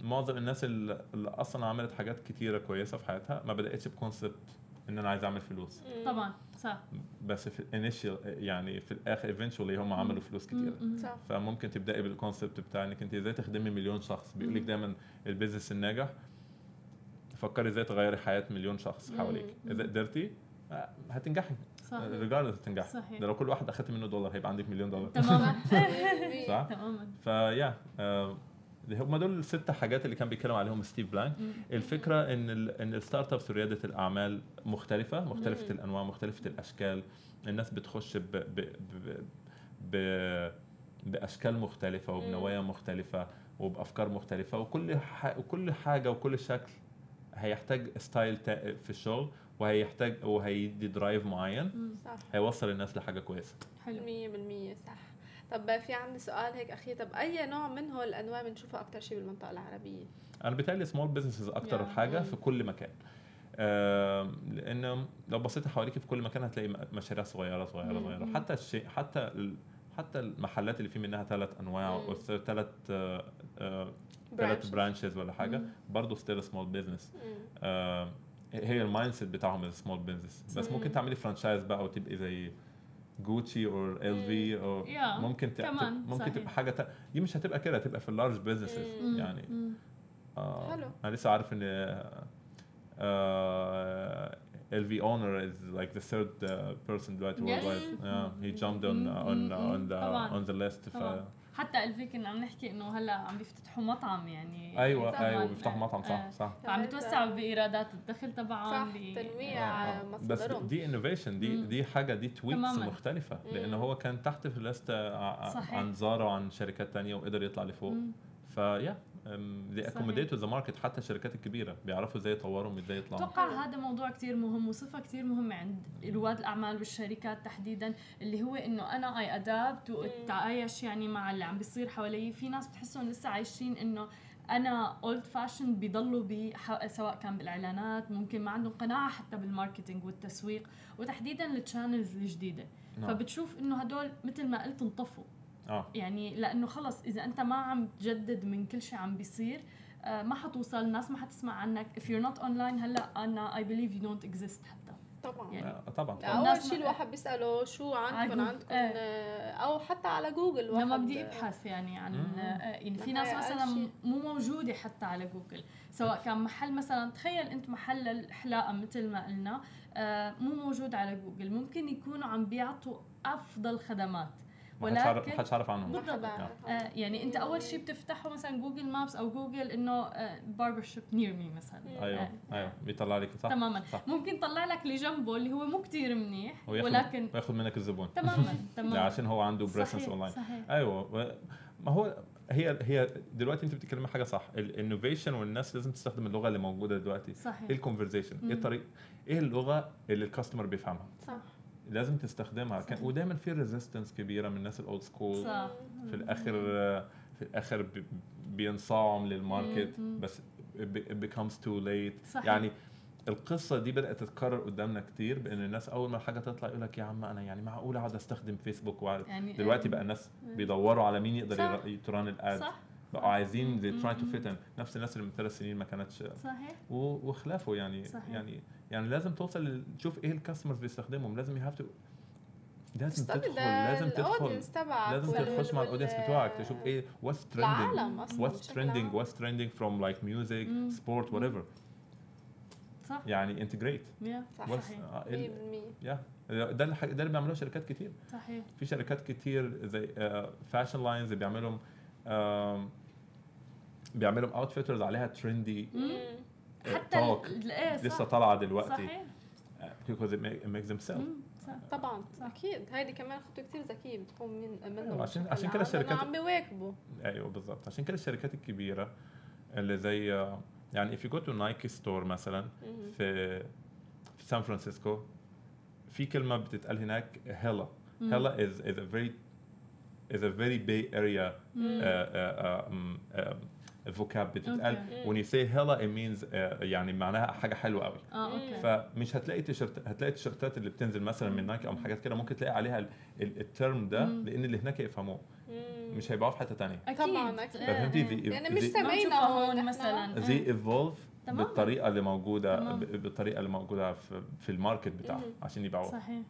معظم 0.02 0.38
الناس 0.38 0.64
اللي 0.64 1.04
أصلا 1.30 1.66
عملت 1.66 1.92
حاجات 1.92 2.20
كتيرة 2.20 2.58
كويسة 2.58 2.98
في 2.98 3.06
حياتها 3.08 3.44
ما 3.46 3.54
بدأتش 3.54 3.88
ب 3.88 3.94
concept 3.94 4.36
إن 4.90 4.98
أنا 5.00 5.10
عايز 5.10 5.24
أعمل 5.24 5.42
فلوس. 5.42 5.82
طبعا 6.06 6.34
صح 6.58 6.78
بس 7.26 7.50
في 7.50 7.60
ال 7.60 7.67
initial 7.67 8.18
يعني 8.26 8.82
في 8.82 8.92
الآخر 8.92 9.28
eventually 9.30 9.76
هم 9.78 9.94
عملوا 9.94 10.22
فلوس 10.22 10.48
كتيرة 10.48 10.74
مم. 10.82 10.98
صح 10.98 11.16
فممكن 11.30 11.70
تبدأي 11.70 12.02
بال 12.02 12.15
concept 12.15 12.60
بتاع 12.60 12.84
إنك 12.84 13.02
أنت 13.02 13.14
إزاي 13.14 13.34
تخدمي 13.34 13.70
مليون 13.70 14.02
شخص 14.02 14.34
بيقول 14.38 14.56
لك. 14.56 14.62
دايما 14.62 14.94
ال 15.28 15.33
business 15.33 15.72
الناجح 15.72 16.10
فكري 17.38 17.70
إزاي 17.70 17.84
تغيري 17.84 18.18
حياة 18.18 18.46
مليون 18.52 18.78
شخص. 18.78 19.12
حواليك 19.18 19.46
اذا 19.72 19.84
قدرتي 19.84 20.32
هتنجحي. 21.10 21.56
صح. 21.84 21.98
regardless 22.02 22.56
هتنجحي. 22.62 22.88
صحيح. 22.90 23.20
ده 23.20 23.28
لو 23.28 23.36
كل 23.36 23.50
واحد 23.50 23.70
أخدت 23.70 23.92
منه 23.92 24.08
دولار 24.08 24.36
هيبقى 24.36 24.50
عندك 24.50 24.70
مليون 24.70 24.90
دولار. 24.92 25.10
تماما. 25.10 25.56
صح؟ 26.48 26.68
تماما. 26.70 27.08
ف 27.24 27.35
yeah 27.35 27.78
آه، 28.00 28.38
هم 28.92 29.18
دول 29.18 29.40
الست 29.40 29.72
حاجات 29.72 30.06
اللي 30.06 30.16
كان 30.16 30.30
بيتكلم 30.30 30.56
عليهم 30.56 30.82
ستيف 30.84 31.12
بلانك. 31.12 31.34
الفكرة 31.72 32.34
إن 32.34 32.50
ال 32.50 32.82
إن 32.82 32.94
ال 32.94 33.34
startups 33.34 33.50
وريادة 33.50 33.80
الأعمال 33.84 34.42
مختلفة 34.66 35.26
مختلفة. 35.26 35.72
الأنواع 35.74 36.04
مختلفة 36.04 36.48
الأشكال. 36.48 37.04
الناس 37.48 37.74
بتخش 37.74 38.18
ب 38.18 38.32
ب 38.32 38.56
ب 38.94 39.18
ب 39.92 40.52
بأشكال 41.04 41.60
مختلفة 41.60 42.14
وبنوايا 42.14 42.62
مختلفة 42.62 43.28
وبأفكار 43.60 44.10
مختلفة 44.10 44.60
وكل 44.60 44.98
ح 44.98 45.38
وكل 45.38 45.72
حاجة 45.72 46.12
وكل 46.12 46.40
شكل 46.40 46.72
هيحتاج 47.36 47.98
style 47.98 48.38
تا- 48.38 48.74
في 48.76 48.90
الشغل. 48.90 49.30
وهيحتاج 49.60 50.26
وهيبقى 50.26 50.88
drive 50.88 51.26
معين. 51.26 51.96
صح 52.06 52.12
هيوصل 52.34 52.70
الناس 52.70 52.98
لحاجة 52.98 53.20
كويسة 53.20 53.56
حلو 53.86 54.00
100% 54.00 54.88
صح 54.88 54.98
طب 55.52 55.78
في 55.80 55.94
عندي 55.94 56.20
سؤال 56.20 56.54
هيك 56.54 56.72
أخير 56.72 56.96
طب 56.96 57.14
أي 57.14 57.46
نوع 57.48 57.68
من 57.68 57.92
هول 57.92 58.08
الأنواع 58.08 58.42
بنشوفها 58.44 58.82
أكثر 58.82 59.00
شيء 59.00 59.18
بالمنطقة 59.18 59.52
العربية 59.52 60.06
أنا 60.44 60.56
بيتهيألي 60.56 60.86
small 60.86 61.08
businesses 61.08 61.50
أكتر 61.50 61.80
Yeah. 61.80 61.90
حاجة. 61.90 62.20
في 62.20 62.36
كل 62.36 62.64
مكان 62.64 62.90
آم، 63.60 64.32
لأن 64.54 65.06
لو 65.30 65.40
بصيت 65.40 65.68
حواليك 65.68 66.00
في 66.00 66.08
كل 66.08 66.22
مكان 66.22 66.44
هتلاقي 66.44 66.88
مشاريع 66.94 67.24
صغيرة 67.24 67.66
صغيرة. 67.66 68.00
صغيرة 68.00 68.26
مم. 68.26 68.36
حتى 68.36 68.54
الشيء 68.54 68.88
حتى 68.88 69.20
ال- 69.20 69.56
حتى 69.98 70.20
المحلات 70.20 70.78
اللي 70.80 70.90
في 70.90 71.00
منها 71.00 71.24
ثلاث 71.24 71.50
أنواع 71.60 72.00
ثلاث 72.46 72.68
Branches. 72.88 74.38
ثلاث 74.38 74.70
branches 74.70 75.18
ولا 75.18 75.32
حاجة. 75.34 75.62
برضه 75.90 76.16
still 76.16 76.44
small 76.44 76.66
business 76.66 77.14
مم. 77.16 78.08
هي 78.54 78.82
ال 78.82 79.14
mindset 79.14 79.30
بتاعهم 79.30 79.72
small 79.72 80.00
business 80.00 80.46
بس 80.58 80.70
مم. 80.70 80.76
ممكن 80.78 80.92
تعملي 80.92 81.16
franchise 81.16 81.64
بقى 81.64 81.84
وتبقي 81.84 82.16
زي 82.16 82.52
جوتشي 83.20 83.66
أو 83.66 83.92
LV 83.92 84.60
أو. 84.62 84.84
ممكن 85.22 85.50
كمان، 85.50 85.94
ممكن 85.94 86.18
صحيح. 86.20 86.34
تبقى 86.34 86.50
حاجة 86.50 86.72
تا- 86.72 86.88
دي 87.14 87.22
مش 87.22 87.38
هتبقى 87.38 87.60
كده 87.60 87.78
هتبقى 87.78 88.00
في 88.02 88.10
ال 88.10 88.14
large 88.14 88.38
businesses 88.38 89.02
مم. 89.04 89.18
يعني. 89.18 89.46
مم. 89.50 89.72
آه 90.38 90.70
حلو. 90.72 90.86
أنا 91.06 91.16
لسه 91.16 91.30
عارف 91.30 91.54
إن 91.54 91.64
LV 94.72 95.02
owner 95.02 95.34
is 95.48 95.56
like 95.80 95.92
the 95.94 96.04
third 96.12 96.32
uh, 96.44 96.76
person 96.88 97.12
دلوقتي 97.12 97.42
jumped 98.58 98.84
on 98.84 98.98
Mm, 99.00 99.28
on 99.32 99.50
mm, 99.50 100.34
on 100.36 100.46
the 100.50 101.24
حتى 101.54 101.84
LV 101.84 102.06
كنا 102.08 102.30
عم 102.30 102.38
نحكي 102.38 102.72
إنه 102.72 102.98
هلأ 102.98 103.14
عم 103.14 103.38
بيفتتحوا 103.38 103.84
مطعم 103.84 104.28
يعني 104.28 104.80
أيوه 104.84 105.12
طبعاً. 105.12 105.28
أيوه 105.30 105.46
بيفتحوا 105.46 105.78
مطعم 105.80 106.02
صح 106.04 106.12
آه. 106.12 106.30
صح 106.30 106.52
فعم 106.64 106.84
يتوسعوا 106.84 107.30
بإيرادات 107.32 107.94
الدخل 107.94 108.34
تبعهم 108.34 108.92
صح 108.92 109.22
تنويع 109.22 109.86
آه، 109.86 110.00
آه. 110.00 110.04
بس 110.18 110.32
مصدرهم 110.42 110.68
دي 110.68 110.86
innovation 110.86 111.40
دي. 111.40 111.62
دي 111.66 111.84
حاجة 111.84 112.14
دي 112.14 112.28
tweaks 112.28 112.60
تماماً. 112.62 112.86
مختلفة 112.86 113.40
لأن 113.54 113.70
مم. 113.70 113.76
هو 113.82 113.96
كان 113.96 114.22
تحت 114.22 114.48
في 114.48 114.58
ال 114.58 114.64
list 114.64 114.88
صحيح. 115.54 115.74
عن 115.74 115.94
زارا 115.94 116.24
وعن 116.24 116.52
شركات 116.52 116.94
تانية 116.94 117.16
وقدر 117.16 117.44
يطلع 117.44 117.64
لفوق. 117.64 117.94
ف 118.56 118.64
yeah 118.64 118.98
صحيح. 119.30 119.88
accommodate 119.88 120.34
the 120.34 120.48
market 120.48 120.80
حتى 120.80 120.98
الشركات 120.98 121.36
الكبيرة 121.36 121.78
بيعرفوا 121.86 122.18
إزاي 122.18 122.34
يطوروا 122.34 122.80
إزاي 122.80 122.98
يطلعوا. 122.98 123.24
أتوقع 123.24 123.66
هذا 123.66 123.78
موضوع 123.78 124.10
كتير 124.10 124.36
مهم 124.36 124.68
وصفة 124.68 125.00
كتير 125.00 125.24
مهمة 125.24 125.56
عند 125.56 125.78
رواد 126.06 126.38
الأعمال 126.38 126.78
والشركات 126.78 127.46
تحديدا 127.46 127.94
اللي 128.22 128.44
هو 128.44 128.56
إنه 128.56 128.96
أنا 128.96 129.20
I 129.20 129.36
adapt 129.36 129.90
واتعايش 129.90 130.84
يعني 130.84 131.08
مع 131.08 131.32
اللي 131.32 131.44
عم 131.44 131.58
بيصير 131.58 131.88
حوالي. 131.88 132.34
في 132.34 132.50
ناس 132.50 132.68
بتحسهم 132.68 133.10
لسه 133.10 133.30
عايشين 133.30 133.78
إنه 133.78 134.08
أنا 134.50 134.98
old 135.04 135.24
fashioned 135.24 135.76
بيضلوا 135.76 136.24
بح... 136.30 136.88
سواء 136.88 137.16
كان 137.16 137.38
بالإعلانات 137.38 138.12
ممكن 138.12 138.44
ما 138.44 138.52
عندهم 138.52 138.74
قناعة 138.74 139.10
حتى 139.10 139.38
بال 139.38 139.50
marketing 139.50 140.06
والتسويق 140.06 140.68
وتحديدا 141.00 141.46
ال 141.46 141.54
channels 141.54 142.16
الجديدة. 142.16 142.66
نعم. 142.98 143.10
فبتشوف 143.10 143.60
إنه 143.60 143.76
هدول 143.76 144.12
مثل 144.24 144.48
ما 144.48 144.64
قلت 144.64 144.82
انطفوا. 144.82 145.24
آه 145.70 145.86
يعني 145.96 146.36
لأنه 146.36 146.68
خلص 146.68 147.04
إذا 147.04 147.26
أنت 147.26 147.40
ما 147.40 147.56
عم 147.56 147.88
تجدد 147.88 148.46
من 148.46 148.66
كل 148.66 148.82
شيء 148.82 149.00
عم 149.00 149.18
بيصير 149.18 149.64
آه، 150.06 150.24
ما 150.24 150.36
حتوصل 150.36 150.78
الناس 150.78 151.12
ما 151.12 151.18
حتسمع 151.18 151.54
عنك 151.54 151.88
if 152.00 152.04
you're 152.04 152.26
not 152.30 152.40
online 152.42 152.84
هلأ 152.84 153.24
أنا 153.24 153.52
I 153.56 153.60
believe 153.64 153.94
you 154.02 154.06
don't 154.08 154.30
exist 154.30 154.66
حتى 154.68 154.94
طبعا 155.24 155.52
يعني 155.54 155.68
آه، 155.68 155.84
طبعا 155.98 156.16
طبعاً. 156.16 156.32
أول 156.50 156.62
شيء 156.62 156.72
ما- 156.72 156.78
الواحد 156.78 157.12
بيسأله 157.12 157.66
شو 157.66 157.94
عندكم. 157.94 158.42
عندكم 158.42 158.66
إيه. 158.74 158.78
آه، 158.78 159.52
أو 159.52 159.80
حتى 159.80 160.08
على 160.08 160.32
جوجل 160.32 160.68
لما 160.82 160.98
بدي 160.98 161.22
أبحث 161.26 161.66
يعني 161.66 161.98
عن 162.00 162.12
مم. 162.14 162.40
آه، 162.40 162.62
يعني 162.72 162.98
في 162.98 163.14
ناس 163.14 163.36
مثلا. 163.46 163.66
مو 164.04 164.20
موجودة 164.34 164.74
حتى 164.74 165.06
على 165.06 165.28
جوجل 165.28 165.64
سواء 165.92 166.22
كان 166.26 166.38
محل 166.38 166.74
مثلا 166.74 167.12
تخيل 167.12 167.48
أنت 167.48 167.70
محل 167.70 168.08
الحلاقة 168.08 168.72
مثل 168.74 169.08
ما 169.12 169.26
قلنا 169.26 169.62
آه، 169.98 170.34
مو 170.40 170.56
موجود 170.56 170.96
على 170.96 171.16
جوجل 171.16 171.54
ممكن 171.54 171.90
يكونوا 171.90 172.28
عم 172.28 172.46
بيعطوا 172.46 172.98
أفضل 173.26 173.80
خدمات 173.80 174.30
ولكن 174.82 175.32
ما 175.32 175.38
حدش 175.38 175.54
عارف 175.54 175.70
عنهم. 175.70 175.92
بالضبط. 175.92 176.26
آه 176.26 176.90
يعني 176.96 177.24
انت 177.24 177.36
أول 177.36 177.62
شيء 177.62 177.80
بتفتحه 177.82 178.30
مثلا 178.30 178.58
Google 178.62 178.86
Maps 178.86 179.16
أو 179.16 179.30
جوجل 179.30 179.72
إنه 179.72 180.10
barber 180.48 180.82
shop 180.82 181.04
near 181.14 181.34
me 181.34 181.50
مثلا. 181.50 181.82
أيوه 182.04 182.22
آه. 182.22 182.30
أيوه 182.52 182.72
بيطلع 182.84 183.18
لك 183.18 183.30
صح؟ 183.40 183.50
تماما. 183.50 183.84
صح. 183.92 184.08
ممكن 184.08 184.36
يطلع 184.36 184.66
لك 184.66 184.84
اللي 184.84 184.96
جنبه 184.96 185.36
اللي 185.36 185.54
هو 185.54 185.66
مو 185.66 185.82
كثير 185.82 186.16
منيح 186.16 186.70
وياخد 186.70 186.86
ولكن 186.88 187.30
وياخد 187.34 187.56
منك 187.56 187.78
الزبون. 187.78 188.14
تماما 188.16 188.56
تماما. 188.76 189.00
عشان 189.00 189.26
هو 189.26 189.42
عنده 189.42 189.66
presence 189.66 190.10
online 190.10 190.34
أيوه. 190.70 191.36
ما 191.80 191.92
هو 191.92 192.16
هي 192.52 192.80
هي 192.82 193.08
دلوقتي 193.34 193.66
أنت 193.66 193.76
بتتكلمي 193.76 194.08
حاجة 194.08 194.24
صح. 194.24 194.42
ال 194.58 194.65
innovation 194.65 195.34
والناس 195.34 195.76
لازم 195.76 195.92
تستخدم 195.92 196.28
اللغة 196.28 196.48
اللي 196.48 196.60
موجودة 196.60 196.98
دلوقتي. 196.98 197.34
صحيح. 197.34 197.70
إيه 197.70 197.76
ال 197.76 197.81
conversation 197.81 198.38
إيه. 198.44 198.54
الطريقة؟ 198.54 198.84
إيه 199.28 199.40
اللغة 199.40 199.92
اللي 200.10 200.26
ال 200.26 200.30
customer 200.30 200.66
بيفهمها؟ 200.66 201.06
صح. 201.28 201.34
لازم 201.90 202.18
تستخدمها. 202.18 202.82
كان 202.82 202.98
صحيح. 202.98 203.08
ودايما 203.08 203.36
في 203.36 203.52
resistance 203.52 204.14
كبيرة 204.14 204.50
من 204.50 204.58
الناس 204.58 204.80
ال 204.80 204.85
old 204.85 205.02
school 205.02 205.44
صح. 205.44 205.70
في 206.10 206.16
الآخر 206.16 206.52
في 207.36 207.42
الآخر 207.42 207.82
بي- 207.82 208.04
بينصاعوا 208.48 209.28
لل 209.28 209.44
market. 209.44 210.00
بس 210.00 210.42
it 210.80 211.14
becomes 211.26 211.54
too 211.66 211.82
late. 211.86 212.28
صحيح. 212.32 212.46
يعني 212.46 212.72
القصة 213.28 213.80
دي 213.80 213.92
بدأت 213.92 214.20
تتكرر 214.20 214.58
قدامنا 214.60 215.00
كتير 215.02 215.40
بإن 215.40 215.64
الناس 215.66 215.90
أول 215.90 216.10
ما 216.10 216.18
الحاجة 216.18 216.40
تطلع 216.40 216.68
يقول 216.70 216.82
لك 216.82 216.98
يا 216.98 217.04
عم 217.04 217.26
أنا 217.26 217.42
يعني 217.42 217.62
معقول 217.62 217.98
أقعد 217.98 218.16
أستخدم 218.16 218.56
فيسبوك 218.56 219.00
وأقعد- 219.00 219.28
يعني 219.30 219.54
دلوقتي 219.54 219.90
بقى 219.90 220.02
الناس 220.02 220.30
بيدوروا 220.56 221.04
على 221.04 221.20
مين 221.20 221.36
يقدر. 221.36 221.82
يت 221.86 222.03
run 222.03 222.28
ال 222.28 222.39
ad 222.39 222.60
صح. 222.60 222.80
بقوا 223.14 223.28
عايزين 223.28 223.82
they 223.82 224.04
try 224.04 224.10
to 224.20 224.36
fit 224.36 224.46
in. 224.46 224.80
نفس 224.80 224.96
الناس 224.96 225.18
اللي 225.18 225.28
من 225.28 225.34
ثلاث 225.38 225.58
سنين 225.58 225.78
ما 225.78 225.86
كانتش 225.86 226.24
صحيح. 226.44 226.76
وخلافه 226.90 227.76
يعني 227.76 228.04
صحيح. 228.04 228.30
يعني 228.30 228.62
يعني 228.92 229.08
لازم 229.08 229.32
توصل 229.36 229.84
تشوف 230.00 230.24
إيه 230.24 230.32
ال 230.32 230.36
customers 230.36 230.78
بيستخدمهم. 230.80 231.36
لازم 231.36 231.58
you 231.58 231.64
have 231.64 231.76
to 231.76 231.84
لازم 232.96 233.26
تدخل 233.26 233.56
لازم 233.56 234.10
تدخل. 234.10 234.36
ال 234.36 234.40
audience 234.40 234.72
تبعك 234.72 235.12
لازم 235.14 235.32
تخش 235.34 235.74
مع 235.74 235.84
ال 235.84 235.87
audience 235.87 236.12
بتوعك 236.14 236.52
تشوف 236.60 236.86
إيه 236.86 237.06
what's 237.24 237.48
trending 237.48 238.40
what's 238.40 238.68
trending. 238.68 239.14
what's 239.14 239.36
trending 239.36 239.70
from 239.70 240.02
like 240.02 240.24
music. 240.24 240.68
sport 240.90 241.34
whatever 241.34 241.64
صح. 243.04 243.22
يعني 243.28 243.62
integrate 243.62 244.02
صح. 244.60 244.70
صحيح. 244.82 245.00
آه، 245.00 245.24
ال- 245.28 245.92
100% 246.02 246.06
يا 246.06 246.24
ده 246.50 246.72
ده 246.72 246.84
اللي 247.04 247.30
بيعملوها 247.30 247.54
شركات 247.54 247.86
كتير. 247.92 248.12
صحيح. 248.32 248.66
في 248.78 248.86
شركات 248.86 249.32
كتير 249.32 249.86
زي 249.86 250.08
fashion 250.72 251.04
lines 251.04 251.34
بيعملوا 251.34 251.78
بيعملوا 254.16 254.50
outfitters 254.50 255.02
عليها 255.02 255.28
trendy. 255.28 255.90
حتى 256.86 257.20
توك 257.20 257.48
صح. 257.48 257.54
لسه 258.04 258.24
طالعة 258.24 258.56
دلوقتي. 258.56 258.90
صحيح. 258.90 259.24
because 260.10 260.32
it, 260.32 260.42
make, 260.42 260.60
it 260.66 260.70
makes 260.76 260.88
them 260.92 261.00
sell 261.10 261.18
مم، 261.18 261.36
صح. 261.68 261.74
طبعا 261.92 262.24
صح. 262.40 262.46
أكيد. 262.46 262.82
هيدي 262.94 263.12
كمان 263.14 263.40
خطوة 263.40 263.66
كثير 263.66 263.82
ذكيه 263.82 264.18
بتكون 264.20 264.50
من 264.62 264.70
منهم. 264.86 264.98
أيوة، 264.98 265.22
عشان- 265.22 265.44
بشكل 265.44 265.52
عشان 265.54 265.70
كده 265.72 265.82
الشركات- 265.82 266.20
عم 266.20 266.32
بيواكبوا. 266.32 266.92
أيوه 267.26 267.50
بالظبط 267.50 267.88
عشان 267.88 268.04
كده 268.06 268.14
الشركات 268.14 268.54
الكبيرة 268.54 269.12
اللي 269.76 269.98
زي 269.98 270.34
آه، 270.34 270.60
يعني 270.94 271.18
if 271.18 271.20
you 271.20 271.30
go 271.30 271.38
to 271.40 271.50
Nike 271.50 271.90
store 272.04 272.08
مثلا. 272.08 272.66
في 273.18 273.60
في 274.38 274.44
سان 274.46 274.62
فرانسيسكو 274.62 275.20
في 276.12 276.26
كلمة 276.26 276.58
بتتقال 276.58 276.98
هناك 276.98 277.40
hella. 277.48 277.88
hella 278.22 278.58
is 278.58 278.76
is 278.82 278.98
a 278.98 279.14
very 279.16 279.32
is 280.36 280.42
a 280.42 280.52
very 280.58 280.80
bay 280.88 281.14
area. 281.14 281.52
مم. 281.76 282.02
uh, 282.02 282.06
uh, 282.06 282.90
um, 282.90 283.38
uh, 283.40 283.54
vocab 284.08 284.38
بتتقال 284.38 284.98
أوكي. 284.98 285.24
when 285.26 285.44
you 285.46 285.48
say 285.50 285.74
hella 285.76 285.98
it 286.02 286.10
means 286.18 286.44
uh, 286.44 286.56
يعني 286.82 287.14
معناها 287.14 287.52
حاجة 287.52 287.76
حلوة 287.76 288.06
قوي 288.06 288.18
آه 288.34 288.54
أوكي 288.54 288.82
فمش 289.16 289.36
هتلاقي 289.36 289.62
تيشرت 289.62 290.08
هتلاقي 290.08 290.30
ال 290.30 290.35
t-shirtات 290.35 290.78
اللي 290.78 290.90
بتنزل 290.90 291.22
مثلا 291.22 291.50
من 291.50 291.66
نايكي 291.66 291.88
أو 291.88 291.96
حاجات 291.96 292.22
كده 292.22 292.36
ممكن 292.36 292.56
تلاقي 292.56 292.74
عليها 292.76 293.00
ال- 293.00 293.10
ال- 293.42 293.60
ال 293.60 293.70
term 293.70 294.10
ده. 294.10 294.26
لأن 294.26 294.66
اللي 294.66 294.78
هناك 294.80 295.00
يفهموه. 295.00 295.40
مش 296.16 296.32
هيبقوا 296.32 296.52
في 296.52 296.58
حتة 296.58 296.76
ثانية 296.76 297.00
أكيد 297.08 297.26
طبعاً،. 297.28 297.50
إيه، 297.60 297.68
فهمتي. 297.68 298.24
دي- 298.24 298.50
يعني 298.50 298.70
مش 298.70 298.82
زي- 298.82 298.90
سامعين 298.90 299.20
نشوفها 299.20 299.48
هون 299.48 299.86
مثلا 299.86 300.40
زي 300.40 300.58
evolve. 300.68 301.30
بالطريقة 301.48 302.08
اللي 302.08 302.22
موجودة 302.22 302.96
بالطريقة 302.96 303.60
اللي 303.60 303.70
موجودة 303.70 304.14
في, 304.14 304.42
في 304.60 304.70
ال 304.72 304.77
market 304.77 305.08
بتاعهم 305.12 305.42
مم. 305.42 305.54
عشان 305.64 305.86
يبيعوها 305.86 306.10
صحيح 306.12 306.42